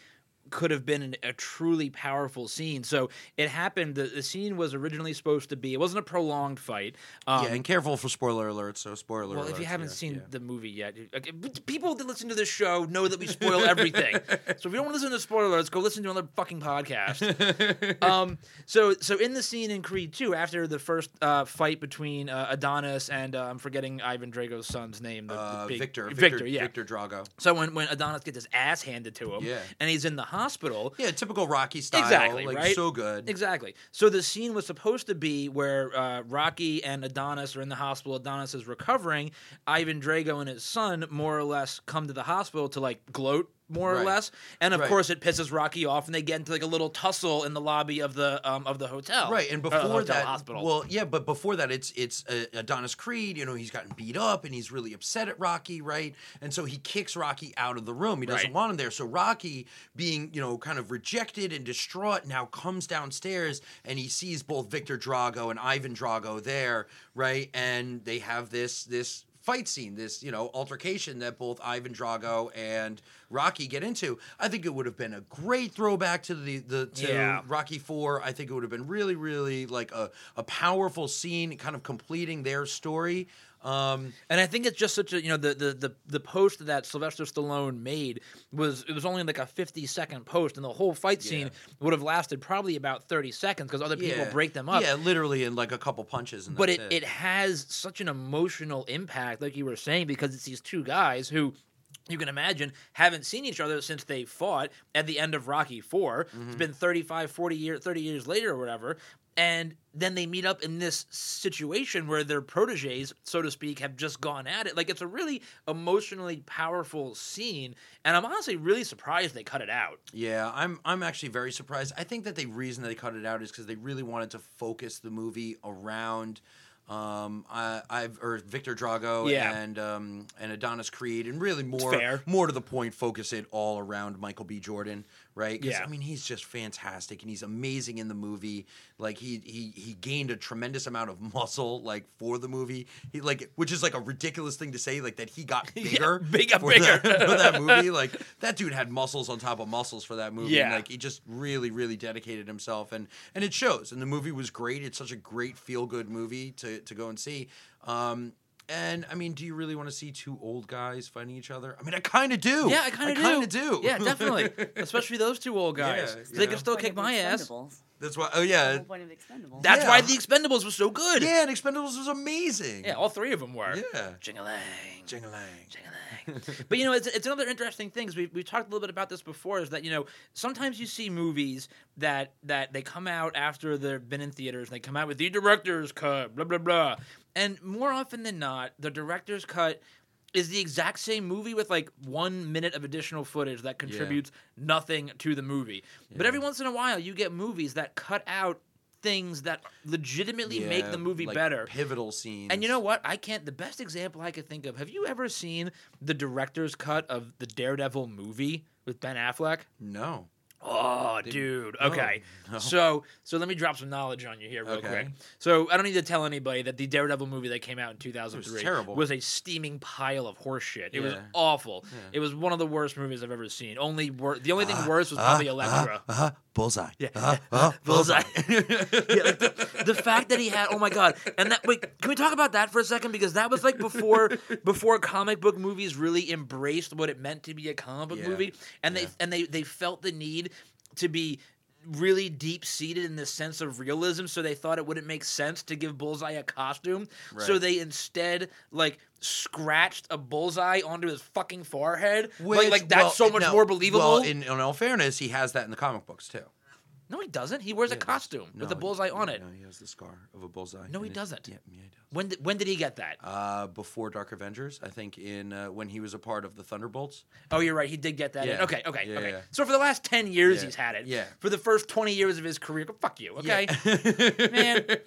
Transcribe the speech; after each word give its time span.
could 0.50 0.70
have 0.70 0.84
been 0.84 1.02
an, 1.02 1.16
a 1.22 1.32
truly 1.32 1.90
powerful 1.90 2.48
scene. 2.48 2.84
So 2.84 3.10
it 3.36 3.48
happened. 3.48 3.94
The, 3.94 4.04
the 4.04 4.22
scene 4.22 4.56
was 4.56 4.74
originally 4.74 5.12
supposed 5.12 5.50
to 5.50 5.56
be. 5.56 5.72
It 5.72 5.80
wasn't 5.80 6.00
a 6.00 6.02
prolonged 6.02 6.58
fight. 6.58 6.96
Um, 7.26 7.44
yeah, 7.44 7.52
and 7.52 7.64
careful 7.64 7.96
for 7.96 8.08
spoiler 8.08 8.50
alerts. 8.50 8.78
So 8.78 8.94
spoiler. 8.94 9.36
Alerts. 9.36 9.38
Well, 9.38 9.48
if 9.48 9.60
you 9.60 9.66
haven't 9.66 9.88
yeah, 9.88 9.92
seen 9.94 10.14
yeah. 10.14 10.20
the 10.30 10.40
movie 10.40 10.70
yet, 10.70 10.94
okay, 11.14 11.32
people 11.66 11.94
that 11.94 12.06
listen 12.06 12.28
to 12.28 12.34
this 12.34 12.48
show 12.48 12.84
know 12.84 13.08
that 13.08 13.18
we 13.18 13.26
spoil 13.26 13.64
everything. 13.64 14.14
so 14.28 14.28
if 14.28 14.64
you 14.64 14.70
don't 14.72 14.86
want 14.86 14.96
to 14.96 15.00
listen 15.00 15.10
to 15.10 15.20
spoilers, 15.20 15.68
go 15.70 15.80
listen 15.80 16.02
to 16.04 16.10
another 16.10 16.28
fucking 16.36 16.60
podcast. 16.60 18.02
um, 18.02 18.38
so 18.66 18.94
so 19.00 19.16
in 19.18 19.34
the 19.34 19.42
scene 19.42 19.70
in 19.70 19.82
Creed 19.82 20.12
2, 20.12 20.34
after 20.34 20.66
the 20.66 20.78
first 20.78 21.10
uh, 21.20 21.44
fight 21.44 21.80
between 21.80 22.28
uh, 22.28 22.48
Adonis 22.50 23.08
and 23.08 23.34
uh, 23.34 23.44
I'm 23.44 23.58
forgetting 23.58 24.00
Ivan 24.00 24.30
Drago's 24.30 24.66
son's 24.66 25.00
name, 25.00 25.26
the, 25.26 25.34
the 25.34 25.40
uh, 25.40 25.66
big- 25.66 25.78
Victor, 25.78 26.10
Victor, 26.10 26.46
yeah. 26.46 26.62
Victor 26.62 26.84
Drago. 26.84 27.26
So 27.38 27.54
when, 27.54 27.74
when 27.74 27.88
Adonis 27.88 28.22
gets 28.22 28.36
his 28.36 28.48
ass 28.52 28.82
handed 28.82 29.14
to 29.16 29.34
him, 29.34 29.44
Yeah. 29.44 29.58
and 29.80 29.88
he's 29.90 30.04
in 30.04 30.16
the 30.16 30.22
hospital, 30.38 30.94
Yeah, 30.98 31.10
typical 31.10 31.46
Rocky 31.48 31.80
style. 31.80 32.02
Exactly, 32.02 32.46
like 32.46 32.56
right? 32.56 32.74
so 32.74 32.90
good. 32.90 33.28
Exactly. 33.28 33.74
So 33.90 34.08
the 34.08 34.22
scene 34.22 34.54
was 34.54 34.66
supposed 34.66 35.06
to 35.08 35.14
be 35.14 35.48
where 35.48 35.96
uh, 35.96 36.22
Rocky 36.22 36.82
and 36.84 37.04
Adonis 37.04 37.56
are 37.56 37.60
in 37.62 37.68
the 37.68 37.74
hospital. 37.74 38.16
Adonis 38.16 38.54
is 38.54 38.66
recovering. 38.66 39.32
Ivan 39.66 40.00
Drago 40.00 40.40
and 40.40 40.48
his 40.48 40.62
son 40.64 41.04
more 41.10 41.36
or 41.38 41.44
less 41.44 41.80
come 41.86 42.06
to 42.06 42.12
the 42.12 42.22
hospital 42.22 42.68
to 42.70 42.80
like 42.80 43.00
gloat 43.12 43.50
more 43.68 43.94
or 43.96 44.04
less. 44.04 44.30
And 44.60 44.72
of 44.74 44.80
Right. 44.80 44.88
course, 44.88 45.10
it 45.10 45.20
pisses 45.20 45.52
Rocky 45.52 45.84
off, 45.86 46.06
and 46.06 46.14
they 46.14 46.22
get 46.22 46.36
into 46.36 46.52
like 46.52 46.62
a 46.62 46.66
little 46.66 46.88
tussle 46.90 47.44
in 47.44 47.54
the 47.54 47.60
lobby 47.60 48.00
of 48.00 48.14
the 48.14 48.40
um, 48.48 48.66
of 48.66 48.78
the 48.78 48.88
hotel. 48.88 49.30
Right, 49.30 49.50
and 49.50 49.60
before 49.62 49.78
hotel, 49.80 50.04
that, 50.16 50.24
hospital. 50.26 50.64
well, 50.64 50.84
yeah, 50.88 51.04
but 51.04 51.24
before 51.26 51.56
that, 51.56 51.70
it's 51.70 51.92
it's 51.96 52.24
uh, 52.26 52.44
Adonis 52.54 52.94
Creed. 52.94 53.36
You 53.36 53.44
know, 53.46 53.54
he's 53.54 53.70
gotten 53.70 53.92
beat 53.96 54.16
up 54.16 54.44
and 54.44 54.54
he's 54.54 54.72
really 54.72 54.92
upset 54.92 55.28
at 55.28 55.38
Rocky, 55.38 55.80
right? 55.80 56.14
And 56.40 56.52
so 56.52 56.64
he 56.64 56.78
kicks 56.78 57.16
Rocky 57.16 57.52
out 57.56 57.76
of 57.76 57.84
the 57.86 57.94
room. 57.94 58.20
He 58.20 58.26
doesn't 58.26 58.46
Right. 58.48 58.54
want 58.54 58.70
him 58.70 58.76
there. 58.76 58.90
So 58.90 59.04
Rocky, 59.04 59.66
being 59.96 60.30
you 60.32 60.40
know 60.40 60.58
kind 60.58 60.78
of 60.78 60.90
rejected 60.90 61.52
and 61.52 61.64
distraught, 61.64 62.26
now 62.26 62.46
comes 62.46 62.86
downstairs 62.86 63.60
and 63.84 63.98
he 63.98 64.08
sees 64.08 64.42
both 64.42 64.70
Victor 64.70 64.96
Drago 64.98 65.50
and 65.50 65.58
Ivan 65.58 65.94
Drago 65.94 66.42
there, 66.42 66.86
right? 67.14 67.50
And 67.54 68.04
they 68.04 68.18
have 68.20 68.50
this 68.50 68.84
this 68.84 69.24
fight 69.48 69.66
scene, 69.66 69.94
this 69.94 70.22
you 70.22 70.30
know 70.30 70.50
altercation 70.52 71.20
that 71.20 71.38
both 71.38 71.58
Ivan 71.64 71.94
Drago 71.94 72.50
and 72.54 73.00
Rocky 73.30 73.66
get 73.66 73.82
into. 73.82 74.18
I 74.38 74.48
think 74.48 74.66
it 74.66 74.74
would 74.74 74.84
have 74.84 74.98
been 74.98 75.14
a 75.14 75.22
great 75.22 75.72
throwback 75.72 76.22
to 76.24 76.34
the 76.34 76.58
the 76.58 76.86
to 76.86 77.06
Yeah. 77.06 77.40
Rocky 77.48 77.78
Four. 77.78 78.22
I 78.22 78.32
think 78.32 78.50
it 78.50 78.52
would 78.52 78.62
have 78.62 78.70
been 78.70 78.86
really, 78.86 79.14
really 79.16 79.64
like 79.64 79.90
a, 79.92 80.10
a 80.36 80.42
powerful 80.42 81.08
scene, 81.08 81.56
kind 81.56 81.74
of 81.74 81.82
completing 81.82 82.42
their 82.42 82.66
story. 82.66 83.28
Um, 83.62 84.12
And 84.30 84.40
I 84.40 84.46
think 84.46 84.66
it's 84.66 84.78
just 84.78 84.94
such 84.94 85.12
a 85.12 85.22
you 85.22 85.28
know 85.28 85.36
the 85.36 85.54
the 85.54 85.72
the, 85.74 85.94
the 86.06 86.20
post 86.20 86.64
that 86.66 86.86
Sylvester 86.86 87.24
Stallone 87.24 87.80
made 87.82 88.20
was 88.52 88.84
it 88.88 88.92
was 88.92 89.04
only 89.04 89.22
like 89.22 89.38
a 89.38 89.46
fifty 89.46 89.86
second 89.86 90.24
post, 90.24 90.56
and 90.56 90.64
the 90.64 90.72
whole 90.72 90.94
fight 90.94 91.22
scene 91.22 91.46
Yeah. 91.48 91.74
would 91.80 91.92
have 91.92 92.02
lasted 92.02 92.40
probably 92.40 92.76
about 92.76 93.08
thirty 93.08 93.32
seconds 93.32 93.68
because 93.68 93.82
other 93.82 93.96
people 93.96 94.24
yeah. 94.24 94.30
break 94.30 94.52
them 94.52 94.68
up. 94.68 94.82
Yeah, 94.82 94.94
literally 94.94 95.44
in 95.44 95.54
like 95.54 95.72
a 95.72 95.78
couple 95.78 96.04
punches. 96.04 96.46
And 96.46 96.56
but 96.56 96.68
that's 96.68 96.80
it, 96.80 96.92
it 96.92 97.04
has 97.04 97.66
such 97.68 98.00
an 98.00 98.08
emotional 98.08 98.84
impact, 98.84 99.42
like 99.42 99.56
you 99.56 99.64
were 99.64 99.76
saying, 99.76 100.06
because 100.06 100.34
it's 100.34 100.44
these 100.44 100.60
two 100.60 100.84
guys 100.84 101.28
who 101.28 101.54
you 102.08 102.18
can 102.18 102.28
imagine 102.28 102.72
haven't 102.92 103.26
seen 103.26 103.44
each 103.44 103.60
other 103.60 103.80
since 103.82 104.04
they 104.04 104.24
fought 104.24 104.70
at 104.94 105.06
the 105.06 105.18
end 105.18 105.34
of 105.34 105.46
Rocky 105.46 105.80
4 105.80 106.20
it 106.22 106.28
It's 106.46 106.56
been 106.56 106.72
35, 106.72 107.30
40 107.30 107.56
years, 107.56 107.80
30 107.84 108.00
years 108.00 108.26
later 108.26 108.52
or 108.52 108.58
whatever. 108.58 108.96
And 109.38 109.76
then 109.94 110.16
they 110.16 110.26
meet 110.26 110.44
up 110.44 110.62
in 110.62 110.80
this 110.80 111.06
situation 111.10 112.08
where 112.08 112.24
their 112.24 112.40
proteges, 112.42 113.14
so 113.22 113.40
to 113.40 113.52
speak, 113.52 113.78
have 113.78 113.96
just 113.96 114.20
gone 114.20 114.48
at 114.48 114.66
it. 114.66 114.76
Like 114.76 114.90
it's 114.90 115.00
a 115.00 115.06
really 115.06 115.42
emotionally 115.68 116.42
powerful 116.44 117.14
scene, 117.14 117.76
and 118.04 118.16
I'm 118.16 118.24
honestly 118.24 118.56
really 118.56 118.82
surprised 118.82 119.34
they 119.36 119.44
cut 119.44 119.62
it 119.62 119.70
out. 119.70 120.00
Yeah, 120.12 120.50
I'm 120.52 120.80
I'm 120.84 121.04
actually 121.04 121.28
very 121.30 121.52
surprised. 121.52 121.92
I 121.96 122.02
think 122.02 122.24
that 122.24 122.34
the 122.34 122.46
reason 122.46 122.82
they 122.82 122.96
cut 122.96 123.14
it 123.14 123.24
out 123.24 123.40
is 123.40 123.52
because 123.52 123.66
they 123.66 123.76
really 123.76 124.02
wanted 124.02 124.30
to 124.32 124.40
focus 124.40 124.98
the 124.98 125.10
movie 125.10 125.56
around 125.64 126.40
um, 126.88 127.44
I, 127.50 127.82
I've 127.90 128.18
or 128.22 128.38
Victor 128.38 128.74
Drago 128.74 129.30
Yeah. 129.30 129.54
and 129.54 129.78
um, 129.78 130.26
and 130.40 130.50
Adonis 130.50 130.90
Creed, 130.90 131.26
and 131.26 131.40
really 131.40 131.62
more 131.62 132.20
more 132.26 132.46
to 132.46 132.52
the 132.52 132.60
point, 132.62 132.94
focus 132.94 133.32
it 133.32 133.46
all 133.50 133.78
around 133.78 134.18
Michael 134.18 134.46
B. 134.46 134.58
Jordan, 134.58 135.04
right? 135.38 135.62
Yeah. 135.64 135.80
I 135.82 135.86
mean, 135.86 136.00
he's 136.02 136.24
just 136.24 136.44
fantastic, 136.44 137.22
and 137.22 137.30
he's 137.30 137.42
amazing 137.42 137.98
in 137.98 138.08
the 138.08 138.14
movie. 138.14 138.66
Like 138.98 139.16
he 139.16 139.40
he 139.44 139.72
he 139.74 139.94
gained 139.94 140.30
a 140.30 140.36
tremendous 140.36 140.86
amount 140.86 141.08
of 141.10 141.20
muscle, 141.34 141.80
like 141.82 142.04
for 142.18 142.36
the 142.38 142.48
movie. 142.48 142.88
He 143.12 143.20
like, 143.20 143.50
which 143.54 143.72
is 143.72 143.82
like 143.82 143.94
a 143.94 144.00
ridiculous 144.00 144.56
thing 144.56 144.72
to 144.72 144.78
say, 144.78 145.00
like 145.00 145.16
that 145.16 145.30
he 145.30 145.44
got 145.44 145.70
Yeah, 145.76 145.84
bigger, 145.84 146.18
big- 146.30 146.50
for 146.50 146.70
bigger. 146.70 146.98
that, 146.98 147.20
for 147.28 147.36
that 147.36 147.62
movie. 147.62 147.90
Like 147.90 148.12
that 148.40 148.56
dude 148.56 148.72
had 148.72 148.90
muscles 148.90 149.28
on 149.28 149.38
top 149.38 149.60
of 149.60 149.68
muscles 149.68 150.04
for 150.04 150.16
that 150.16 150.34
movie. 150.34 150.58
and, 150.60 150.70
Yeah. 150.70 150.76
like 150.76 150.88
he 150.88 150.96
just 150.96 151.22
really 151.26 151.70
really 151.70 151.96
dedicated 151.96 152.46
himself, 152.48 152.92
and 152.92 153.06
and 153.34 153.44
it 153.44 153.54
shows. 153.54 153.92
And 153.92 154.02
the 154.02 154.06
movie 154.06 154.32
was 154.32 154.50
great. 154.50 154.82
It's 154.82 154.98
such 154.98 155.12
a 155.12 155.16
great 155.16 155.56
feel 155.56 155.86
good 155.86 156.10
movie 156.10 156.50
to 156.52 156.80
to 156.80 156.94
go 156.94 157.08
and 157.08 157.18
see. 157.18 157.48
Um, 157.84 158.32
and 158.68 159.06
I 159.10 159.14
mean, 159.14 159.32
do 159.32 159.44
you 159.44 159.54
really 159.54 159.74
want 159.74 159.88
to 159.88 159.94
see 159.94 160.12
two 160.12 160.38
old 160.42 160.66
guys 160.66 161.08
fighting 161.08 161.36
each 161.36 161.50
other? 161.50 161.76
I 161.80 161.82
mean, 161.84 161.94
I 161.94 162.00
kind 162.00 162.32
of 162.32 162.40
do. 162.40 162.68
Yeah, 162.70 162.82
I 162.84 162.90
kind 162.90 163.10
of 163.10 163.16
do. 163.16 163.22
kind 163.22 163.42
of 163.42 163.48
do. 163.48 163.80
Yeah, 163.82 163.98
definitely. 163.98 164.50
Especially 164.76 165.16
those 165.16 165.38
two 165.38 165.58
old 165.58 165.76
guys. 165.76 166.14
Yeah, 166.16 166.24
they 166.36 166.42
you 166.42 166.48
can 166.48 166.58
still 166.58 166.74
Point 166.74 166.84
kick 166.86 166.94
my 166.96 167.14
ass. 167.14 167.50
That's 168.00 168.16
why. 168.16 168.28
Oh 168.32 168.40
The 168.40 168.46
yeah. 168.46 168.76
whole 168.76 168.84
point 168.84 169.02
of 169.02 169.08
Expendables. 169.08 169.62
That's 169.62 169.82
Yeah. 169.82 169.88
why 169.88 170.00
the 170.02 170.12
Expendables 170.12 170.64
was 170.64 170.74
so 170.76 170.90
good. 170.90 171.22
Yeah, 171.22 171.42
and 171.42 171.50
Expendables 171.50 171.96
was 171.98 172.06
amazing. 172.08 172.84
Yeah, 172.84 172.94
all 172.94 173.08
three 173.08 173.32
of 173.32 173.40
them 173.40 173.54
were. 173.54 173.74
Yeah. 173.92 174.10
Jing-a-lang. 174.20 174.60
Jing-a-lang. 175.06 175.42
Jing-a-lang. 175.68 175.94
But 176.68 176.78
you 176.78 176.84
know, 176.84 176.92
it's, 176.92 177.06
it's 177.06 177.26
another 177.26 177.46
interesting 177.46 177.90
thing. 177.90 178.10
We 178.16 178.26
we 178.32 178.42
talked 178.42 178.66
a 178.66 178.70
little 178.70 178.80
bit 178.80 178.90
about 178.90 179.08
this 179.08 179.22
before. 179.22 179.60
Is 179.60 179.70
that 179.70 179.84
you 179.84 179.90
know 179.90 180.06
sometimes 180.34 180.78
you 180.80 180.86
see 180.86 181.10
movies 181.10 181.68
that 181.96 182.32
that 182.44 182.72
they 182.72 182.82
come 182.82 183.06
out 183.06 183.36
after 183.36 183.76
they've 183.76 184.06
been 184.06 184.20
in 184.20 184.30
theaters 184.30 184.68
and 184.68 184.74
they 184.74 184.80
come 184.80 184.96
out 184.96 185.08
with 185.08 185.18
the 185.18 185.30
director's 185.30 185.92
cut, 185.92 186.34
blah 186.34 186.44
blah 186.44 186.58
blah, 186.58 186.96
and 187.34 187.62
more 187.62 187.92
often 187.92 188.22
than 188.22 188.38
not, 188.38 188.72
the 188.78 188.90
director's 188.90 189.44
cut 189.44 189.80
is 190.34 190.50
the 190.50 190.60
exact 190.60 190.98
same 190.98 191.26
movie 191.26 191.54
with 191.54 191.70
like 191.70 191.90
one 192.04 192.52
minute 192.52 192.74
of 192.74 192.84
additional 192.84 193.24
footage 193.24 193.62
that 193.62 193.78
contributes 193.78 194.30
nothing 194.56 195.10
to 195.18 195.34
the 195.34 195.42
movie. 195.42 195.82
But 196.14 196.26
every 196.26 196.38
once 196.38 196.60
in 196.60 196.66
a 196.66 196.72
while, 196.72 196.98
you 196.98 197.14
get 197.14 197.32
movies 197.32 197.74
that 197.74 197.94
cut 197.94 198.22
out 198.26 198.60
things 199.02 199.42
that 199.42 199.60
legitimately 199.84 200.60
make 200.60 200.90
the 200.90 200.98
movie 200.98 201.26
like 201.26 201.34
better. 201.34 201.66
Pivotal 201.66 202.12
scenes. 202.12 202.52
And 202.52 202.62
you 202.62 202.68
know 202.68 202.80
what? 202.80 203.00
I 203.04 203.16
can't. 203.16 203.44
The 203.44 203.52
best 203.52 203.80
example 203.80 204.20
I 204.20 204.30
could 204.30 204.48
think 204.48 204.66
of. 204.66 204.76
Have 204.76 204.90
you 204.90 205.06
ever 205.06 205.28
seen 205.28 205.70
the 206.00 206.14
director's 206.14 206.74
cut 206.74 207.08
of 207.10 207.32
the 207.38 207.46
Daredevil 207.46 208.08
movie 208.08 208.64
with 208.84 209.00
Ben 209.00 209.16
Affleck? 209.16 209.60
No. 209.80 210.28
Oh, 210.60 211.20
dude. 211.24 211.76
Okay. 211.80 212.22
no. 212.52 212.58
So, 212.58 213.04
so 213.22 213.38
let 213.38 213.46
me 213.48 213.54
drop 213.54 213.76
some 213.76 213.88
knowledge 213.90 214.24
on 214.24 214.40
you 214.40 214.48
here, 214.48 214.64
real 214.64 214.74
Okay. 214.78 214.88
quick. 214.88 215.08
So, 215.38 215.70
I 215.70 215.76
don't 215.76 215.86
need 215.86 215.92
to 215.94 216.02
tell 216.02 216.24
anybody 216.24 216.62
that 216.62 216.76
the 216.76 216.86
Daredevil 216.86 217.26
movie 217.28 217.48
that 217.48 217.60
came 217.62 217.78
out 217.78 217.92
in 217.92 217.96
2003 217.98 218.60
terrible. 218.60 218.94
was 218.96 219.12
a 219.12 219.20
steaming 219.20 219.78
pile 219.78 220.26
of 220.26 220.38
horseshit. 220.40 220.90
It 220.92 221.00
was 221.00 221.12
Yeah. 221.14 221.20
awful. 221.32 221.84
It 222.12 222.18
was 222.20 222.34
one 222.34 222.52
of 222.52 222.58
the 222.58 222.66
worst 222.66 222.96
movies 222.96 223.22
I've 223.22 223.30
ever 223.30 223.48
seen. 223.48 223.78
Only 223.78 224.10
wor- 224.10 224.38
the 224.38 224.52
only 224.52 224.64
thing 224.64 224.76
Ah, 224.78 224.86
worse 224.88 225.10
was 225.10 225.18
probably 225.18 225.46
Elektra. 225.46 226.02
Uh, 226.08 226.12
uh, 226.12 226.30
bullseye. 226.54 226.90
Yeah. 226.98 227.08
Uh, 227.14 227.36
uh, 227.52 227.72
Bullseye. 227.84 228.22
bullseye. 228.22 228.42
yeah, 228.48 229.22
like 229.22 229.38
the, 229.38 229.82
the 229.86 229.94
fact 229.94 230.30
that 230.30 230.40
he 230.40 230.48
had 230.48 230.66
oh 230.72 230.78
my 230.78 230.90
god 230.90 231.14
and 231.38 231.52
that 231.52 231.64
wait 231.64 231.82
can 232.00 232.08
we 232.08 232.14
talk 232.16 232.32
about 232.32 232.52
that 232.52 232.72
for 232.72 232.80
a 232.80 232.84
second 232.84 233.12
because 233.12 233.34
that 233.34 233.48
was 233.48 233.62
like 233.62 233.78
before 233.78 234.30
before 234.64 234.98
comic 234.98 235.40
book 235.40 235.56
movies 235.56 235.94
really 235.96 236.32
embraced 236.32 236.92
what 236.94 237.08
it 237.10 237.20
meant 237.20 237.44
to 237.44 237.54
be 237.54 237.68
a 237.68 237.74
comic 237.74 238.08
book 238.08 238.18
Yeah, 238.18 238.28
movie 238.28 238.54
and 238.82 238.96
they 238.96 239.06
and 239.20 239.32
they 239.32 239.44
they 239.44 239.62
felt 239.62 240.02
the 240.02 240.10
need 240.10 240.50
to 240.96 241.08
be 241.08 241.38
really 241.96 242.28
deep 242.28 242.64
seated 242.64 243.04
in 243.04 243.16
this 243.16 243.30
sense 243.30 243.60
of 243.60 243.78
realism 243.78 244.26
so 244.26 244.42
they 244.42 244.54
thought 244.54 244.78
it 244.78 244.86
wouldn't 244.86 245.06
make 245.06 245.24
sense 245.24 245.62
to 245.62 245.76
give 245.76 245.96
bullseye 245.96 246.32
a 246.32 246.42
costume. 246.42 247.08
So 247.38 247.58
they 247.58 247.78
instead 247.78 248.50
like 248.70 248.98
scratched 249.20 250.06
a 250.10 250.18
bullseye 250.18 250.80
onto 250.84 251.08
his 251.08 251.22
fucking 251.22 251.64
forehead. 251.64 252.30
Like, 252.40 252.70
like 252.70 252.88
that's 252.88 253.02
well, 253.02 253.28
so 253.28 253.30
much 253.30 253.42
no, 253.42 253.52
more 253.52 253.64
believable. 253.64 254.00
Well, 254.00 254.22
in, 254.22 254.42
in 254.42 254.48
all 254.48 254.72
fairness, 254.72 255.18
he 255.18 255.28
has 255.28 255.52
that 255.52 255.64
in 255.64 255.70
the 255.70 255.76
comic 255.76 256.06
books 256.06 256.28
too. 256.28 256.44
No 257.10 257.20
he 257.20 257.28
doesn't 257.28 257.60
he 257.62 257.72
wears 257.72 257.90
a 257.90 257.94
Yeah. 257.94 257.98
costume 258.00 258.46
with 258.54 258.70
a 258.70 258.74
No, 258.74 258.80
bullseye 258.80 259.10
on 259.10 259.28
it 259.28 259.40
No, 259.42 259.48
he 259.56 259.62
has 259.64 259.78
the 259.78 259.86
scar 259.86 260.18
of 260.34 260.42
a 260.42 260.48
bullseye. 260.48 260.86
No, 260.90 261.00
he 261.02 261.10
it. 261.10 261.14
doesn't. 261.14 261.48
Yeah, 261.48 261.56
yeah, 261.70 261.82
he 261.82 261.88
does. 261.88 261.98
when 262.10 262.28
did, 262.28 262.44
when 262.44 262.56
did 262.58 262.68
he 262.68 262.76
get 262.76 262.96
that 262.96 263.16
Uh, 263.22 263.66
before 263.68 264.10
Dark 264.10 264.32
Avengers, 264.32 264.80
I 264.82 264.88
think 264.88 265.18
in 265.18 265.52
uh, 265.52 265.66
when 265.66 265.88
he 265.88 266.00
was 266.00 266.14
a 266.14 266.18
part 266.18 266.44
of 266.44 266.56
the 266.56 266.62
Thunderbolts. 266.62 267.24
Oh, 267.50 267.60
you're 267.60 267.74
right. 267.74 267.88
He 267.88 267.96
did 267.96 268.16
get 268.16 268.32
that. 268.34 268.44
in. 268.44 268.50
Yeah. 268.56 268.62
Okay, 268.64 268.82
okay, 268.86 269.04
Yeah, 269.06 269.18
okay. 269.18 269.40
So 269.50 269.64
for 269.64 269.72
the 269.72 269.78
last 269.78 270.04
ten 270.04 270.30
years, 270.32 270.62
he's 270.62 270.74
had 270.74 270.94
it. 270.94 271.06
Yeah. 271.06 271.24
For 271.40 271.48
the 271.50 271.58
first 271.58 271.88
twenty 271.88 272.14
years 272.14 272.38
of 272.38 272.44
his 272.44 272.58
career, 272.58 272.86
fuck 273.00 273.20
you. 273.20 273.36
Okay. 273.38 273.66
Man. 274.52 274.84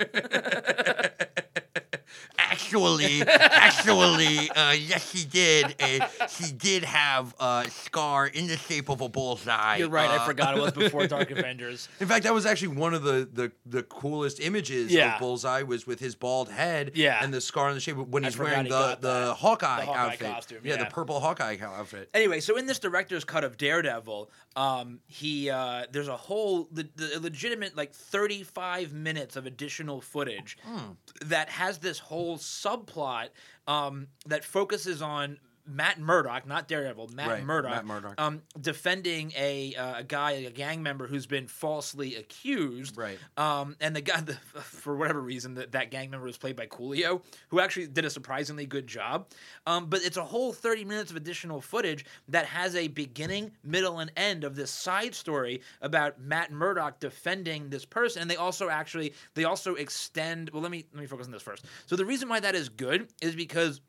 actually, 2.37 3.21
actually, 3.23 4.49
uh, 4.51 4.71
yes, 4.71 5.09
she 5.11 5.25
did. 5.25 5.75
Uh, 5.79 6.07
he 6.39 6.51
did 6.51 6.83
have 6.83 7.33
a 7.39 7.65
scar 7.69 8.27
in 8.27 8.47
the 8.47 8.57
shape 8.57 8.89
of 8.89 9.01
a 9.01 9.09
bullseye. 9.09 9.77
You're 9.77 9.89
right. 9.89 10.09
I 10.09 10.17
Uh, 10.17 10.25
forgot 10.25 10.57
it 10.57 10.61
was 10.61 10.73
before 10.73 11.07
Dark 11.07 11.31
Avengers. 11.37 11.87
In 11.99 12.07
fact, 12.07 12.23
that 12.23 12.33
was 12.33 12.45
actually 12.45 12.69
one 12.77 12.93
of 12.93 13.03
the 13.03 13.27
the, 13.31 13.51
the 13.65 13.83
coolest 13.83 14.39
images 14.39 14.91
Yeah. 14.91 15.13
of 15.15 15.19
Bullseye 15.19 15.61
was 15.63 15.85
with 15.87 15.99
his 15.99 16.15
bald 16.15 16.49
head 16.49 16.91
Yeah. 16.95 17.23
and 17.23 17.33
the 17.33 17.41
scar 17.41 17.69
in 17.69 17.75
the 17.75 17.81
shape 17.81 17.97
of 17.97 18.09
when 18.09 18.23
I 18.25 18.27
he's 18.27 18.37
wearing 18.37 18.65
he 18.65 18.69
the, 18.71 18.97
the. 18.99 19.33
Hawkeye, 19.33 19.81
The 19.81 19.85
Hawkeye 19.85 19.99
outfit. 20.11 20.31
costume, 20.33 20.59
yeah, 20.63 20.73
yeah. 20.75 20.83
the 20.83 20.89
purple 20.89 21.19
Hawkeye 21.19 21.57
outfit. 21.61 22.09
Anyway, 22.13 22.39
so 22.39 22.57
in 22.57 22.65
this 22.65 22.79
director's 22.79 23.23
cut 23.23 23.43
of 23.43 23.57
Daredevil, 23.57 24.29
um, 24.55 24.99
he 25.07 25.49
uh, 25.49 25.85
there's 25.91 26.07
a 26.09 26.17
whole 26.17 26.67
the, 26.71 26.89
the 26.95 27.19
legitimate 27.19 27.75
like 27.77 27.93
35 27.93 28.91
minutes 28.93 29.35
of 29.35 29.45
additional 29.45 30.01
footage 30.01 30.57
Hmm. 30.63 30.91
that 31.25 31.49
has 31.49 31.77
this 31.79 31.99
whole 31.99 32.37
subplot 32.37 33.29
um, 33.67 34.07
that 34.25 34.43
focuses 34.43 35.01
on 35.01 35.37
Matt 35.65 36.00
Murdock, 36.00 36.47
not 36.47 36.67
Daredevil, 36.67 37.10
Matt 37.13 37.28
Right, 37.28 37.43
Murdock, 37.43 37.71
Matt 37.71 37.86
Murdock. 37.86 38.13
um, 38.17 38.41
defending 38.60 39.32
a 39.38 39.76
uh, 39.76 40.00
a 40.00 40.04
guy, 40.04 40.32
a 40.32 40.52
gang 40.52 40.82
member 40.84 41.08
who's 41.08 41.26
been 41.26 41.47
falsely 41.47 42.15
accused. 42.15 42.97
Right. 42.97 43.17
Um, 43.38 43.76
and 43.80 43.95
the 43.95 44.02
guy, 44.02 44.21
the, 44.21 44.34
for 44.62 44.95
whatever 44.95 45.21
reason, 45.21 45.56
that 45.56 45.71
that 45.74 45.91
gang 45.91 46.10
member 46.10 46.26
was 46.26 46.38
played 46.38 46.56
by 46.56 46.67
Coolio, 46.67 47.21
who 47.50 47.60
actually 47.60 47.88
did 47.88 48.06
a 48.06 48.10
surprisingly 48.10 48.65
good 48.65 48.88
job. 48.88 49.28
Um, 49.67 49.88
but 49.88 50.02
it's 50.04 50.17
a 50.17 50.24
whole 50.24 50.54
30 50.54 50.86
minutes 50.86 51.12
of 51.12 51.17
additional 51.17 51.62
footage 51.62 52.06
that 52.30 52.45
has 52.45 52.76
a 52.76 52.88
beginning, 52.88 53.52
middle, 53.63 54.00
and 54.00 54.12
end 54.15 54.43
of 54.43 54.56
this 54.56 54.71
side 54.71 55.13
story 55.15 55.62
about 55.82 56.19
Matt 56.19 56.52
Murdock 56.52 57.00
defending 57.00 57.69
this 57.69 57.86
person. 57.86 58.21
And 58.21 58.30
they 58.32 58.36
also 58.38 58.69
actually 58.69 59.13
they 59.36 59.43
also 59.43 59.76
extend. 59.76 60.50
Well, 60.52 60.62
let 60.62 60.71
me 60.71 60.86
let 60.93 61.02
me 61.02 61.08
focus 61.08 61.28
on 61.28 61.32
this 61.32 61.41
first. 61.41 61.65
So 61.86 61.95
the 61.95 62.06
reason 62.06 62.30
why 62.30 62.39
that 62.39 62.56
is 62.56 62.69
good 62.69 63.08
is 63.21 63.36
because 63.36 63.82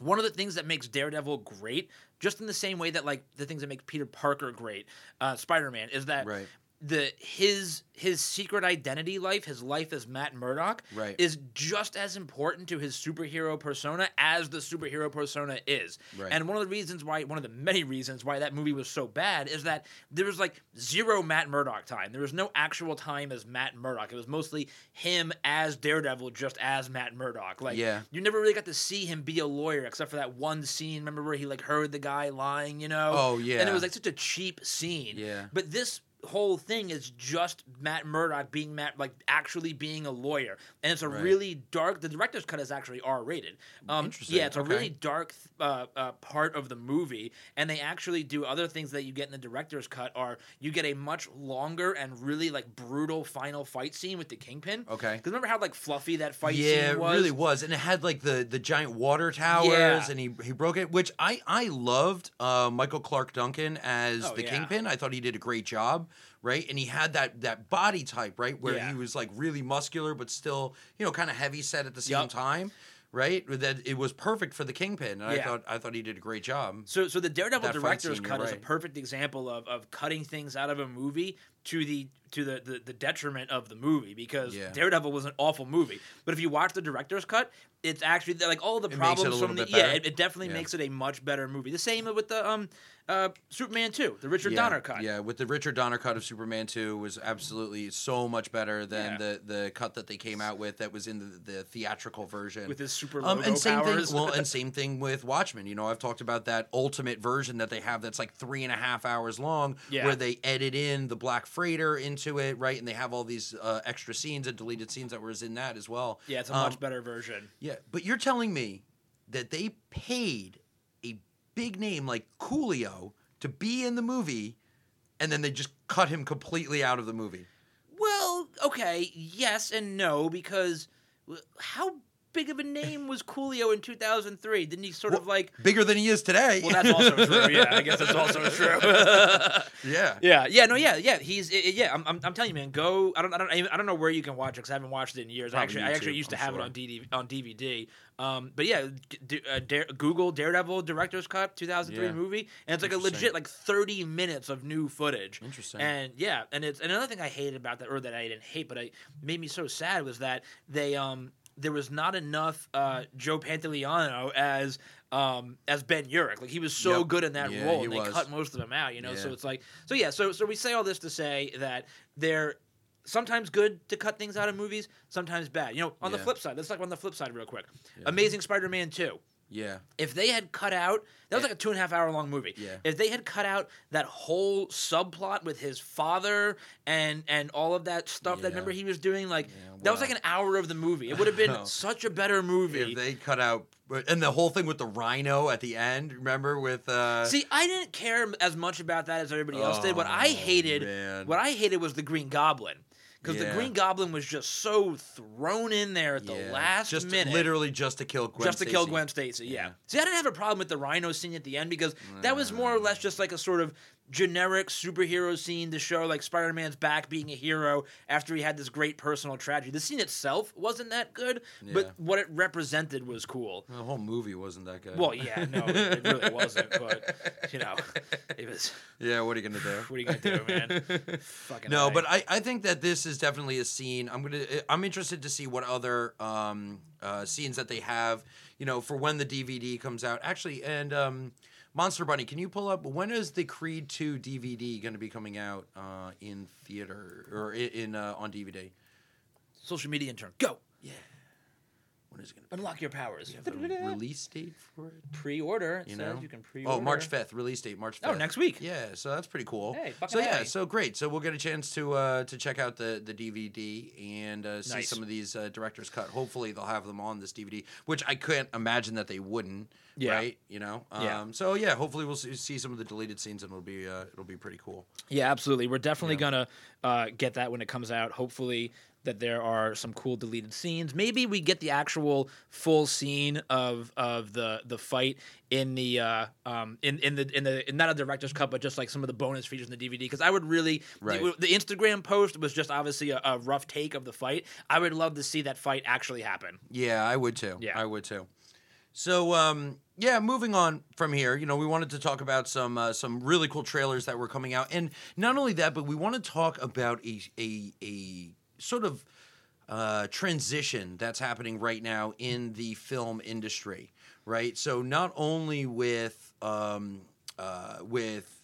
one 0.00 0.18
of 0.18 0.24
the 0.24 0.30
things 0.30 0.56
that 0.56 0.66
makes 0.66 0.88
Daredevil 0.88 1.38
great, 1.38 1.90
just 2.18 2.40
in 2.40 2.46
the 2.46 2.54
same 2.54 2.78
way 2.78 2.90
that 2.90 3.04
like 3.04 3.22
the 3.36 3.46
things 3.46 3.60
that 3.60 3.68
make 3.68 3.86
Peter 3.86 4.06
Parker 4.06 4.50
great, 4.50 4.86
uh, 5.20 5.36
Spider 5.36 5.70
Man, 5.70 5.88
is 5.90 6.06
that 6.06 6.26
Right. 6.26 6.46
The 6.82 7.12
his 7.18 7.82
his 7.92 8.22
secret 8.22 8.64
identity 8.64 9.18
life, 9.18 9.44
his 9.44 9.62
life 9.62 9.92
as 9.92 10.06
Matt 10.06 10.34
Murdock, 10.34 10.82
Right. 10.94 11.14
is 11.18 11.36
just 11.52 11.98
as 11.98 12.16
important 12.16 12.70
to 12.70 12.78
his 12.78 12.96
superhero 12.96 13.60
persona 13.60 14.08
as 14.16 14.48
the 14.48 14.56
superhero 14.58 15.12
persona 15.12 15.58
is. 15.66 15.98
Right. 16.16 16.32
And 16.32 16.48
one 16.48 16.56
of 16.56 16.62
the 16.62 16.68
reasons 16.70 17.04
why, 17.04 17.24
one 17.24 17.36
of 17.36 17.42
the 17.42 17.50
many 17.50 17.84
reasons 17.84 18.24
why 18.24 18.38
that 18.38 18.54
movie 18.54 18.72
was 18.72 18.88
so 18.88 19.06
bad 19.06 19.48
is 19.48 19.64
that 19.64 19.84
there 20.10 20.24
was 20.24 20.38
like 20.40 20.62
zero 20.78 21.22
Matt 21.22 21.50
Murdock 21.50 21.84
time. 21.84 22.10
There 22.12 22.22
was 22.22 22.32
no 22.32 22.50
actual 22.54 22.96
time 22.96 23.32
as 23.32 23.44
Matt 23.44 23.76
Murdock. 23.76 24.10
It 24.12 24.16
was 24.16 24.26
mostly 24.28 24.70
him 24.92 25.30
as 25.44 25.76
Daredevil, 25.76 26.30
just 26.30 26.56
as 26.58 26.88
Matt 26.88 27.14
Murdock. 27.14 27.60
Like, 27.60 27.76
Yeah. 27.76 28.00
you 28.10 28.22
never 28.22 28.40
really 28.40 28.54
got 28.54 28.64
to 28.64 28.72
see 28.74 29.04
him 29.04 29.20
be 29.20 29.40
a 29.40 29.46
lawyer 29.46 29.84
except 29.84 30.08
for 30.10 30.16
that 30.16 30.32
one 30.36 30.64
scene. 30.64 31.02
Remember 31.02 31.22
where 31.22 31.36
he 31.36 31.44
like 31.44 31.60
heard 31.60 31.92
the 31.92 31.98
guy 31.98 32.30
lying, 32.30 32.80
you 32.80 32.88
know? 32.88 33.12
Oh, 33.14 33.36
yeah. 33.36 33.60
And 33.60 33.68
it 33.68 33.72
was 33.74 33.82
like 33.82 33.92
such 33.92 34.06
a 34.06 34.12
cheap 34.12 34.64
scene. 34.64 35.16
Yeah. 35.18 35.48
But 35.52 35.70
this 35.70 36.00
whole 36.24 36.56
thing 36.58 36.90
is 36.90 37.10
just 37.10 37.64
Matt 37.80 38.06
Murdock 38.06 38.50
being 38.50 38.74
Matt, 38.74 38.98
like 38.98 39.12
actually 39.28 39.72
being 39.72 40.06
a 40.06 40.10
lawyer, 40.10 40.56
and 40.82 40.92
it's 40.92 41.02
a 41.02 41.08
Right. 41.08 41.22
really 41.22 41.54
dark. 41.70 42.00
The 42.00 42.08
director's 42.08 42.44
cut 42.44 42.60
is 42.60 42.70
actually 42.70 43.00
R 43.00 43.22
rated. 43.22 43.56
Um, 43.88 44.06
Interesting, 44.06 44.36
Yeah, 44.36 44.46
it's 44.46 44.56
a 44.56 44.62
really 44.62 44.88
dark 44.90 45.34
uh, 45.58 45.86
uh, 45.96 46.12
part 46.12 46.54
of 46.56 46.68
the 46.68 46.76
movie, 46.76 47.32
and 47.56 47.68
they 47.68 47.80
actually 47.80 48.22
do 48.22 48.44
other 48.44 48.66
things 48.68 48.90
that 48.92 49.02
you 49.04 49.12
get 49.12 49.26
in 49.26 49.32
the 49.32 49.38
director's 49.38 49.86
cut. 49.88 50.12
Are 50.14 50.38
you 50.58 50.70
get 50.70 50.84
a 50.84 50.94
much 50.94 51.28
longer 51.36 51.92
and 51.92 52.20
really 52.22 52.50
like 52.50 52.74
brutal 52.76 53.24
final 53.24 53.64
fight 53.64 53.94
scene 53.94 54.16
with 54.18 54.28
the 54.28 54.36
Kingpin? 54.36 54.86
Okay. 54.90 55.16
Because 55.16 55.30
remember 55.32 55.46
how 55.48 55.58
like 55.58 55.74
fluffy 55.74 56.16
that 56.16 56.34
fight 56.34 56.54
yeah, 56.54 56.90
scene 56.90 56.98
was? 56.98 57.08
Yeah, 57.08 57.12
it 57.12 57.16
really 57.16 57.30
was, 57.30 57.62
and 57.62 57.72
it 57.72 57.78
had 57.78 58.02
like 58.02 58.20
the 58.20 58.46
the 58.48 58.58
giant 58.58 58.92
water 58.92 59.32
towers, 59.32 59.68
Yeah. 59.70 60.06
and 60.10 60.18
he 60.20 60.30
he 60.42 60.52
broke 60.52 60.76
it, 60.76 60.90
which 60.90 61.10
I 61.18 61.40
I 61.46 61.68
loved. 61.68 62.30
Uh, 62.40 62.70
Michael 62.72 63.00
Clark 63.00 63.32
Duncan 63.32 63.78
as 63.82 64.24
Oh, 64.24 64.34
the 64.34 64.42
yeah. 64.44 64.50
Kingpin, 64.50 64.86
I 64.86 64.96
thought 64.96 65.12
he 65.12 65.20
did 65.20 65.34
a 65.34 65.38
great 65.38 65.64
job, 65.66 66.08
right? 66.42 66.66
And 66.68 66.78
he 66.78 66.86
had 66.86 67.12
that 67.14 67.40
that 67.42 67.68
body 67.70 68.04
type, 68.04 68.38
right, 68.38 68.60
where 68.60 68.76
Yeah. 68.76 68.88
he 68.88 68.94
was 68.94 69.14
like 69.14 69.30
really 69.34 69.62
muscular, 69.62 70.14
but 70.14 70.30
still 70.30 70.74
you 70.98 71.04
know 71.06 71.12
kind 71.12 71.30
of 71.30 71.36
heavy 71.36 71.62
set 71.62 71.86
at 71.86 71.94
the 71.94 72.02
same 72.02 72.12
Yup. 72.12 72.30
time, 72.30 72.72
right? 73.12 73.44
That 73.48 73.86
it 73.86 73.96
was 73.98 74.12
perfect 74.12 74.54
for 74.54 74.64
the 74.64 74.72
Kingpin, 74.72 75.20
and 75.20 75.24
I 75.24 75.38
thought 75.42 75.64
I 75.66 75.78
thought 75.78 75.94
he 75.94 76.02
did 76.02 76.16
a 76.16 76.20
great 76.20 76.42
job. 76.42 76.82
So, 76.86 77.08
so 77.08 77.20
the 77.20 77.28
Daredevil 77.28 77.72
director's 77.72 78.16
scene, 78.18 78.24
cut 78.24 78.40
is 78.40 78.52
a 78.52 78.56
perfect 78.56 78.96
example 78.96 79.48
of, 79.50 79.66
of 79.68 79.90
cutting 79.90 80.24
things 80.24 80.56
out 80.56 80.70
of 80.70 80.78
a 80.78 80.86
movie 80.86 81.36
to 81.64 81.84
the 81.84 82.08
to 82.32 82.44
the, 82.44 82.62
the, 82.64 82.80
the 82.84 82.92
detriment 82.92 83.50
of 83.50 83.68
the 83.68 83.74
movie 83.74 84.14
because 84.14 84.54
Yeah. 84.54 84.70
Daredevil 84.70 85.10
was 85.10 85.24
an 85.24 85.32
awful 85.36 85.66
movie. 85.66 85.98
But 86.24 86.32
if 86.32 86.38
you 86.40 86.48
watch 86.48 86.72
the 86.74 86.82
director's 86.82 87.24
cut, 87.24 87.50
it's 87.82 88.02
actually 88.04 88.34
like 88.34 88.62
all 88.62 88.78
the 88.78 88.88
It 88.88 88.98
makes 88.98 89.20
it 89.20 89.26
a 89.26 89.30
problems 89.30 89.40
from 89.40 89.56
the 89.56 89.66
yeah, 89.68 89.92
it, 89.94 90.06
it 90.06 90.16
definitely 90.16 90.48
Yeah. 90.48 90.52
makes 90.54 90.72
it 90.74 90.80
a 90.80 90.88
much 90.88 91.24
better 91.24 91.48
movie. 91.48 91.72
The 91.72 91.78
same 91.78 92.04
with 92.14 92.28
the 92.28 92.48
um 92.48 92.68
uh 93.08 93.30
Superman 93.48 93.90
two, 93.90 94.16
the 94.20 94.28
Richard 94.28 94.52
yeah, 94.52 94.62
Donner 94.62 94.80
cut. 94.80 95.02
Yeah, 95.02 95.18
with 95.18 95.38
the 95.38 95.46
Richard 95.46 95.74
Donner 95.74 95.98
cut 95.98 96.16
of 96.16 96.22
Superman 96.22 96.66
2 96.68 96.96
was 96.98 97.18
absolutely 97.20 97.90
so 97.90 98.28
much 98.28 98.52
better 98.52 98.86
than 98.86 99.18
the, 99.18 99.40
the 99.44 99.72
cut 99.74 99.94
that 99.94 100.06
they 100.06 100.16
came 100.16 100.40
out 100.40 100.58
with 100.58 100.78
that 100.78 100.92
was 100.92 101.08
in 101.08 101.18
the, 101.18 101.52
the 101.52 101.62
theatrical 101.64 102.26
version. 102.26 102.68
With 102.68 102.78
his 102.78 102.92
super 102.92 103.20
um, 103.24 103.42
and 103.42 103.58
same 103.58 103.80
powers. 103.80 104.10
thing. 104.10 104.20
Well, 104.20 104.30
and 104.32 104.46
same 104.58 104.70
thing 104.70 105.00
with 105.00 105.24
Watchmen. 105.24 105.66
You 105.66 105.74
know, 105.74 105.88
I've 105.88 105.98
talked 105.98 106.20
about 106.20 106.44
that 106.44 106.68
ultimate 106.72 107.18
version 107.18 107.58
that 107.58 107.70
they 107.70 107.80
have 107.80 108.00
that's 108.00 108.20
like 108.20 108.32
three 108.34 108.62
and 108.62 108.72
a 108.72 108.76
half 108.76 109.04
hours 109.04 109.40
long, 109.40 109.76
where 109.90 110.14
they 110.14 110.38
edit 110.44 110.76
in 110.76 111.08
the 111.08 111.16
Black 111.16 111.46
Freighter 111.50 111.96
into 111.96 112.38
it, 112.38 112.58
right? 112.58 112.78
And 112.78 112.86
they 112.86 112.92
have 112.92 113.12
all 113.12 113.24
these 113.24 113.54
uh, 113.60 113.80
extra 113.84 114.14
scenes 114.14 114.46
and 114.46 114.56
deleted 114.56 114.90
scenes 114.90 115.10
that 115.10 115.20
was 115.20 115.42
in 115.42 115.54
that 115.54 115.76
as 115.76 115.88
well. 115.88 116.20
yeah, 116.28 116.40
it's 116.40 116.50
a 116.50 116.54
Um, 116.54 116.60
much 116.62 116.78
better 116.78 117.02
version. 117.02 117.48
Yeah, 117.58 117.76
but 117.90 118.04
you're 118.04 118.16
telling 118.18 118.54
me 118.54 118.84
that 119.28 119.50
they 119.50 119.70
paid 119.90 120.60
a 121.04 121.18
big 121.56 121.78
name 121.80 122.06
like 122.06 122.26
Coolio 122.38 123.12
to 123.40 123.48
be 123.48 123.84
in 123.84 123.96
the 123.96 124.02
movie, 124.02 124.56
and 125.18 125.32
then 125.32 125.42
they 125.42 125.50
just 125.50 125.70
cut 125.88 126.08
him 126.08 126.24
completely 126.24 126.84
out 126.84 126.98
of 127.00 127.06
the 127.06 127.12
movie. 127.12 127.46
Well, 127.98 128.48
okay, 128.64 129.10
yes 129.14 129.70
and 129.72 129.96
no 129.96 130.30
because 130.30 130.86
how 131.58 131.96
big 132.32 132.48
of 132.50 132.58
a 132.58 132.62
name 132.62 133.08
was 133.08 133.22
Coolio 133.22 133.72
in 133.74 133.80
2003? 133.80 134.66
Didn't 134.66 134.84
he 134.84 134.92
sort 134.92 135.14
of 135.14 135.26
like 135.26 135.52
Bigger 135.62 135.84
than 135.84 135.96
he 135.96 136.08
is 136.08 136.22
today. 136.22 136.60
Well, 136.62 136.72
that's 136.72 136.90
also 136.90 137.26
true. 137.26 137.48
Yeah, 137.50 137.66
I 137.70 137.82
guess 137.82 137.98
that's 137.98 138.14
also 138.14 138.48
true. 138.50 138.78
yeah. 139.84 140.18
yeah, 140.22 140.46
yeah, 140.48 140.66
no, 140.66 140.74
yeah, 140.74 140.96
yeah. 140.96 141.18
He's, 141.18 141.52
i- 141.52 141.56
i- 141.56 141.72
yeah. 141.74 141.92
I'm, 141.92 142.02
I'm, 142.06 142.20
I'm 142.22 142.34
telling 142.34 142.50
you, 142.50 142.54
man. 142.54 142.70
Go. 142.70 143.12
I 143.16 143.22
don't, 143.22 143.32
I 143.34 143.38
don't, 143.38 143.50
I 143.52 143.76
don't 143.76 143.86
know 143.86 143.94
where 143.94 144.10
you 144.10 144.22
can 144.22 144.36
watch 144.36 144.50
it 144.50 144.56
because 144.56 144.70
I 144.70 144.74
haven't 144.74 144.90
watched 144.90 145.16
it 145.18 145.22
in 145.22 145.30
years. 145.30 145.54
I 145.54 145.58
Probably 145.66 145.80
actually, 145.82 145.82
I 145.92 145.96
actually 145.96 146.14
used 146.14 146.30
to 146.30 146.36
I'm 146.36 146.40
have 146.44 146.54
sure. 146.54 146.60
it 146.62 146.64
on 146.64 146.72
DD, 146.72 147.06
on 147.12 147.26
DVD. 147.28 147.88
Um, 148.18 148.52
but 148.54 148.66
yeah, 148.66 148.86
d- 149.26 149.40
uh, 149.50 149.60
Dare, 149.60 149.86
Google 149.96 150.30
Daredevil 150.30 150.82
director's 150.82 151.26
cut 151.26 151.56
2003 151.56 152.04
Yeah. 152.06 152.12
movie, 152.12 152.48
and 152.66 152.74
it's 152.74 152.82
like 152.82 152.92
a 152.92 152.98
legit 152.98 153.32
like 153.32 153.48
30 153.48 154.04
minutes 154.04 154.50
of 154.50 154.62
new 154.62 154.88
footage. 154.90 155.40
Interesting. 155.42 155.80
And 155.80 156.12
yeah, 156.16 156.42
and 156.52 156.62
it's 156.64 156.80
and 156.80 156.92
another 156.92 157.06
thing 157.06 157.20
I 157.20 157.28
hated 157.28 157.54
about 157.56 157.78
that, 157.78 157.88
or 157.88 157.98
that 158.00 158.12
I 158.12 158.28
didn't 158.28 158.42
hate, 158.42 158.68
but 158.68 158.76
it 158.76 158.92
made 159.22 159.40
me 159.40 159.46
so 159.48 159.66
sad 159.66 160.04
was 160.04 160.18
that 160.18 160.44
they 160.68 160.96
um 160.96 161.32
there 161.60 161.72
was 161.72 161.90
not 161.90 162.14
enough 162.14 162.68
uh, 162.74 163.02
Joe 163.16 163.38
Pantoliano 163.38 164.32
as 164.34 164.78
um 165.12 165.58
as 165.68 165.82
Ben 165.82 166.04
Urich. 166.06 166.40
Like 166.40 166.50
he 166.50 166.58
was 166.58 166.72
so 166.74 166.98
Yep. 166.98 167.08
good 167.08 167.24
in 167.24 167.32
that 167.34 167.50
Yeah, 167.52 167.64
role, 167.64 167.84
and 167.84 167.92
they 167.92 167.98
was. 167.98 168.08
cut 168.12 168.30
most 168.30 168.54
of 168.54 168.60
them 168.60 168.72
out. 168.72 168.94
You 168.94 169.02
know, 169.02 169.14
so 169.14 169.32
it's 169.32 169.44
like 169.44 169.62
so 169.86 169.94
yeah. 169.94 170.10
So 170.10 170.32
so 170.32 170.46
we 170.46 170.54
say 170.54 170.72
all 170.72 170.84
this 170.84 170.98
to 171.00 171.10
say 171.10 171.52
that 171.58 171.86
they're 172.16 172.56
sometimes 173.04 173.50
good 173.50 173.86
to 173.88 173.96
cut 173.96 174.18
things 174.18 174.36
out 174.36 174.48
of 174.48 174.56
movies, 174.56 174.88
sometimes 175.08 175.48
bad. 175.48 175.74
You 175.74 175.82
know, 175.82 175.92
on 176.02 176.12
the 176.12 176.18
flip 176.18 176.38
side, 176.38 176.56
let's 176.56 176.68
talk 176.68 176.80
on 176.80 176.88
the 176.88 176.96
flip 176.96 177.14
side 177.14 177.34
real 177.34 177.46
quick. 177.46 177.64
Yeah. 177.96 178.04
Amazing 178.06 178.40
Spider-Man 178.42 178.90
two. 178.90 179.18
Yeah. 179.50 179.78
If 179.98 180.14
they 180.14 180.28
had 180.28 180.52
cut 180.52 180.72
out 180.72 181.04
that 181.28 181.36
was 181.36 181.44
like 181.44 181.52
a 181.52 181.56
two 181.56 181.68
and 181.70 181.78
a 181.78 181.80
half 181.80 181.92
hour 181.92 182.10
long 182.10 182.28
movie. 182.28 182.54
Yeah. 182.56 182.76
If 182.82 182.96
they 182.96 183.08
had 183.08 183.24
cut 183.24 183.46
out 183.46 183.68
that 183.92 184.04
whole 184.04 184.66
subplot 184.68 185.44
with 185.44 185.60
his 185.60 185.78
father 185.78 186.56
and 186.86 187.22
and 187.28 187.50
all 187.50 187.74
of 187.74 187.84
that 187.84 188.08
stuff 188.08 188.42
that 188.42 188.48
remember 188.48 188.70
he 188.72 188.82
was 188.84 188.98
doing, 188.98 189.28
like 189.28 189.46
Yeah, 189.48 189.76
that 189.82 189.90
was 189.92 190.00
like 190.00 190.10
an 190.10 190.18
hour 190.24 190.56
of 190.56 190.66
the 190.68 190.74
movie. 190.74 191.10
It 191.10 191.18
would 191.18 191.26
have 191.28 191.36
been 191.36 191.56
such 191.66 192.04
a 192.04 192.10
better 192.10 192.42
movie. 192.42 192.80
If 192.92 192.96
they 192.96 193.14
cut 193.14 193.38
out 193.40 193.66
and 194.08 194.22
the 194.22 194.30
whole 194.32 194.50
thing 194.50 194.66
with 194.66 194.78
the 194.78 194.86
rhino 194.86 195.50
at 195.50 195.60
the 195.60 195.76
end, 195.76 196.12
remember 196.12 196.58
with 196.58 196.88
uh 196.88 197.24
See, 197.26 197.44
I 197.50 197.66
didn't 197.66 197.92
care 197.92 198.26
as 198.40 198.56
much 198.56 198.80
about 198.80 199.06
that 199.06 199.20
as 199.20 199.30
everybody 199.32 199.60
else 199.60 199.78
did. 199.80 199.94
What 199.96 200.06
I 200.08 200.28
Oh, 200.28 200.34
hated, 200.34 200.82
man. 200.82 201.26
what 201.26 201.38
I 201.38 201.50
hated 201.52 201.76
was 201.80 201.94
the 201.94 202.02
Green 202.02 202.28
Goblin. 202.28 202.76
Because 203.22 203.36
the 203.38 203.50
Green 203.52 203.74
Goblin 203.74 204.12
was 204.12 204.24
just 204.24 204.48
so 204.48 204.96
thrown 204.96 205.72
in 205.72 205.92
there 205.92 206.16
at 206.16 206.26
the 206.26 206.34
yeah, 206.34 206.52
last 206.52 206.90
just 206.90 207.10
minute. 207.10 207.34
literally 207.34 207.70
just 207.70 207.98
to 207.98 208.06
kill 208.06 208.28
Gwen 208.28 208.46
just 208.46 208.58
to 208.58 208.64
kill 208.64 208.86
Gwen 208.86 209.08
Stacy. 209.08 209.46
Yeah. 209.46 209.66
Yeah. 209.66 209.70
See, 209.88 209.98
I 209.98 210.04
didn't 210.04 210.16
have 210.16 210.26
a 210.26 210.32
problem 210.32 210.58
with 210.58 210.68
the 210.68 210.78
Rhino 210.78 211.12
scene 211.12 211.34
at 211.34 211.44
the 211.44 211.58
end 211.58 211.68
because 211.68 211.94
that 212.22 212.34
was 212.34 212.50
more 212.50 212.74
or 212.74 212.78
less 212.78 212.98
just 212.98 213.18
like 213.18 213.32
a 213.32 213.38
sort 213.38 213.60
of 213.60 213.74
generic 214.10 214.68
superhero 214.68 215.38
scene 215.38 215.70
to 215.70 215.78
show 215.78 216.04
like 216.06 216.22
Spider-Man's 216.22 216.76
back 216.76 217.08
being 217.08 217.30
a 217.30 217.34
hero 217.34 217.84
after 218.08 218.34
he 218.34 218.42
had 218.42 218.56
this 218.56 218.68
great 218.68 218.98
personal 218.98 219.36
tragedy. 219.36 219.70
The 219.70 219.80
scene 219.80 220.00
itself 220.00 220.52
wasn't 220.56 220.90
that 220.90 221.14
good, 221.14 221.42
Yeah. 221.62 221.72
but 221.74 221.92
what 221.96 222.18
it 222.18 222.26
represented 222.30 223.06
was 223.06 223.24
cool. 223.26 223.64
The 223.68 223.76
whole 223.76 223.98
movie 223.98 224.34
wasn't 224.34 224.66
that 224.66 224.82
good. 224.82 224.98
Well, 224.98 225.14
yeah, 225.14 225.46
no, 225.50 225.64
it 225.66 226.04
really 226.04 226.32
wasn't, 226.34 226.70
but 226.70 227.16
you 227.52 227.58
know, 227.60 227.76
it 228.36 228.48
was. 228.48 228.72
yeah, 228.98 229.20
what 229.20 229.36
are 229.36 229.40
you 229.40 229.48
gonna 229.48 229.62
do? 229.62 229.76
What 229.88 229.96
are 229.96 229.98
you 229.98 230.04
gonna 230.06 230.18
do, 230.18 230.40
man? 230.48 230.80
Fucking 231.20 231.70
No, 231.70 231.90
but 231.90 232.04
I, 232.08 232.24
I 232.28 232.40
think 232.40 232.62
that 232.64 232.80
this 232.80 233.06
is 233.06 233.18
definitely 233.18 233.58
a 233.60 233.64
scene. 233.64 234.08
I'm 234.12 234.22
gonna 234.22 234.44
I'm 234.68 234.84
interested 234.84 235.22
to 235.22 235.28
see 235.28 235.46
what 235.46 235.64
other 235.64 236.14
um, 236.18 236.80
uh, 237.02 237.24
scenes 237.24 237.56
that 237.56 237.68
they 237.68 237.80
have. 237.80 238.24
You 238.58 238.66
know, 238.66 238.80
for 238.82 238.94
when 238.96 239.16
the 239.16 239.24
DVD 239.24 239.80
comes 239.80 240.04
out. 240.04 240.20
Actually, 240.22 240.62
and 240.64 240.92
um, 240.92 241.32
Monster 241.72 242.04
Bunny, 242.04 242.24
can 242.24 242.38
you 242.38 242.48
pull 242.48 242.68
up 242.68 242.84
when 242.84 243.10
is 243.12 243.30
the 243.30 243.44
Creed 243.44 243.88
Two 243.88 244.18
DVD 244.18 244.82
going 244.82 244.92
to 244.92 244.98
be 244.98 245.08
coming 245.08 245.38
out 245.38 245.66
uh, 245.76 246.10
in 246.20 246.48
theater 246.64 247.26
or 247.32 247.52
in, 247.52 247.68
in 247.68 247.94
uh, 247.94 248.14
on 248.18 248.32
DVD? 248.32 248.70
social 249.62 249.90
media 249.90 250.10
intern, 250.10 250.32
go 250.38 250.56
Yeah. 250.82 250.92
When 252.10 252.20
is 252.20 252.30
it 252.32 252.34
going 252.36 252.46
to 252.48 252.54
unlock 252.56 252.80
your 252.80 252.90
powers. 252.90 253.30
be? 253.30 253.36
Have 253.36 253.46
a 253.46 253.86
release 253.86 254.26
date 254.26 254.54
for 254.74 254.88
it? 254.88 255.12
Pre-order. 255.12 255.78
It 255.86 255.90
You 255.90 255.96
says 255.96 256.14
know? 256.16 256.20
you 256.20 256.28
can 256.28 256.40
pre-order. 256.42 256.78
Oh, 256.78 256.80
March 256.80 257.06
fifth. 257.06 257.32
Release 257.32 257.60
date 257.60 257.78
March 257.78 258.00
fifth. 258.00 258.10
Oh, 258.10 258.14
next 258.14 258.36
week. 258.36 258.56
Yeah, 258.60 258.86
so 258.94 259.10
that's 259.10 259.28
pretty 259.28 259.44
cool. 259.46 259.74
Hey, 259.74 259.94
so 260.08 260.18
yeah, 260.18 260.42
so 260.42 260.66
great. 260.66 260.96
So 260.96 261.08
we'll 261.08 261.20
get 261.20 261.34
a 261.34 261.38
chance 261.38 261.72
to 261.74 261.92
uh, 261.92 262.24
to 262.24 262.36
check 262.36 262.58
out 262.58 262.76
the 262.76 263.00
the 263.04 263.14
DVD 263.14 263.92
and 264.24 264.44
uh, 264.44 264.62
see 264.62 264.74
Nice. 264.74 264.88
some 264.88 265.02
of 265.02 265.08
these 265.08 265.36
uh, 265.36 265.50
directors 265.52 265.88
cut. 265.88 266.08
Hopefully 266.08 266.50
they'll 266.52 266.64
have 266.66 266.84
them 266.86 267.00
on 267.00 267.20
this 267.20 267.32
DVD, 267.32 267.64
which 267.86 268.02
I 268.08 268.16
can't 268.16 268.48
imagine 268.54 268.96
that 268.96 269.06
they 269.06 269.20
wouldn't. 269.20 269.70
Yeah. 269.96 270.14
Right. 270.14 270.38
You 270.48 270.58
know. 270.58 270.84
Um, 270.90 271.02
Yeah. 271.04 271.24
So 271.32 271.54
yeah, 271.54 271.74
hopefully 271.74 272.04
we'll 272.06 272.16
see, 272.16 272.58
some 272.58 272.72
of 272.72 272.78
the 272.78 272.84
deleted 272.84 273.20
scenes 273.20 273.42
and 273.42 273.50
it'll 273.52 273.60
be 273.62 273.86
uh, 273.86 274.04
it'll 274.12 274.24
be 274.24 274.36
pretty 274.36 274.58
cool. 274.62 274.84
Yeah, 275.08 275.30
absolutely. 275.30 275.68
We're 275.68 275.78
definitely 275.78 276.16
Yeah. 276.16 276.20
gonna 276.20 276.48
uh, 276.82 277.06
get 277.16 277.34
that 277.34 277.52
when 277.52 277.60
it 277.60 277.68
comes 277.68 277.90
out. 277.90 278.10
Hopefully, 278.12 278.72
that 279.04 279.18
there 279.18 279.42
are 279.42 279.74
some 279.74 279.92
cool 279.94 280.16
deleted 280.16 280.52
scenes. 280.52 280.94
Maybe 280.94 281.26
we 281.26 281.40
get 281.40 281.60
the 281.60 281.70
actual 281.70 282.28
full 282.48 282.86
scene 282.86 283.40
of 283.48 283.90
of 283.96 284.32
the 284.32 284.60
the 284.64 284.78
fight 284.78 285.16
in 285.50 285.74
the 285.74 286.00
uh, 286.00 286.26
um, 286.46 286.78
in 286.82 286.98
in 286.98 287.14
the 287.14 287.36
in 287.36 287.44
the 287.44 287.68
in 287.68 287.76
not 287.76 287.90
a 287.90 287.94
director's 287.94 288.32
cut, 288.32 288.50
but 288.50 288.60
just 288.60 288.78
like 288.78 288.90
some 288.90 289.02
of 289.02 289.06
the 289.06 289.12
bonus 289.14 289.46
features 289.46 289.70
in 289.70 289.78
the 289.78 289.88
DVD. 289.88 289.98
Because 290.00 290.20
I 290.20 290.30
would 290.30 290.44
really 290.44 290.82
Right. 291.00 291.20
the, 291.22 291.34
the 291.38 291.48
Instagram 291.54 292.02
post 292.02 292.38
was 292.38 292.52
just 292.52 292.70
obviously 292.70 293.10
a, 293.10 293.20
a 293.24 293.38
rough 293.38 293.66
take 293.66 293.94
of 293.94 294.04
the 294.04 294.12
fight. 294.12 294.44
I 294.68 294.78
would 294.78 294.92
love 294.92 295.14
to 295.14 295.22
see 295.22 295.42
that 295.42 295.56
fight 295.56 295.82
actually 295.86 296.22
happen. 296.22 296.58
Yeah, 296.70 297.02
I 297.04 297.16
would 297.16 297.36
too. 297.36 297.58
Yeah. 297.60 297.78
I 297.78 297.84
would 297.84 298.04
too. 298.04 298.26
So 298.92 299.34
um, 299.34 299.78
yeah, 299.96 300.18
moving 300.20 300.54
on 300.54 300.82
from 300.96 301.12
here, 301.12 301.36
you 301.36 301.46
know, 301.46 301.56
we 301.56 301.66
wanted 301.66 301.90
to 301.90 301.98
talk 301.98 302.20
about 302.20 302.48
some 302.48 302.76
uh, 302.76 302.92
some 302.92 303.20
really 303.20 303.48
cool 303.48 303.62
trailers 303.62 304.06
that 304.06 304.18
were 304.18 304.28
coming 304.28 304.52
out, 304.52 304.68
and 304.72 304.90
not 305.16 305.36
only 305.36 305.52
that, 305.54 305.74
but 305.74 305.86
we 305.86 305.94
want 305.94 306.16
to 306.16 306.20
talk 306.30 306.60
about 306.60 307.04
a 307.06 307.20
a, 307.38 307.72
a 307.82 308.30
sort 308.60 308.84
of 308.84 309.04
uh, 309.68 310.06
transition 310.08 310.96
that's 310.98 311.18
happening 311.18 311.58
right 311.58 311.82
now 311.82 312.12
in 312.18 312.52
the 312.54 312.74
film 312.74 313.20
industry, 313.24 313.92
right? 314.24 314.56
So 314.58 314.82
not 314.82 315.12
only 315.16 315.66
with 315.66 316.32
um, 316.42 317.02
uh, 317.38 317.78
with 317.82 318.40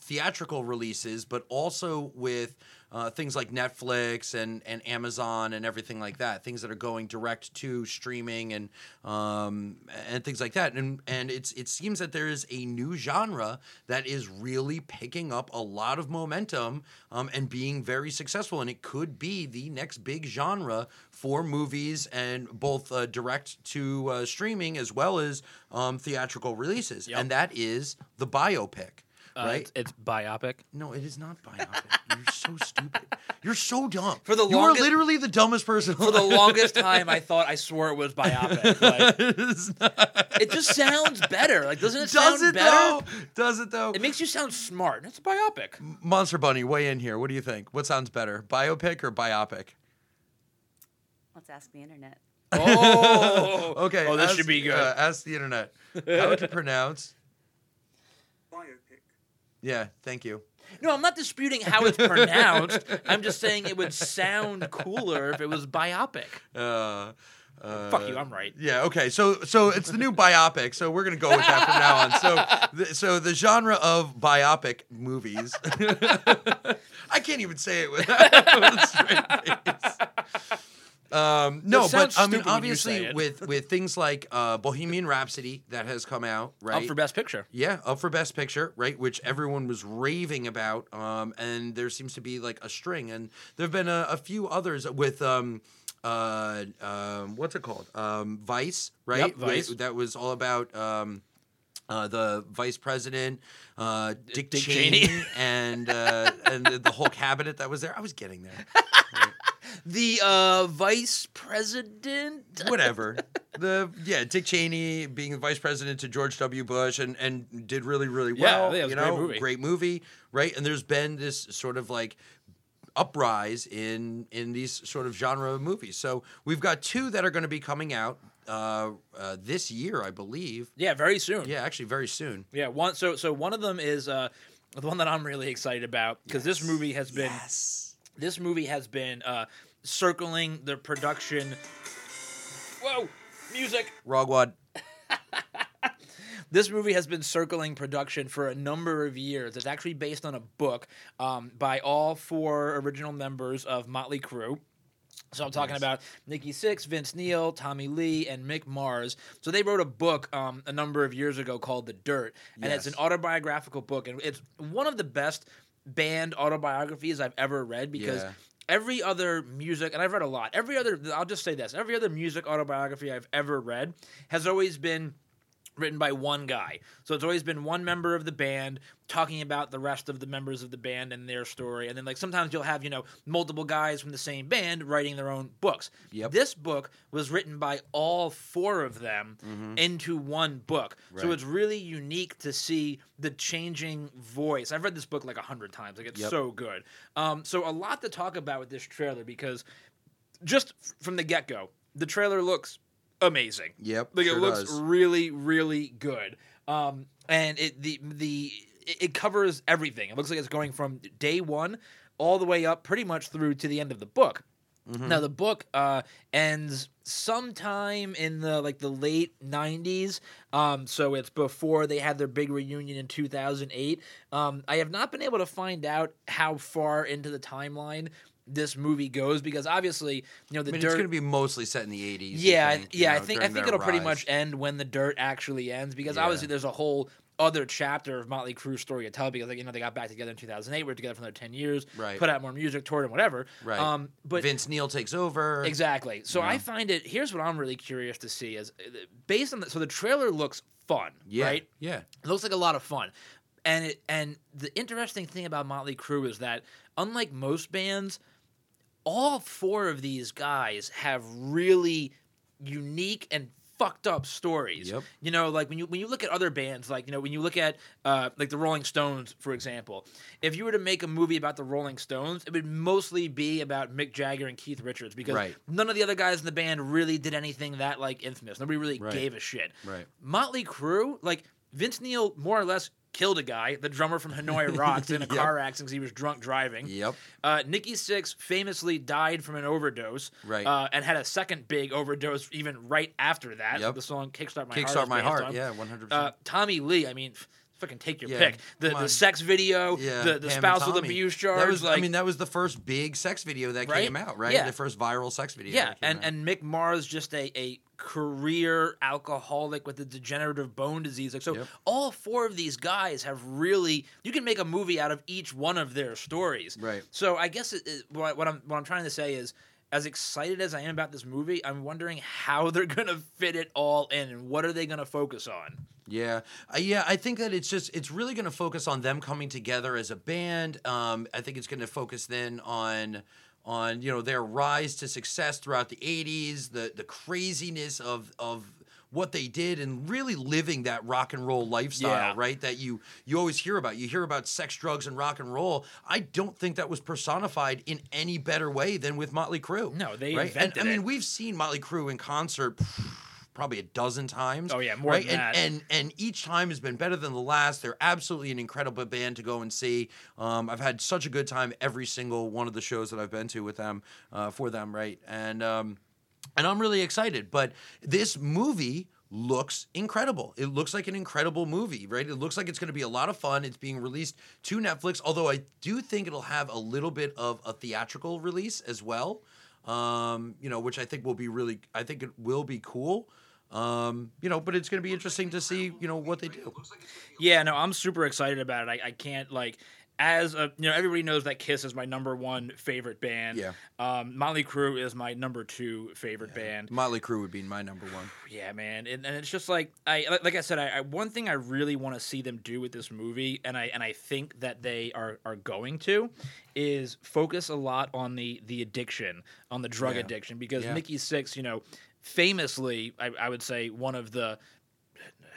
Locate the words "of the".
164.88-165.04, 178.14-178.32, 180.08-180.26, 180.62-180.76, 213.92-214.06, 275.88-276.02, 362.68-362.80, 414.14-414.58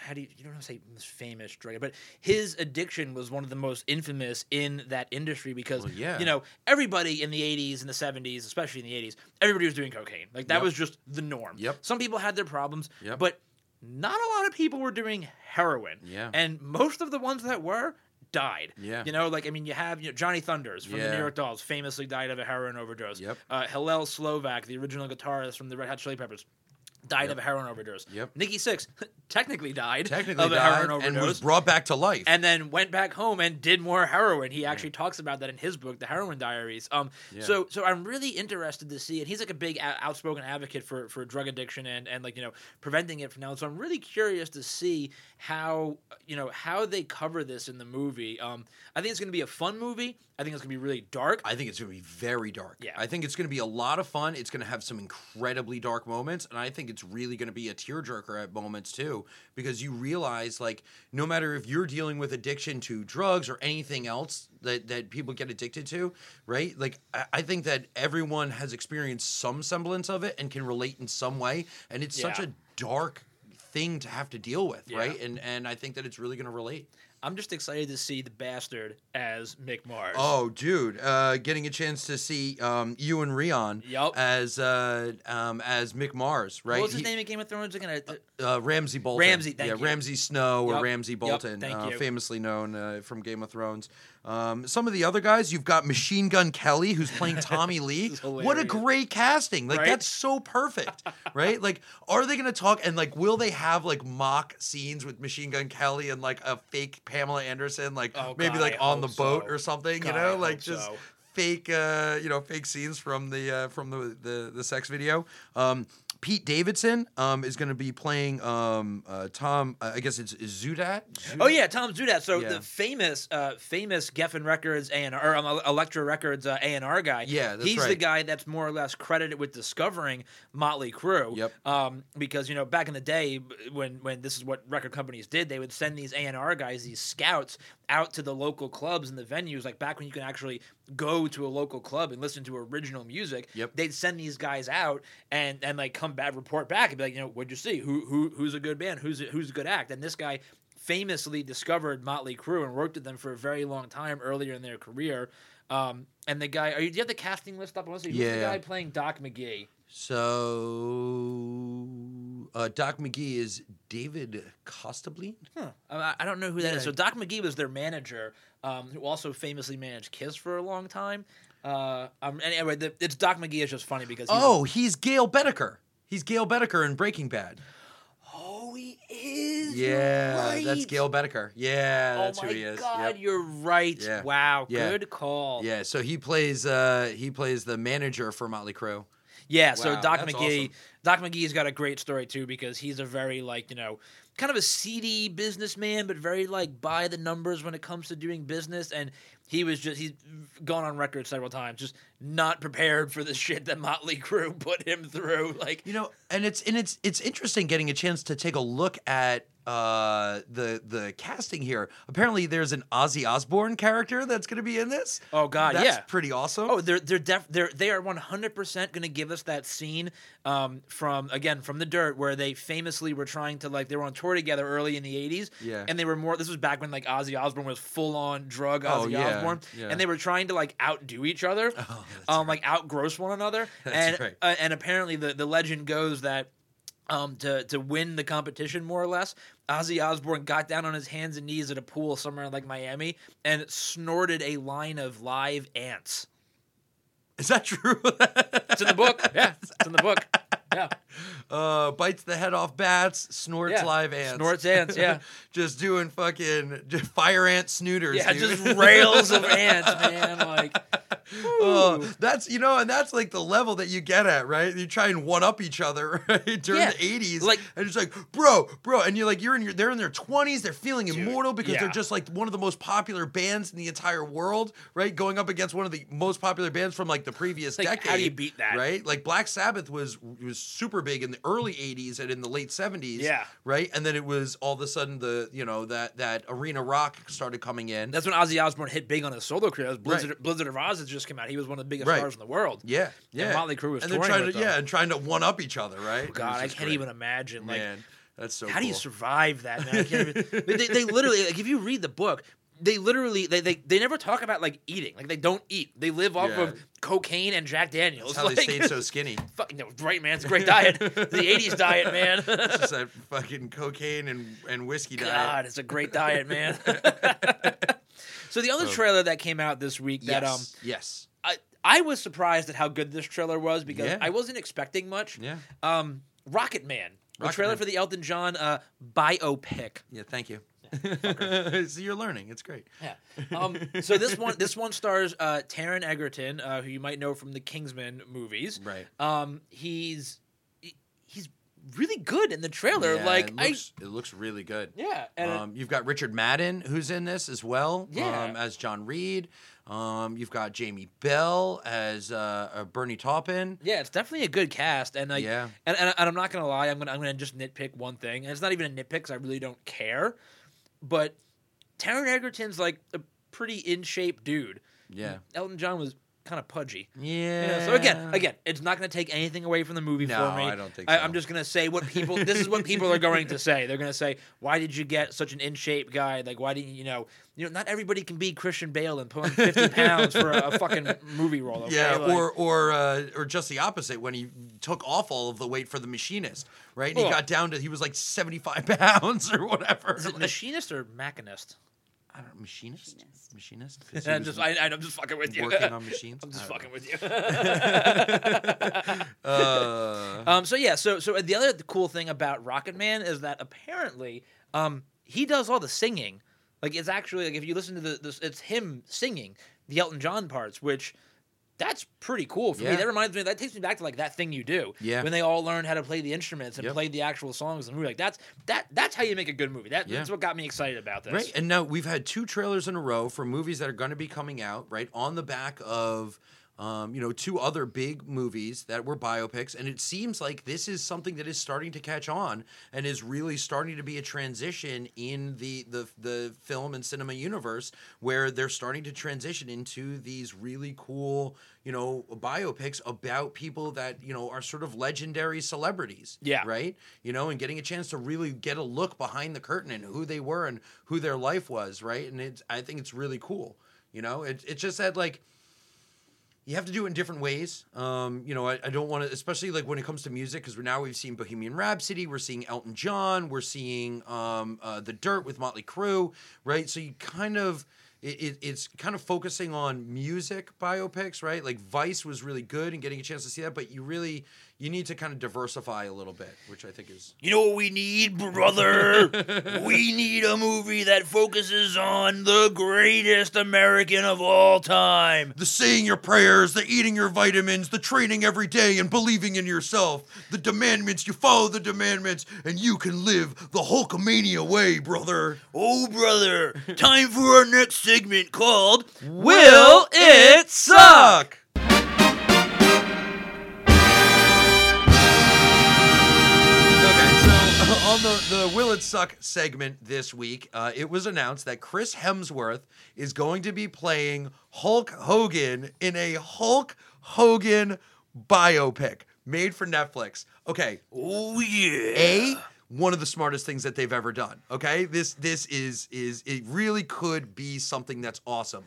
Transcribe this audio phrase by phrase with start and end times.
[0.04, 3.44] how do you you don't want to say famous drug, but his addiction was one
[3.44, 6.20] of the most infamous in that industry because Well, yeah.
[6.20, 9.74] you know everybody in the 80s and the 70s, especially in the 80s, everybody was
[9.74, 10.28] doing cocaine.
[10.34, 10.64] Like that Yep.
[10.64, 11.56] was just the norm.
[11.58, 11.78] Yep.
[11.82, 13.20] Some people had their problems, Yep.
[13.20, 13.40] but
[13.82, 15.98] not a lot of people were doing heroin.
[16.04, 16.30] Yeah.
[16.34, 17.96] And most of the ones that were
[18.32, 18.74] died.
[18.82, 19.04] Yeah.
[19.06, 21.36] You know, like I mean, you have you know, Johnny Thunders from the New York
[21.36, 23.20] Dolls famously died of a heroin overdose.
[23.20, 23.38] Yep.
[23.50, 26.46] Uh, Hillel Slovak, the original guitarist from the Red Hot Chili Peppers,
[27.08, 28.06] died of a heroin overdose.
[28.12, 28.32] Yep.
[28.36, 28.88] Nikki Sixx
[29.30, 32.24] technically died Technically of a died heroin and overdose was brought back to life.
[32.28, 34.52] and then went back home and did more heroin.
[34.52, 36.88] He actually talks about that in his book, The Heroin Diaries.
[36.92, 37.44] Um, Yeah.
[37.44, 41.10] so so I'm really interested to see, and he's like a big outspoken advocate for
[41.10, 42.52] for drug addiction and and like you know
[42.82, 43.56] preventing it from now.
[43.56, 47.86] So I'm really curious to see how you know how they cover this in the
[47.86, 48.40] movie.
[48.40, 50.18] Um, I think it's going to be a fun movie.
[50.40, 51.42] I think it's going to be really dark.
[51.46, 52.78] I think it's going to be very dark.
[52.82, 52.92] Yeah.
[52.98, 54.34] I think it's going to be a lot of fun.
[54.34, 57.54] It's going to have some incredibly dark moments, and I think it's really going to
[57.54, 59.26] be a tearjerker at moments too,
[59.56, 64.08] because you realize like no matter if you're dealing with addiction to drugs or anything
[64.08, 66.14] else that that people get addicted to,
[66.46, 66.78] right?
[66.80, 70.98] Like I, I think that everyone has experienced some semblance of it and can relate
[71.00, 73.24] in some way, and it's such a dark
[73.58, 75.00] thing to have to deal with, Yeah.
[75.00, 75.22] right?
[75.22, 76.88] And and I think that it's really going to relate.
[77.24, 80.16] I'm just excited to see the bastard as Mick Mars.
[80.20, 84.18] Oh, dude, uh, getting a chance to see um, Iwan Rheon Yup.
[84.18, 86.80] as uh, um, as Mick Mars, right?
[86.80, 88.02] What was his He- name in Game of Thrones again?
[88.08, 88.14] Uh,
[88.44, 89.42] Uh, Ramsay Bolton.
[89.42, 89.76] Thank yeah, you.
[89.86, 91.98] Ramsay Snow or Ramsay Bolton, thank uh, you.
[91.98, 93.88] famously known uh, from Game of Thrones.
[94.26, 98.10] Um, some of the other guys, you've got Machine Gun Kelly, who's playing Tommy Lee.
[98.24, 99.68] What a great casting!
[99.68, 99.88] Like Right?
[99.90, 101.04] that's so perfect,
[101.34, 101.62] right?
[101.62, 105.20] Like, are they going to talk and like, will they have like mock scenes with
[105.20, 108.78] Machine Gun Kelly and like a fake Pamela Anderson, like Oh, maybe God, like I
[108.86, 109.54] on the boat so.
[109.54, 110.00] or something?
[110.02, 110.96] God, you know, hope like just so.
[111.34, 115.26] fake uh you know fake scenes from the uh from the the, the sex video
[115.56, 115.86] um
[116.24, 119.76] Pete Davidson um, is going to be playing um, uh, Tom.
[119.82, 121.02] Uh, I guess it's is Zutaut.
[121.38, 122.22] Oh yeah, Tom Zutaut.
[122.22, 122.48] So Yeah.
[122.48, 126.86] the famous, uh, famous Geffen Records A and or um, Elektra Records uh, A and
[126.86, 127.26] R guy.
[127.28, 131.36] Yeah, he's the guy that's more or less credited with discovering Motley Crue.
[131.36, 131.52] Yep.
[131.66, 133.42] Um, because you know back in the day
[133.74, 136.56] when when this is what record companies did, they would send these A and R
[136.56, 137.58] guys, these scouts,
[137.90, 139.66] out to the local clubs and the venues.
[139.66, 140.62] Like back when you could actually
[140.96, 143.50] go to a local club and listen to original music.
[143.54, 143.72] Yep.
[143.76, 147.14] They'd send these guys out and and like come back, report back, and be like,
[147.14, 147.78] you know, what'd you see?
[147.78, 149.00] Who who who's a good band?
[149.00, 149.92] Who's a, who's a good act?
[149.92, 150.40] And this guy
[150.78, 154.62] famously discovered Motley Crue and worked with them for a very long time earlier in
[154.62, 155.30] their career.
[155.70, 157.88] Um, and the guy, are you, do you have the casting list up?
[157.88, 159.68] I want to see who's the guy playing Doc McGhee.
[159.96, 161.88] So
[162.56, 165.36] uh, Doc McGhee is David Costabile.
[165.56, 165.70] Huh.
[165.90, 166.78] I, I don't know who that is.
[166.78, 166.80] Yeah.
[166.86, 168.34] So Doc McGhee was their manager,
[168.64, 171.26] um, who also famously managed Kiss for a long time.
[171.64, 175.28] Uh, um, anyway, the, it's Doc McGhee is just funny because he's Oh, he's Gale
[175.30, 175.78] Boetticher.
[176.08, 177.60] He's Gale Boetticher in Breaking Bad.
[178.34, 179.76] oh he is is.
[179.80, 180.86] Yeah, that's.
[180.86, 181.52] Gale Boetticher.
[181.56, 182.80] Yeah, that's oh who he is.
[182.80, 183.16] God, Yep.
[183.20, 183.98] you're right.
[184.02, 184.24] Yeah.
[184.24, 184.90] Wow, Yeah.
[184.90, 185.64] good call.
[185.64, 189.06] Yeah, so he plays uh he plays the manager for Motley Crue.
[189.48, 190.74] Yeah, so Doc McGhee, awesome.
[191.04, 194.00] Doc McGhee's got a great story too because he's a very like you know
[194.38, 198.16] kind of a seedy businessman, but very like by the numbers when it comes to
[198.16, 198.92] doing business.
[198.92, 199.12] And
[199.54, 200.12] he was just he's
[200.66, 204.88] gone on record several times, just not prepared for the shit that Motley Crue put
[204.88, 205.56] him through.
[205.60, 208.60] Like, You know, and it's and it's it's interesting getting a chance to take a
[208.62, 211.90] look at uh the the casting here.
[212.10, 215.22] Apparently there's an Ozzy Osbourne character that's going to be in this.
[215.32, 216.00] oh god, That's yeah.
[216.02, 216.70] pretty awesome.
[216.70, 219.66] Oh, they're they're def- they're they are one hundred percent going to give us that
[219.66, 220.12] scene
[220.44, 224.04] um, from again from the dirt where they famously were trying to like they were
[224.04, 225.50] on tour together early in the eighties.
[225.62, 225.86] Yeah.
[225.88, 226.36] and they were more.
[226.36, 229.43] This was back when like Ozzy Osbourne was full on drug Ozzy Oh, yeah, Osbourne,
[229.78, 229.88] yeah.
[229.90, 233.68] and they were trying to like outdo each other, Oh, um, like outgross one another.
[233.84, 234.36] That's and right.
[234.42, 236.50] uh, and apparently the the legend goes that.
[237.10, 239.36] Um, to to win the competition more or less,
[239.68, 242.66] Ozzy Osbourne got down on his hands and knees at a pool somewhere in like
[242.66, 246.28] Miami and snorted a line of live ants.
[247.38, 248.02] Is that true?
[248.70, 249.22] It's in the book.
[249.36, 250.26] Yeah, it's in the book.
[250.76, 250.90] Yeah,
[251.52, 253.86] uh, bites the head off bats, snorts Yeah.
[253.86, 254.36] live ants.
[254.36, 255.20] Snorts ants, yeah.
[255.52, 258.16] just doing fucking just fire ant snooters.
[258.16, 258.42] yeah, dude.
[258.60, 260.40] just rails of ants, man.
[260.40, 260.76] Like,
[261.30, 262.04] whew.
[262.20, 264.76] that's you know, and that's like the level that you get at, right?
[264.76, 266.62] You try and one up each other right?
[266.62, 269.62] during Yeah, the eighties, like- and it's like, bro, bro, and you're like, you're in
[269.62, 272.58] your, they're in their twenties, they're feeling immortal because they're just like one of the
[272.58, 275.16] most popular bands in the entire world, right?
[275.16, 278.10] Going up against one of the most popular bands from like the previous Like, decade.
[278.10, 278.76] how do you beat that?
[278.78, 279.06] right?
[279.06, 282.70] Like Black Sabbath was was super big in the early '80s and in the late
[282.70, 283.46] '70s, Yeah.
[283.64, 283.90] right?
[283.94, 287.18] And then it was all of a sudden the you know that that arena rock
[287.30, 288.12] started coming in.
[288.12, 289.90] that's when Ozzy Osbourne hit big on his solo career.
[289.90, 291.50] Was Blizzard, Blizzard of Ozz had just come out.
[291.50, 292.18] He was one of the biggest Right.
[292.20, 292.82] stars in the world.
[292.84, 293.54] Yeah, yeah.
[293.54, 296.00] Motley Crue was and touring trying to yeah, and trying to one up each other,
[296.00, 296.28] right?
[296.30, 296.92] Oh, God, I can't great.
[296.94, 297.68] even imagine.
[297.68, 298.04] Like, Man,
[298.38, 298.68] that's so.
[298.68, 299.86] how do you survive that?
[299.86, 299.96] Man?
[299.98, 302.44] I can't even, they, they literally, like, if you read the book,
[302.84, 305.16] they literally, they, they, they never talk about like eating.
[305.16, 305.92] Like, they don't eat.
[306.00, 306.62] They live off Yeah.
[306.64, 308.34] of cocaine and Jack Daniels.
[308.34, 309.38] That's how like, they stayed so skinny.
[309.56, 310.36] fucking no, right, man.
[310.36, 311.00] It's a great diet.
[311.00, 312.40] the '80s diet, man.
[312.48, 315.32] It's just that fucking cocaine and, and whiskey diet.
[315.34, 316.78] God, it's a great diet, man.
[318.50, 318.92] so the other Oh.
[318.92, 322.76] trailer that came out this week that um yes, yes, I I was surprised at
[322.76, 324.18] how good this trailer was because Yeah.
[324.22, 325.38] I wasn't expecting much.
[325.40, 327.78] yeah, Um, Rocket Man, the Rocket trailer Man.
[327.78, 328.80] for the Elton John uh,
[329.14, 329.98] biopic.
[330.12, 330.24] yeah.
[330.28, 330.60] Thank you.
[331.88, 332.50] so you're learning.
[332.50, 332.88] It's great.
[333.02, 333.14] Yeah.
[333.58, 337.34] Um, so this one this one stars uh, Taron Egerton, uh, who you might know
[337.34, 338.80] from the Kingsman movies.
[338.84, 339.06] Right.
[339.20, 340.40] Um, he's
[340.82, 341.50] he- he's
[341.98, 343.16] really good in the trailer.
[343.16, 344.94] Yeah, like it I looks, it looks really good.
[344.96, 348.08] yeah, and Um, you've got Richard Madden who's in this as well.
[348.12, 348.44] Yeah.
[348.46, 349.50] Um, as John Reid.
[349.86, 353.80] Um, you've got Jamie Bell as uh, uh, Bernie Taupin.
[353.84, 355.68] Yeah, it's definitely a good cast, and like, Yeah.
[355.86, 358.46] and, and, and I'm not gonna lie, I'm gonna I'm gonna just nitpick one thing,
[358.46, 360.38] and it's not even a nitpick because I really don't care,
[361.04, 361.36] but
[362.00, 363.20] Taron Egerton's like a
[363.52, 364.80] pretty in shape dude.
[365.10, 365.38] Yeah.
[365.54, 366.16] Elton John was
[366.46, 367.08] kind of pudgy.
[367.20, 367.62] Yeah.
[367.62, 370.26] You know, so again, again, it's not going to take anything away from the movie
[370.26, 370.64] No, for me.
[370.66, 371.24] I don't think I, so.
[371.24, 372.36] I'm just going to say what people.
[372.36, 373.86] this is what people are going to say.
[373.88, 376.42] They're going to say, "Why did you get such an in shape guy?
[376.46, 377.28] Like, why didn't you know?
[377.56, 380.70] You know, not everybody can be Christian Bale and put on 50 pounds for a,
[380.70, 381.84] a fucking movie role.
[381.84, 381.96] Okay?
[381.96, 384.50] Yeah, Like- or or uh, or just the opposite when he
[384.82, 387.16] took off all of the weight for the machinist, right?
[387.16, 390.16] And he got down to he was like seventy five pounds or whatever.
[390.16, 391.78] is it Like- machinist or machinist?
[392.36, 393.24] I don't know, machinist,
[393.54, 393.54] Machinist.
[393.54, 394.04] machinist.
[394.12, 395.64] 'Cause he I'm just, I, I'm just fucking with you.
[395.64, 396.40] working on machines.
[396.44, 397.18] I'm just I don't fucking with you.
[399.44, 403.58] Uh, Um, so yeah, so so the other cool thing about Rocket Man is that
[403.62, 406.42] apparently um, he does all the singing.
[406.82, 409.56] Like it's actually like if you listen to the this, it's him singing
[409.88, 411.14] the Elton John parts, which
[411.78, 412.96] that's pretty cool for me.
[412.96, 414.94] That reminds me that takes me back to like that thing you do.
[415.02, 415.24] Yeah.
[415.24, 416.94] When they all learned how to play the instruments and Yep.
[416.94, 418.08] played the actual songs and the movie.
[418.10, 419.90] Like that's that that's how you make a good movie.
[419.90, 420.20] That, Yeah.
[420.20, 421.34] That's what got me excited about this.
[421.34, 424.12] Right, and now we've had two trailers in a row for movies that are going
[424.12, 426.40] to be coming out, right, on the back of,
[426.84, 430.90] um, you know, two other big movies that were biopics, and it seems like this
[430.90, 434.22] is something that is starting to catch on and is really starting to be a
[434.22, 440.18] transition in the the the film and cinema universe, where they're starting to transition into
[440.18, 441.56] these really cool,
[441.86, 446.64] you know, biopics about people that you know are sort of legendary celebrities, Yeah.
[446.66, 449.92] right, you know, and getting a chance to really get a look behind the curtain
[449.92, 452.30] and who they were and who their life was, right?
[452.30, 453.78] And it's I think it's really cool.
[454.12, 455.42] You know, it, it's just that like
[456.66, 457.86] you have to do it in different ways.
[457.94, 460.64] Um, you know, I, I don't want to, especially like when it comes to music,
[460.64, 465.14] because now we've seen Bohemian Rhapsody, we're seeing Elton John, we're seeing um, uh, The
[465.14, 466.34] Dirt with Motley Crue,
[466.64, 466.90] right?
[466.90, 467.86] So you kind of
[468.24, 471.64] it, it, it's kind of focusing on music biopics, right?
[471.64, 474.46] Like Vice was really good and getting a chance to see that, but you really
[474.84, 477.68] you need to kind of diversify a little bit, which I think is You know
[477.68, 479.30] what we need, brother?
[479.86, 485.54] we need a movie that focuses on the greatest American of all time.
[485.56, 489.66] the saying your prayers, the eating your vitamins, the training every day and believing in
[489.66, 495.60] yourself, the demandments, you follow the demandments, and you can live the Hulkamania way, brother.
[495.74, 501.58] Oh, brother, time for our next segment called Will It Suck?
[507.06, 511.66] Okay, so on the, the Will It Suck segment this week, uh, it was announced
[511.66, 512.82] that Chris Hemsworth
[513.16, 517.98] is going to be playing Hulk Hogan in a Hulk Hogan
[518.48, 520.46] biopic made for Netflix.
[520.68, 522.14] Okay, Oh, yeah.
[522.16, 522.56] a
[522.98, 524.62] one of the smartest things that they've ever done.
[524.70, 528.84] Okay, this this is is it really could be something that's awesome.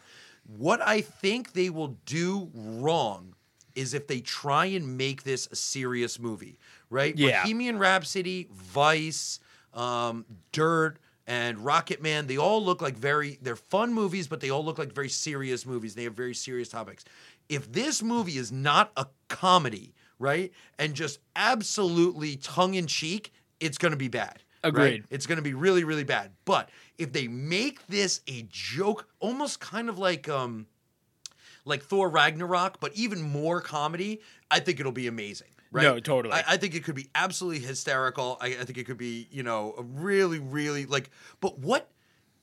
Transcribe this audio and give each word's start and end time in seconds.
What 0.56 0.80
I 0.80 1.00
think 1.00 1.52
they 1.52 1.70
will 1.70 1.96
do 2.06 2.50
wrong 2.54 3.34
is 3.74 3.94
if 3.94 4.06
they 4.06 4.20
try 4.20 4.66
and 4.66 4.96
make 4.96 5.24
this 5.24 5.48
a 5.50 5.56
serious 5.56 6.18
movie, 6.18 6.58
right? 6.88 7.16
Yeah. 7.16 7.42
Bohemian 7.42 7.78
Rhapsody, 7.78 8.48
Vice, 8.52 9.40
um, 9.74 10.24
Dirt, 10.52 10.98
and 11.26 11.58
Rocket 11.58 12.00
Man, 12.00 12.28
they 12.28 12.38
all 12.38 12.64
look 12.64 12.80
like 12.80 12.96
very 12.96 13.38
they're 13.42 13.56
fun 13.56 13.92
movies, 13.92 14.28
but 14.28 14.40
they 14.40 14.50
all 14.50 14.64
look 14.64 14.78
like 14.78 14.92
very 14.92 15.08
serious 15.08 15.66
movies. 15.66 15.96
They 15.96 16.04
have 16.04 16.14
very 16.14 16.34
serious 16.34 16.68
topics. 16.68 17.04
If 17.48 17.72
this 17.72 18.02
movie 18.02 18.38
is 18.38 18.52
not 18.52 18.92
a 18.96 19.06
comedy, 19.28 19.94
right, 20.20 20.52
and 20.78 20.94
just 20.94 21.18
absolutely 21.34 22.36
tongue 22.36 22.74
in 22.74 22.86
cheek, 22.86 23.32
it's 23.60 23.78
going 23.78 23.92
to 23.92 23.98
be 23.98 24.08
bad. 24.08 24.42
right? 24.64 24.70
Agreed. 24.70 25.04
It's 25.10 25.26
going 25.26 25.36
to 25.36 25.42
be 25.42 25.54
really, 25.54 25.84
really 25.84 26.04
bad. 26.04 26.32
But 26.44 26.70
if 26.98 27.12
they 27.12 27.28
make 27.28 27.86
this 27.86 28.20
a 28.26 28.46
joke, 28.50 29.08
almost 29.20 29.60
kind 29.60 29.88
of 29.88 29.98
like 29.98 30.28
um, 30.28 30.66
like 31.64 31.82
Thor 31.82 32.08
Ragnarok, 32.08 32.80
but 32.80 32.92
even 32.94 33.20
more 33.20 33.60
comedy, 33.60 34.20
I 34.50 34.60
think 34.60 34.80
it'll 34.80 34.92
be 34.92 35.06
amazing. 35.06 35.48
Right? 35.72 35.82
No, 35.82 36.00
totally. 36.00 36.32
I, 36.32 36.44
I 36.50 36.56
think 36.56 36.74
it 36.74 36.84
could 36.84 36.94
be 36.94 37.10
absolutely 37.14 37.60
hysterical. 37.60 38.38
I, 38.40 38.46
I 38.46 38.64
think 38.64 38.78
it 38.78 38.84
could 38.84 38.96
be, 38.96 39.28
you 39.30 39.42
know, 39.42 39.74
a 39.76 39.82
really, 39.82 40.38
really 40.38 40.86
like. 40.86 41.10
But 41.40 41.58
what, 41.58 41.90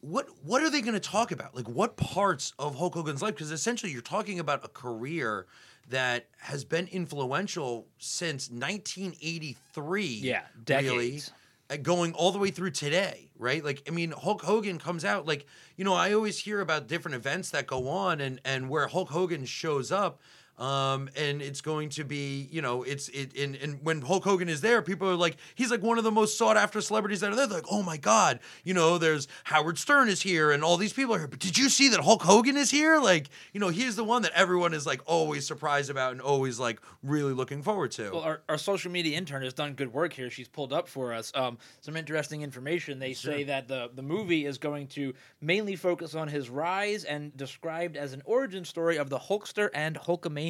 what, 0.02 0.28
what 0.44 0.62
are 0.62 0.70
they 0.70 0.82
going 0.82 0.94
to 0.94 1.00
talk 1.00 1.32
about? 1.32 1.56
Like, 1.56 1.68
what 1.68 1.96
parts 1.96 2.54
of 2.60 2.76
Hulk 2.76 2.94
Hogan's 2.94 3.22
life? 3.22 3.36
Because 3.36 3.52
essentially, 3.52 3.92
you're 3.92 4.02
talking 4.02 4.40
about 4.40 4.64
a 4.64 4.68
career 4.68 5.48
that 5.90 6.28
has 6.40 6.64
been 6.64 6.88
influential 6.88 7.88
since 7.98 8.50
1983. 8.50 10.06
Yeah, 10.06 10.42
decades. 10.64 11.32
uh, 11.70 11.78
going 11.78 12.14
all 12.14 12.32
the 12.32 12.40
way 12.40 12.52
through 12.52 12.72
today, 12.72 13.30
right? 13.38 13.64
Like, 13.64 13.84
I 13.88 13.92
mean, 13.92 14.12
Hulk 14.12 14.42
Hogan 14.42 14.80
comes 14.80 15.06
out 15.06 15.26
like, 15.26 15.46
you 15.78 15.84
know, 15.86 15.94
I 15.94 16.14
always 16.14 16.40
hear 16.40 16.62
about 16.62 16.88
different 16.88 17.16
events 17.16 17.50
that 17.52 17.68
go 17.68 17.88
on 17.88 18.22
and 18.22 18.40
and 18.46 18.70
where 18.70 18.88
Hulk 18.88 19.10
Hogan 19.10 19.46
shows 19.46 19.92
up. 19.92 20.22
Um, 20.60 21.10
and 21.16 21.42
it's 21.42 21.62
going 21.62 21.90
to 21.90 22.04
be, 22.04 22.48
you 22.52 22.62
know, 22.62 22.84
it's 22.84 23.10
it 23.10 23.36
and, 23.36 23.56
and 23.56 23.80
when 23.84 24.02
Hulk 24.02 24.24
Hogan 24.24 24.50
is 24.50 24.62
there, 24.62 24.84
people 24.84 25.10
are 25.10 25.16
like, 25.16 25.38
he's 25.56 25.72
like 25.72 25.82
one 25.82 25.98
of 25.98 26.04
the 26.04 26.12
most 26.12 26.38
sought 26.38 26.58
after 26.58 26.80
celebrities 26.80 27.22
that 27.22 27.32
are 27.32 27.36
there. 27.36 27.48
They're 27.48 27.58
like, 27.58 27.72
oh 27.72 27.82
my 27.82 27.98
God, 27.98 28.40
you 28.64 28.76
know, 28.76 29.00
there's 29.00 29.28
Howard 29.46 29.80
Stern 29.80 30.10
is 30.10 30.22
here 30.22 30.52
and 30.52 30.64
all 30.64 30.78
these 30.78 30.94
people 30.94 31.16
are 31.16 31.18
here. 31.18 31.28
But 31.28 31.40
did 31.40 31.58
you 31.58 31.70
see 31.70 31.90
that 31.90 32.02
Hulk 32.02 32.22
Hogan 32.22 32.56
is 32.56 32.70
here? 32.70 33.00
Like, 33.00 33.30
you 33.52 33.60
know, 33.60 33.70
he's 33.70 33.96
the 33.96 34.04
one 34.04 34.22
that 34.22 34.32
everyone 34.36 34.76
is 34.76 34.86
like 34.86 35.02
always 35.08 35.48
surprised 35.48 35.90
about 35.90 36.12
and 36.12 36.22
always 36.22 36.60
like 36.60 36.80
really 37.02 37.34
looking 37.34 37.64
forward 37.64 37.90
to. 37.94 38.12
Well, 38.12 38.22
our, 38.22 38.42
our 38.48 38.60
social 38.60 38.92
media 38.92 39.18
intern 39.18 39.42
has 39.42 39.56
done 39.56 39.74
good 39.74 39.92
work 39.92 40.14
here. 40.14 40.30
She's 40.30 40.48
pulled 40.48 40.72
up 40.72 40.88
for 40.88 41.14
us 41.14 41.32
um, 41.34 41.58
some 41.82 41.98
interesting 41.98 42.44
information. 42.44 43.00
They 43.00 43.14
say 43.14 43.44
that 43.46 43.68
the, 43.68 43.90
the 43.96 44.04
movie 44.04 44.46
is 44.46 44.60
going 44.60 44.86
to 44.90 45.16
mainly 45.42 45.76
focus 45.76 46.14
on 46.14 46.28
his 46.28 46.52
rise 46.52 47.06
and 47.06 47.36
described 47.36 47.98
as 47.98 48.14
an 48.14 48.22
origin 48.26 48.64
story 48.66 48.98
of 48.98 49.10
the 49.10 49.18
Hulkster 49.18 49.70
and 49.74 49.96
Hulkamania. 49.96 50.43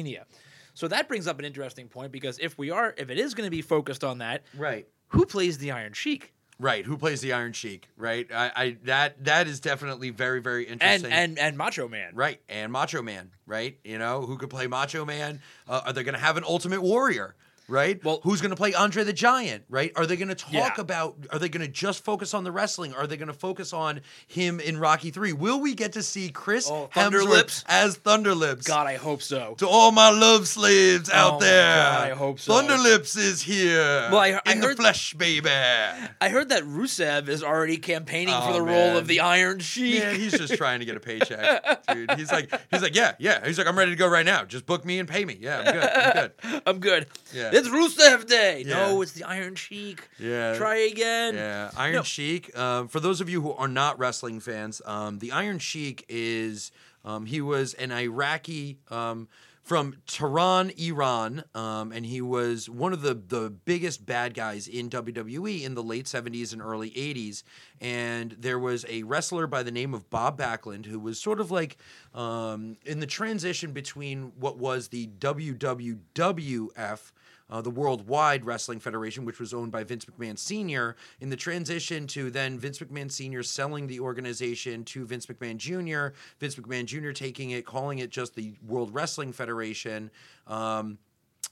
So 0.74 0.88
that 0.88 1.06
brings 1.08 1.26
up 1.28 1.38
an 1.38 1.44
interesting 1.44 1.86
point 1.88 2.10
because 2.10 2.38
if 2.40 2.58
we 2.58 2.70
are, 2.70 2.94
if 2.98 3.08
it 3.10 3.18
is 3.18 3.34
going 3.34 3.46
to 3.46 3.50
be 3.50 3.62
focused 3.62 4.02
on 4.02 4.18
that, 4.18 4.42
right. 4.56 4.86
who 5.08 5.24
plays 5.24 5.58
the 5.58 5.70
Iron 5.70 5.92
Sheik? 5.92 6.32
Right, 6.58 6.84
who 6.84 6.96
plays 6.96 7.20
the 7.20 7.32
Iron 7.32 7.52
Sheik? 7.52 7.88
Right, 7.96 8.28
I, 8.32 8.52
I 8.54 8.76
that 8.84 9.24
that 9.24 9.48
is 9.48 9.58
definitely 9.60 10.10
very 10.10 10.40
very 10.40 10.64
And 10.68 10.74
interesting. 10.80 11.12
and 11.12 11.38
and 11.38 11.58
Macho 11.58 11.88
Man. 11.88 12.12
right, 12.14 12.40
and 12.48 12.70
Macho 12.72 13.02
Man, 13.02 13.30
right? 13.46 13.78
You 13.84 13.98
know 13.98 14.22
who 14.22 14.36
could 14.38 14.50
play 14.50 14.66
Macho 14.68 15.04
Man? 15.04 15.40
Uh, 15.68 15.82
are 15.86 15.92
they 15.92 16.04
going 16.04 16.14
to 16.14 16.20
have 16.20 16.36
an 16.36 16.44
Ultimate 16.44 16.80
Warrior? 16.82 17.34
Right. 17.68 18.02
Well- 18.04 18.20
who's 18.22 18.40
going 18.40 18.50
to 18.50 18.56
play 18.56 18.74
Andre 18.74 19.04
the 19.04 19.12
Giant? 19.12 19.64
Right. 19.68 19.92
Are 19.96 20.06
they 20.06 20.16
going 20.16 20.28
to 20.28 20.34
talk 20.34 20.52
Yeah. 20.52 20.74
about? 20.78 21.16
Are 21.32 21.38
they 21.38 21.48
going 21.48 21.64
to 21.64 21.72
just 21.72 22.04
focus 22.04 22.34
on 22.34 22.44
the 22.44 22.52
wrestling? 22.52 22.92
Are 22.94 23.06
they 23.06 23.16
going 23.16 23.28
to 23.28 23.32
focus 23.34 23.72
on 23.72 24.00
him 24.26 24.60
in 24.60 24.78
Rocky 24.78 25.10
Three? 25.10 25.32
Will 25.32 25.60
we 25.60 25.74
get 25.74 25.92
to 25.92 26.02
see 26.02 26.28
Chris 26.28 26.68
Oh, 26.70 26.90
Thunderlips? 26.94 27.64
as 27.66 27.96
Thunderlips? 27.98 28.64
God, 28.66 28.86
I 28.86 28.96
hope 28.96 29.22
so. 29.22 29.54
To 29.58 29.68
all 29.68 29.92
my 29.92 30.10
love 30.10 30.46
slaves 30.46 31.08
Oh 31.12 31.16
out 31.16 31.32
my 31.40 31.46
there, 31.46 31.74
God, 31.84 32.10
I 32.10 32.14
hope 32.14 32.38
so. 32.40 32.52
Thunderlips 32.52 33.16
is 33.16 33.40
here. 33.42 34.08
Well, 34.10 34.18
I- 34.18 34.40
I 34.44 34.52
in 34.52 34.60
the 34.60 34.66
heard- 34.68 34.76
flesh, 34.76 35.14
baby. 35.14 35.48
I 35.50 36.28
heard 36.28 36.50
that 36.50 36.64
Rusev 36.64 37.28
is 37.28 37.42
already 37.42 37.76
campaigning 37.78 38.34
for 38.34 38.50
Oh, 38.50 38.52
the 38.54 38.62
role 38.62 38.96
of 38.96 39.06
the 39.06 39.20
Iron 39.20 39.58
Sheik. 39.60 40.00
Yeah, 40.02 40.12
he's 40.12 40.32
just 40.32 40.54
trying 40.58 40.80
to 40.80 40.84
get 40.84 40.96
a 40.96 41.00
paycheck, 41.00 41.86
dude. 41.88 42.10
He's 42.12 42.30
like, 42.30 42.52
he's 42.70 42.82
like, 42.82 42.94
yeah, 42.94 43.14
yeah. 43.18 43.46
He's 43.46 43.58
like, 43.58 43.66
I'm 43.66 43.78
ready 43.78 43.92
to 43.92 43.96
go 43.96 44.06
right 44.08 44.26
now. 44.26 44.44
Just 44.44 44.66
book 44.66 44.84
me 44.84 44.98
and 44.98 45.08
pay 45.08 45.24
me. 45.24 45.36
Yeah, 45.40 45.58
I'm 45.60 45.72
good. 45.72 45.84
I'm 45.84 46.12
good. 46.12 46.62
I'm 46.66 46.78
good. 46.80 47.06
Yeah. 47.32 47.50
It's 47.54 47.68
Rusev 47.68 48.26
Day. 48.26 48.64
Yeah. 48.66 48.74
No, 48.74 49.00
it's 49.00 49.12
the 49.12 49.22
Iron 49.22 49.54
Sheik. 49.54 50.08
Yeah. 50.18 50.54
Try 50.56 50.74
again. 50.74 51.36
Yeah, 51.36 51.70
Iron 51.76 51.94
No. 51.94 52.02
Sheik. 52.02 52.58
Um, 52.58 52.88
for 52.88 52.98
those 52.98 53.20
of 53.20 53.30
you 53.30 53.42
who 53.42 53.52
are 53.52 53.68
not 53.68 53.96
wrestling 53.96 54.40
fans, 54.40 54.82
um, 54.84 55.20
the 55.20 55.30
Iron 55.30 55.60
Sheik 55.60 56.04
is 56.08 56.72
um, 57.04 57.26
he 57.26 57.40
was 57.40 57.74
an 57.74 57.92
Iraqi 57.92 58.80
um, 58.90 59.28
from 59.62 59.94
Tehran, 60.08 60.72
Iran, 60.76 61.44
um, 61.54 61.92
and 61.92 62.04
he 62.04 62.20
was 62.20 62.68
one 62.68 62.92
of 62.92 63.02
the 63.02 63.14
the 63.14 63.50
biggest 63.50 64.04
bad 64.04 64.34
guys 64.34 64.66
in 64.66 64.90
WWE 64.90 65.62
in 65.62 65.76
the 65.76 65.82
late 65.82 66.06
'70s 66.06 66.52
and 66.52 66.60
early 66.60 66.90
'80s. 66.90 67.44
And 67.80 68.32
there 68.32 68.58
was 68.58 68.84
a 68.88 69.04
wrestler 69.04 69.46
by 69.46 69.62
the 69.62 69.70
name 69.70 69.94
of 69.94 70.10
Bob 70.10 70.36
Backlund 70.36 70.86
who 70.86 70.98
was 70.98 71.20
sort 71.20 71.38
of 71.38 71.52
like 71.52 71.76
um, 72.14 72.78
in 72.84 72.98
the 72.98 73.06
transition 73.06 73.70
between 73.70 74.32
what 74.40 74.58
was 74.58 74.88
the 74.88 75.06
WWWF 75.20 77.12
uh, 77.50 77.60
the 77.60 77.70
Worldwide 77.70 78.44
Wrestling 78.44 78.80
Federation, 78.80 79.24
which 79.24 79.38
was 79.38 79.52
owned 79.52 79.72
by 79.72 79.84
Vince 79.84 80.06
McMahon 80.06 80.38
Sr., 80.38 80.96
in 81.20 81.30
the 81.30 81.36
transition 81.36 82.06
to 82.08 82.30
then 82.30 82.58
Vince 82.58 82.78
McMahon 82.78 83.10
Sr. 83.10 83.42
selling 83.42 83.86
the 83.86 84.00
organization 84.00 84.84
to 84.84 85.04
Vince 85.04 85.26
McMahon 85.26 85.56
Jr., 85.56 86.16
Vince 86.38 86.56
McMahon 86.56 86.86
Jr. 86.86 87.10
taking 87.10 87.50
it, 87.50 87.66
calling 87.66 87.98
it 87.98 88.10
just 88.10 88.34
the 88.34 88.54
World 88.66 88.94
Wrestling 88.94 89.32
Federation. 89.32 90.10
Um, 90.46 90.98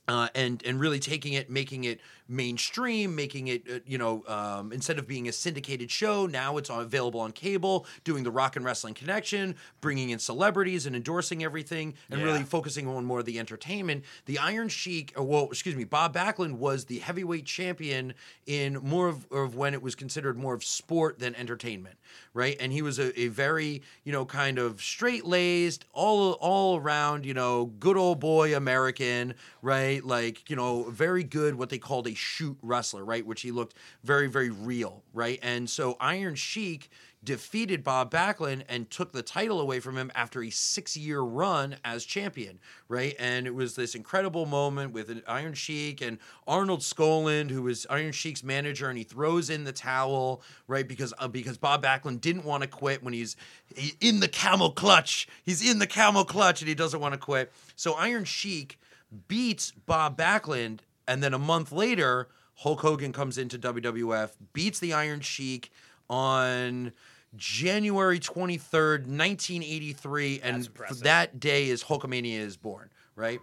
uh, 0.08 0.28
and 0.34 0.62
and 0.66 0.80
really 0.80 0.98
taking 0.98 1.34
it, 1.34 1.48
making 1.48 1.84
it 1.84 2.00
mainstream, 2.32 3.14
making 3.14 3.48
it 3.48 3.62
uh, 3.70 3.78
you 3.86 3.98
know 3.98 4.24
um, 4.26 4.72
instead 4.72 4.98
of 4.98 5.06
being 5.06 5.28
a 5.28 5.32
syndicated 5.32 5.90
show, 5.90 6.26
now 6.26 6.56
it's 6.56 6.70
available 6.70 7.20
on 7.20 7.32
cable. 7.32 7.86
Doing 8.04 8.24
the 8.24 8.30
Rock 8.30 8.56
and 8.56 8.64
Wrestling 8.64 8.94
Connection, 8.94 9.54
bringing 9.80 10.10
in 10.10 10.18
celebrities 10.18 10.86
and 10.86 10.96
endorsing 10.96 11.44
everything, 11.44 11.94
and 12.10 12.20
Yeah. 12.20 12.26
really 12.26 12.44
focusing 12.44 12.88
on 12.88 13.04
more 13.04 13.20
of 13.20 13.26
the 13.26 13.38
entertainment. 13.38 14.04
The 14.26 14.38
Iron 14.38 14.68
Sheik, 14.68 15.12
or 15.16 15.24
well, 15.24 15.46
excuse 15.46 15.76
me, 15.76 15.84
Bob 15.84 16.14
Backlund 16.14 16.54
was 16.54 16.86
the 16.86 16.98
heavyweight 16.98 17.44
champion 17.44 18.14
in 18.46 18.74
more 18.82 19.08
of, 19.08 19.26
of 19.30 19.54
when 19.54 19.74
it 19.74 19.82
was 19.82 19.94
considered 19.94 20.38
more 20.38 20.54
of 20.54 20.64
sport 20.64 21.18
than 21.18 21.34
entertainment, 21.34 21.96
right? 22.34 22.56
And 22.58 22.72
he 22.72 22.82
was 22.82 22.98
a, 22.98 23.18
a 23.20 23.28
very 23.28 23.82
you 24.04 24.12
know 24.12 24.24
kind 24.24 24.58
of 24.58 24.80
straight 24.82 25.24
laced, 25.26 25.84
all 25.92 26.32
all 26.40 26.78
around 26.78 27.24
you 27.26 27.34
know 27.34 27.66
good 27.78 27.96
old 27.96 28.20
boy 28.20 28.56
American, 28.56 29.34
right? 29.60 30.04
Like 30.04 30.48
you 30.48 30.56
know 30.56 30.84
very 30.90 31.24
good 31.24 31.54
what 31.56 31.68
they 31.70 31.78
called 31.78 32.06
a 32.06 32.14
shoot 32.22 32.56
wrestler, 32.62 33.04
right? 33.04 33.26
Which 33.26 33.42
he 33.42 33.50
looked 33.50 33.76
very 34.02 34.28
very 34.28 34.50
real, 34.50 35.02
right? 35.12 35.38
And 35.42 35.68
so 35.68 35.96
Iron 36.00 36.34
Sheik 36.34 36.88
defeated 37.24 37.84
Bob 37.84 38.10
Backlund 38.10 38.64
and 38.68 38.90
took 38.90 39.12
the 39.12 39.22
title 39.22 39.60
away 39.60 39.78
from 39.78 39.96
him 39.96 40.10
after 40.14 40.42
a 40.42 40.50
six 40.50 40.96
year 40.96 41.20
run 41.20 41.76
as 41.84 42.04
champion, 42.04 42.58
right? 42.88 43.14
And 43.18 43.46
it 43.46 43.54
was 43.54 43.76
this 43.76 43.94
incredible 43.94 44.46
moment 44.46 44.92
with 44.92 45.22
Iron 45.28 45.54
Sheik 45.54 46.00
and 46.00 46.18
Arnold 46.46 46.80
Skaaland, 46.80 47.50
who 47.50 47.62
was 47.62 47.86
Iron 47.88 48.12
Sheik's 48.12 48.42
manager, 48.42 48.88
and 48.88 48.98
he 48.98 49.04
throws 49.04 49.50
in 49.50 49.64
the 49.64 49.72
towel, 49.72 50.42
right? 50.66 50.86
Because 50.86 51.14
uh, 51.18 51.28
because 51.28 51.58
Bob 51.58 51.84
Backlund 51.84 52.20
didn't 52.20 52.44
want 52.44 52.62
to 52.62 52.68
quit 52.68 53.02
when 53.02 53.14
he's 53.14 53.36
in 54.00 54.20
the 54.20 54.28
camel 54.28 54.72
clutch. 54.72 55.28
He's 55.44 55.68
in 55.68 55.78
the 55.78 55.86
camel 55.86 56.24
clutch 56.24 56.60
and 56.60 56.68
he 56.68 56.74
doesn't 56.74 57.00
want 57.00 57.14
to 57.14 57.18
quit. 57.18 57.52
So 57.76 57.94
Iron 57.94 58.24
Sheik 58.24 58.78
beats 59.28 59.72
Bob 59.86 60.16
Backlund, 60.16 60.80
and 61.08 61.22
then 61.22 61.34
a 61.34 61.38
month 61.38 61.72
later, 61.72 62.28
Hulk 62.56 62.80
Hogan 62.80 63.12
comes 63.12 63.38
into 63.38 63.58
WWF, 63.58 64.30
beats 64.52 64.78
the 64.78 64.92
Iron 64.92 65.20
Sheik 65.20 65.70
on 66.10 66.92
January 67.36 68.18
23rd, 68.20 69.06
1983, 69.06 70.40
and 70.42 70.56
That's 70.56 70.66
f- 70.66 70.70
impressive. 70.72 71.02
that 71.04 71.40
day 71.40 71.68
is 71.68 71.84
Hulkamania 71.84 72.38
is 72.38 72.56
born, 72.56 72.90
right? 73.16 73.40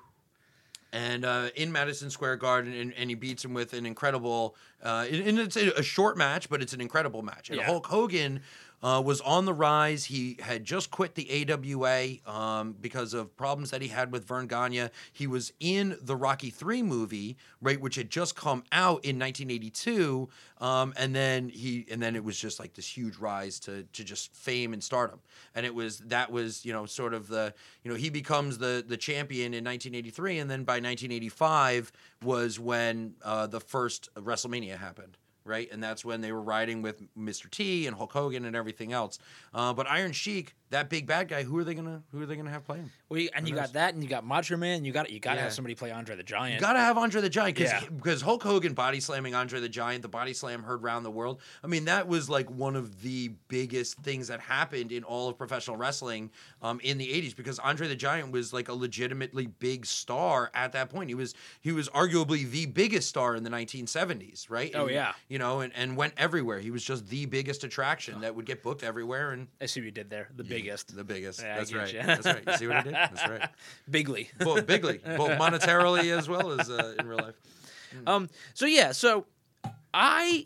And 0.91 1.24
uh, 1.24 1.49
in 1.55 1.72
Madison 1.72 2.10
Square 2.10 2.38
Garden, 2.38 2.74
and, 2.74 2.93
and 2.95 3.10
he 3.12 3.16
beats 3.16 3.45
him 3.45 3.53
with 3.53 3.74
an 3.74 3.86
incredible, 3.86 4.55
uh, 4.84 5.05
and 5.12 5.38
it's 5.39 5.55
a, 5.55 5.70
a 5.78 5.84
short 5.84 6.18
match, 6.18 6.49
but 6.49 6.62
it's 6.64 6.74
an 6.74 6.82
incredible 6.82 7.22
match. 7.22 7.49
And 7.49 7.60
Yeah. 7.60 7.66
Hulk 7.66 7.86
Hogan 7.88 8.41
uh, 8.82 9.01
was 9.03 9.21
on 9.21 9.45
the 9.45 9.53
rise. 9.53 10.05
He 10.05 10.38
had 10.39 10.63
just 10.63 10.91
quit 10.91 11.15
the 11.15 11.51
AWA 11.51 12.17
um, 12.25 12.75
because 12.80 13.13
of 13.13 13.36
problems 13.36 13.71
that 13.71 13.82
he 13.82 13.88
had 13.88 14.11
with 14.11 14.25
Verne 14.25 14.47
Gagne. 14.47 14.89
He 15.11 15.27
was 15.27 15.53
in 15.59 15.97
the 16.01 16.15
Rocky 16.15 16.49
Three 16.49 16.84
movie, 16.84 17.38
right, 17.61 17.80
which 17.80 17.95
had 17.95 18.09
just 18.09 18.36
come 18.36 18.63
out 18.71 19.03
in 19.05 19.19
1982, 19.19 20.30
um, 20.59 20.93
and 20.97 21.15
then 21.15 21.49
he, 21.49 21.86
and 21.91 22.01
then 22.01 22.15
it 22.15 22.23
was 22.23 22.39
just 22.39 22.59
like 22.59 22.73
this 22.73 22.88
huge 22.88 23.17
rise 23.17 23.59
to 23.61 23.84
to 23.84 24.03
just 24.03 24.34
fame 24.34 24.73
and 24.73 24.84
stardom. 24.84 25.19
And 25.55 25.65
it 25.65 25.73
was 25.73 25.99
that 25.99 26.32
was 26.32 26.65
you 26.65 26.73
know 26.73 26.86
sort 26.86 27.13
of 27.13 27.27
the 27.27 27.53
you 27.84 27.91
know 27.91 27.97
he 27.97 28.09
becomes 28.09 28.57
the 28.57 28.84
the 28.88 28.97
champion 28.97 29.53
in 29.53 29.63
1983, 29.63 30.39
and 30.39 30.49
then 30.49 30.63
by 30.63 30.73
1985 30.73 31.91
was 32.23 32.59
when 32.59 33.15
uh, 33.23 33.47
the 33.47 33.59
first 33.59 34.13
WrestleMania 34.15 34.77
happened 34.77 35.17
right? 35.44 35.70
And 35.72 35.82
that's 35.84 36.04
when 36.06 36.22
they 36.22 36.32
were 36.32 36.42
riding 36.42 36.82
with 36.82 37.02
Mr. 37.18 37.50
T 37.50 37.88
and 37.88 37.96
Hulk 37.96 38.12
Hogan 38.14 38.46
and 38.46 38.56
everything 38.56 38.94
else. 38.94 39.20
Uh, 39.54 39.74
but 39.74 39.88
Iron 39.88 40.12
Sheik, 40.12 40.56
that 40.72 40.89
big 40.89 41.07
bad 41.07 41.28
guy, 41.28 41.43
who 41.43 41.57
are 41.57 41.63
they 41.63 41.74
gonna 41.74 42.03
who 42.11 42.22
are 42.22 42.26
they 42.26 42.36
gonna 42.36 42.49
have 42.51 42.63
playing? 42.65 42.89
Well, 43.09 43.20
you- 43.20 43.30
and 43.34 43.47
you 43.47 43.55
knows? 43.55 43.65
got 43.67 43.74
that, 43.74 43.93
and 43.95 44.03
you 44.03 44.09
got 44.09 44.24
Macho 44.26 44.55
Man. 44.57 44.86
You 44.86 44.91
got 44.91 45.09
you 45.09 45.20
got 45.20 45.32
to 45.32 45.38
Yeah. 45.38 45.43
have 45.45 45.53
somebody 45.53 45.74
play 45.76 45.91
Andre 45.91 46.15
the 46.15 46.24
Giant. 46.24 46.55
You 46.55 46.59
gotta 46.61 46.80
have 46.80 46.97
Andre 46.97 47.22
the 47.22 47.30
Giant 47.30 47.57
because 47.57 47.72
Yeah. 47.72 47.89
because 47.89 48.22
Hulk 48.22 48.43
Hogan 48.43 48.74
body 48.74 48.99
slamming 48.99 49.34
Andre 49.34 49.59
the 49.59 49.70
Giant, 49.70 50.01
the 50.03 50.07
body 50.09 50.34
slam 50.34 50.63
heard 50.63 50.84
round 50.84 51.05
the 51.05 51.11
world. 51.11 51.41
I 51.63 51.67
mean, 51.67 51.86
that 51.86 52.07
was 52.07 52.30
like 52.30 52.49
one 52.51 52.76
of 52.76 53.01
the 53.01 53.30
biggest 53.47 53.97
things 53.99 54.28
that 54.28 54.39
happened 54.39 54.91
in 54.91 55.03
all 55.03 55.28
of 55.30 55.38
professional 55.38 55.76
wrestling 55.78 56.30
um, 56.61 56.80
in 56.84 56.97
the 56.97 57.07
'80s 57.07 57.36
because 57.36 57.57
Andre 57.59 57.88
the 57.88 57.95
Giant 57.95 58.32
was 58.32 58.53
like 58.53 58.70
a 58.70 58.74
legitimately 58.74 59.47
big 59.47 59.86
star 59.86 60.51
at 60.53 60.72
that 60.74 60.89
point. 60.89 61.09
He 61.09 61.15
was 61.15 61.34
he 61.61 61.72
was 61.72 61.89
arguably 61.89 62.49
the 62.49 62.67
biggest 62.67 63.09
star 63.09 63.36
in 63.36 63.43
the 63.43 63.49
1970s, 63.49 64.49
right? 64.49 64.72
Oh, 64.76 64.84
And, 64.86 64.91
yeah. 64.91 65.13
you 65.28 65.39
know, 65.39 65.61
and, 65.61 65.74
and 65.76 65.95
went 65.97 66.13
everywhere. 66.17 66.59
He 66.59 66.72
was 66.72 66.84
just 66.84 67.07
the 67.07 67.26
biggest 67.26 67.63
attraction 67.63 68.22
that 68.22 68.36
would 68.36 68.45
get 68.45 68.61
booked 68.63 68.84
everywhere 68.84 69.32
and. 69.32 69.47
I 69.61 69.65
see 69.65 69.80
what 69.82 69.86
you 69.86 69.91
did 69.91 70.09
there. 70.09 70.30
The 70.36 70.43
biggest, 70.62 70.95
The 70.95 71.03
biggest. 71.03 71.41
Yeah, 71.41 71.57
That's 71.57 71.74
right. 71.74 71.93
That's 72.05 72.26
right. 72.26 72.43
You 72.47 72.57
see 72.57 72.68
what 72.68 72.78
I 72.78 72.82
did? 72.84 72.93
That's 72.93 73.28
right. 73.28 73.49
bigly. 73.89 74.30
Both 74.39 74.66
bigly, 74.66 74.99
both 75.03 75.32
monetarily 75.39 76.16
as 76.18 76.28
well 76.30 76.60
as 76.60 76.70
uh, 76.70 76.95
in 76.99 77.07
real 77.07 77.20
life. 77.20 77.36
Um. 78.07 78.30
So 78.53 78.66
yeah. 78.66 78.91
So 78.91 79.26
I 79.93 80.45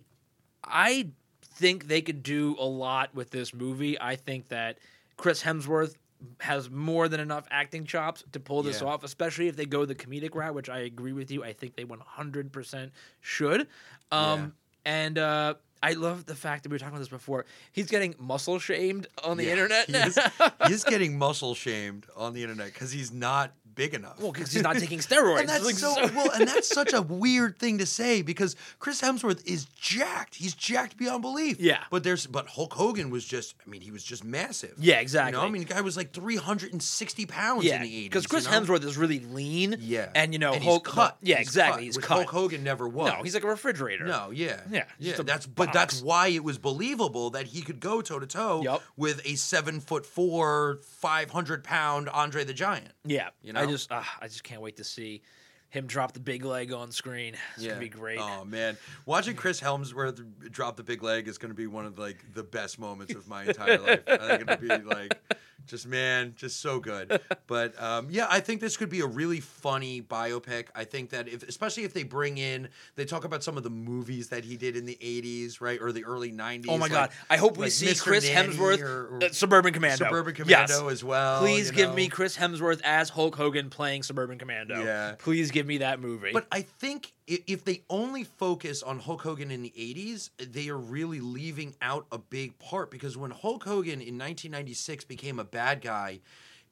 I 0.64 1.08
think 1.56 1.88
they 1.88 2.02
could 2.02 2.24
do 2.24 2.56
a 2.60 2.66
lot 2.66 3.14
with 3.14 3.30
this 3.32 3.54
movie. 3.54 4.00
I 4.00 4.16
think 4.16 4.48
that 4.50 4.80
Chris 5.18 5.44
Hemsworth 5.44 5.96
has 6.40 6.70
more 6.70 7.10
than 7.10 7.20
enough 7.20 7.46
acting 7.52 7.86
chops 7.86 8.24
to 8.32 8.40
pull 8.40 8.64
this 8.64 8.82
Yeah. 8.82 8.88
off, 8.88 9.04
especially 9.04 9.50
if 9.50 9.58
they 9.58 9.66
go 9.66 9.86
the 9.86 9.94
comedic 9.94 10.34
route, 10.36 10.56
which 10.56 10.70
I 10.70 10.80
agree 10.80 11.12
with 11.12 11.30
you. 11.32 11.44
I 11.44 11.52
think 11.52 11.76
they 11.76 11.84
100% 11.84 12.92
should. 13.20 13.68
Um, 14.12 14.54
And 14.86 15.18
uh, 15.18 15.56
I 15.84 15.94
love 15.94 16.26
the 16.26 16.34
fact 16.36 16.64
that 16.64 16.70
we 16.70 16.76
were 16.76 16.80
talking 16.80 16.94
about 16.94 17.00
this 17.00 17.10
before. 17.10 17.46
He's 17.74 17.88
getting 17.88 18.16
muscle 18.18 18.58
shamed 18.58 19.08
on 19.24 19.36
the 19.38 19.44
Yeah, 19.44 19.52
internet. 19.52 19.90
He 19.90 20.68
he's 20.68 20.86
getting 20.86 21.18
muscle 21.18 21.56
shamed 21.56 22.06
on 22.16 22.34
the 22.34 22.42
internet 22.42 22.68
because 22.74 22.92
he's 22.94 23.12
not 23.12 23.52
big 23.76 23.94
enough. 23.94 24.20
well, 24.20 24.32
because 24.32 24.52
he's 24.52 24.62
not 24.64 24.78
taking 24.78 25.00
steroids. 25.10 25.42
and 25.42 25.50
that's 25.50 25.66
Like, 25.66 25.76
so, 25.76 25.94
well, 26.16 26.32
and 26.32 26.48
that's 26.48 26.68
such 26.70 26.94
a 26.94 27.02
weird 27.24 27.58
thing 27.58 27.78
to 27.80 27.86
say 27.86 28.22
because 28.22 28.56
Chris 28.80 29.02
Hemsworth 29.02 29.46
is 29.46 29.66
jacked. 29.66 30.36
He's 30.36 30.54
jacked 30.54 30.98
beyond 30.98 31.22
belief. 31.22 31.60
Yeah. 31.60 31.84
But 31.90 32.04
there's 32.04 32.28
but 32.28 32.48
Hulk 32.48 32.74
Hogan 32.74 33.10
was 33.10 33.26
just 33.26 33.56
I 33.66 33.70
mean 33.70 33.82
he 33.82 33.92
was 33.92 34.04
just 34.04 34.24
massive. 34.24 34.74
Yeah, 34.78 34.96
You 34.96 35.02
exactly. 35.02 35.32
know, 35.34 35.46
I 35.46 35.50
mean 35.50 35.64
the 35.64 35.74
guy 35.74 35.82
was 35.82 35.98
like 35.98 36.12
360 36.14 37.26
pounds 37.26 37.64
yeah, 37.66 37.76
in 37.78 37.82
the 37.84 37.88
80s. 37.90 38.04
because 38.06 38.28
Chris 38.28 38.46
you 38.46 38.52
know? 38.52 38.62
Hemsworth 38.62 38.84
is 38.84 38.98
really 38.98 39.20
lean. 39.20 39.76
Yeah. 39.80 40.10
and 40.16 40.34
you 40.34 40.40
know 40.40 40.54
he's 40.54 40.64
Hulk. 40.64 40.86
cut. 40.86 41.18
Yeah, 41.22 41.38
He's 41.38 41.48
exactly. 41.48 41.78
cut, 41.78 41.84
he's 41.84 41.98
cut. 41.98 42.16
Hulk 42.16 42.30
Hogan 42.30 42.64
never 42.64 42.88
was. 42.88 43.12
No, 43.12 43.24
he's 43.24 43.34
like 43.34 43.44
a 43.44 43.48
refrigerator. 43.48 44.06
No, 44.06 44.32
yeah, 44.32 44.62
Yeah, 44.70 44.84
yeah. 45.00 45.16
That's 45.24 45.46
but 45.46 45.74
that's 45.74 46.02
why 46.02 46.28
it 46.28 46.44
was 46.44 46.58
believable 46.58 47.30
that 47.32 47.48
he 47.48 47.62
could 47.62 47.80
go 47.80 48.02
toe 48.02 48.20
to 48.20 48.28
toe 48.28 48.82
with 48.98 49.22
a 49.26 49.36
seven 49.36 49.80
foot 49.80 50.06
four, 50.06 50.80
five 50.84 51.30
hundred 51.32 51.64
pound 51.64 52.10
Andre 52.10 52.44
the 52.44 52.54
Giant. 52.54 52.90
Yeah, 53.06 53.30
You 53.42 53.54
I 53.56 53.63
know? 53.66 53.72
just, 53.72 53.92
uh, 53.92 54.04
I 54.22 54.28
just 54.28 54.44
can't 54.44 54.62
wait 54.62 54.78
to 54.78 54.84
see 54.84 55.22
him 55.70 55.88
drop 55.88 56.12
the 56.12 56.20
big 56.20 56.46
leg 56.46 56.72
on 56.72 56.92
screen. 56.92 57.36
It's 57.56 57.66
gonna 57.66 57.80
be 57.80 57.90
great. 57.90 58.20
Oh 58.22 58.46
man, 58.46 58.78
watching 59.06 59.36
Chris 59.36 59.60
Hemsworth 59.60 60.22
drop 60.52 60.76
the 60.76 60.84
big 60.84 61.02
leg 61.02 61.28
is 61.28 61.38
going 61.38 61.52
to 61.52 61.58
be 61.58 61.68
one 61.68 61.86
of 61.86 61.98
like 61.98 62.24
the 62.34 62.44
best 62.44 62.80
moments 62.80 63.16
of 63.16 63.28
my 63.28 63.44
entire 63.44 63.80
life. 63.80 64.02
I 64.08 64.38
think 64.38 64.42
it'll 64.42 64.58
be 64.58 64.86
like 64.86 65.20
just 65.66 65.88
man, 65.88 66.34
just 66.36 66.60
so 66.60 66.80
good. 66.80 67.20
But 67.46 67.80
um, 67.82 68.08
yeah, 68.10 68.26
I 68.30 68.40
think 68.40 68.62
this 68.62 68.78
could 68.78 68.90
be 68.90 69.02
a 69.02 69.06
really 69.06 69.40
funny 69.40 70.02
biopic. 70.02 70.68
I 70.74 70.86
think 70.86 71.10
that 71.12 71.28
if, 71.28 71.44
especially 71.44 71.84
if 71.84 71.94
they 71.94 72.04
bring 72.04 72.38
in, 72.38 72.70
they 72.96 73.06
talk 73.06 73.26
about 73.26 73.44
some 73.44 73.58
of 73.58 73.64
the 73.64 73.70
movies 73.70 74.30
that 74.30 74.44
he 74.44 74.56
did 74.58 74.76
in 74.76 74.86
the 74.86 74.98
'80s, 75.02 75.62
right, 75.62 75.80
or 75.80 75.92
the 75.92 76.06
early 76.06 76.32
'90s. 76.32 76.66
Oh 76.70 76.78
my 76.78 76.86
like- 76.86 76.92
God! 76.92 77.10
I 77.30 77.38
hope 77.38 77.58
we 77.58 77.66
like 77.66 77.72
see 77.72 77.88
Mr. 77.88 78.02
Chris 78.04 78.26
Nanny 78.26 78.54
Hemsworth, 78.54 78.82
or- 78.82 79.18
or 79.18 79.24
uh, 79.24 79.30
Suburban 79.32 79.74
Commando, 79.74 80.06
Suburban 80.06 80.34
Yes. 80.48 80.72
Commando 80.72 80.90
as 80.90 81.04
well. 81.04 81.42
Please 81.42 81.70
give 81.72 81.90
know? 81.90 81.96
me 81.96 82.08
Chris 82.08 82.38
Hemsworth 82.38 82.82
as 82.84 83.10
Hulk 83.10 83.36
Hogan 83.36 83.70
playing 83.70 84.04
Suburban 84.04 84.40
Commando. 84.40 84.84
Yeah. 84.84 85.16
Please 85.20 85.52
give 85.52 85.68
me 85.68 85.80
that 85.80 86.00
movie. 86.00 86.32
But 86.34 86.48
I 86.52 86.62
think 86.62 87.12
if 87.28 87.64
they 87.64 87.84
only 87.90 88.24
focus 88.24 88.84
on 88.84 89.00
Hulk 89.00 89.22
Hogan 89.22 89.52
in 89.52 89.62
the 89.62 89.74
80s, 89.78 90.30
they 90.38 90.70
are 90.70 90.78
really 90.78 91.20
leaving 91.20 91.76
out 91.82 92.06
a 92.12 92.18
big 92.18 92.58
part 92.60 92.92
because 92.92 93.16
when 93.16 93.32
Hulk 93.32 93.64
Hogan 93.64 94.02
in 94.02 94.18
1996 94.18 95.06
became 95.06 95.40
a 95.40 95.44
bad 95.44 95.82
guy, 95.82 96.20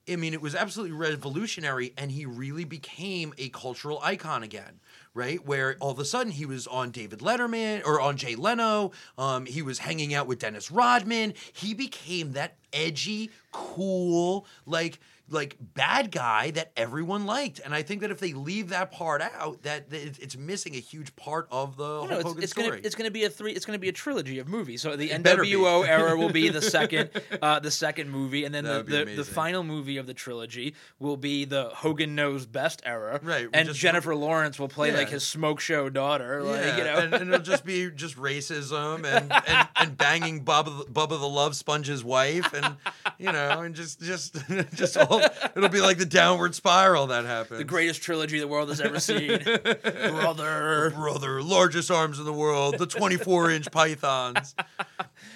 I 0.09 0.15
mean, 0.15 0.33
it 0.33 0.41
was 0.41 0.55
absolutely 0.55 0.95
revolutionary 0.95 1.93
and 1.97 2.11
he 2.11 2.25
really 2.25 2.65
became 2.65 3.33
a 3.37 3.49
cultural 3.49 3.99
icon 4.03 4.43
again, 4.43 4.79
right? 5.13 5.45
Where 5.45 5.77
all 5.79 5.91
of 5.91 5.99
a 5.99 6.05
sudden 6.05 6.31
he 6.33 6.45
was 6.45 6.65
on 6.67 6.91
David 6.91 7.19
Letterman 7.19 7.85
or 7.85 8.01
on 8.01 8.17
Jay 8.17 8.35
Leno, 8.35 8.91
um, 9.17 9.45
he 9.45 9.61
was 9.61 9.79
hanging 9.79 10.13
out 10.13 10.27
with 10.27 10.39
Dennis 10.39 10.71
Rodman. 10.71 11.33
He 11.53 11.73
became 11.73 12.33
that 12.33 12.55
edgy, 12.73 13.29
cool, 13.51 14.45
like 14.65 14.99
like 15.31 15.57
bad 15.59 16.11
guy 16.11 16.51
that 16.51 16.71
everyone 16.77 17.25
liked. 17.25 17.59
And 17.63 17.73
I 17.73 17.81
think 17.81 18.01
that 18.01 18.11
if 18.11 18.19
they 18.19 18.33
leave 18.33 18.69
that 18.69 18.91
part 18.91 19.21
out, 19.21 19.63
that, 19.63 19.89
that 19.89 20.01
it's- 20.01 20.37
missing 20.37 20.75
a 20.75 20.79
huge 20.79 21.15
part 21.15 21.47
of 21.51 21.77
the 21.77 21.83
You 21.83 22.07
Hulk 22.07 22.11
it's, 22.11 22.23
Hogan 22.23 22.43
it's 22.43 22.51
story. 22.51 22.67
gonna 22.69 22.81
it's 22.83 22.95
gonna 22.95 23.11
be 23.11 23.23
a 23.25 23.29
three 23.29 23.51
it's 23.53 23.65
gonna 23.65 23.79
be 23.79 23.89
a 23.89 23.93
trilogy 23.93 24.39
of 24.39 24.47
movies. 24.47 24.81
So 24.81 24.95
the 24.95 25.07
be. 25.07 25.13
NWO 25.13 25.87
era 25.87 26.17
will 26.17 26.31
be 26.31 26.49
the 26.49 26.61
second 26.61 27.09
uh, 27.41 27.59
the 27.59 27.71
second 27.71 28.09
movie, 28.09 28.43
and 28.45 28.53
then 28.53 28.63
the, 28.63 28.83
the, 28.83 29.05
the 29.17 29.23
final 29.23 29.63
movie 29.63 29.97
of 29.97 30.07
the 30.07 30.13
trilogy 30.13 30.75
will 30.99 31.17
be 31.17 31.45
the 31.45 31.69
Hogan 31.73 32.15
knows 32.15 32.45
best 32.45 32.81
era. 32.85 33.19
Right, 33.23 33.47
And 33.53 33.67
just- 33.67 33.79
Jennifer 33.79 34.15
Lawrence 34.15 34.59
will 34.59 34.67
play 34.67 34.91
like 34.91 35.09
his 35.09 35.23
smoke 35.25 35.59
show 35.59 35.89
daughter. 35.89 36.43
Like, 36.43 36.61
yeah, 36.65 36.77
you 36.77 36.83
know. 36.83 36.95
and, 36.97 37.13
and 37.13 37.27
it'll 37.33 37.39
just 37.45 37.63
be 37.65 37.89
just 37.91 38.15
racism 38.17 39.05
and, 39.05 39.31
and, 39.47 39.67
and 39.75 39.97
banging 39.97 40.43
Bubba 40.43 40.87
Bubba 40.91 41.19
the 41.19 41.29
Love 41.29 41.55
Sponge's 41.55 42.03
wife, 42.03 42.53
and 42.53 42.75
you 43.17 43.31
know, 43.31 43.61
and 43.61 43.75
just 43.75 44.01
just 44.01 44.35
just 44.73 44.97
all. 44.97 45.20
It'll 45.55 45.69
be 45.69 45.81
like 45.81 45.97
the 45.97 46.05
downward 46.05 46.55
spiral 46.55 47.07
that 47.07 47.25
happens. 47.25 47.57
the 47.59 47.63
greatest 47.63 48.01
trilogy 48.01 48.39
the 48.39 48.47
world 48.47 48.69
has 48.69 48.81
ever 48.81 48.99
seen. 48.99 49.39
Brother. 49.83 50.91
brother, 50.95 51.41
largest 51.41 51.91
arms 51.91 52.19
in 52.19 52.25
the 52.25 52.33
world, 52.33 52.77
the 52.77 52.85
24 52.85 53.51
inch 53.51 53.71
pythons. 53.71 54.55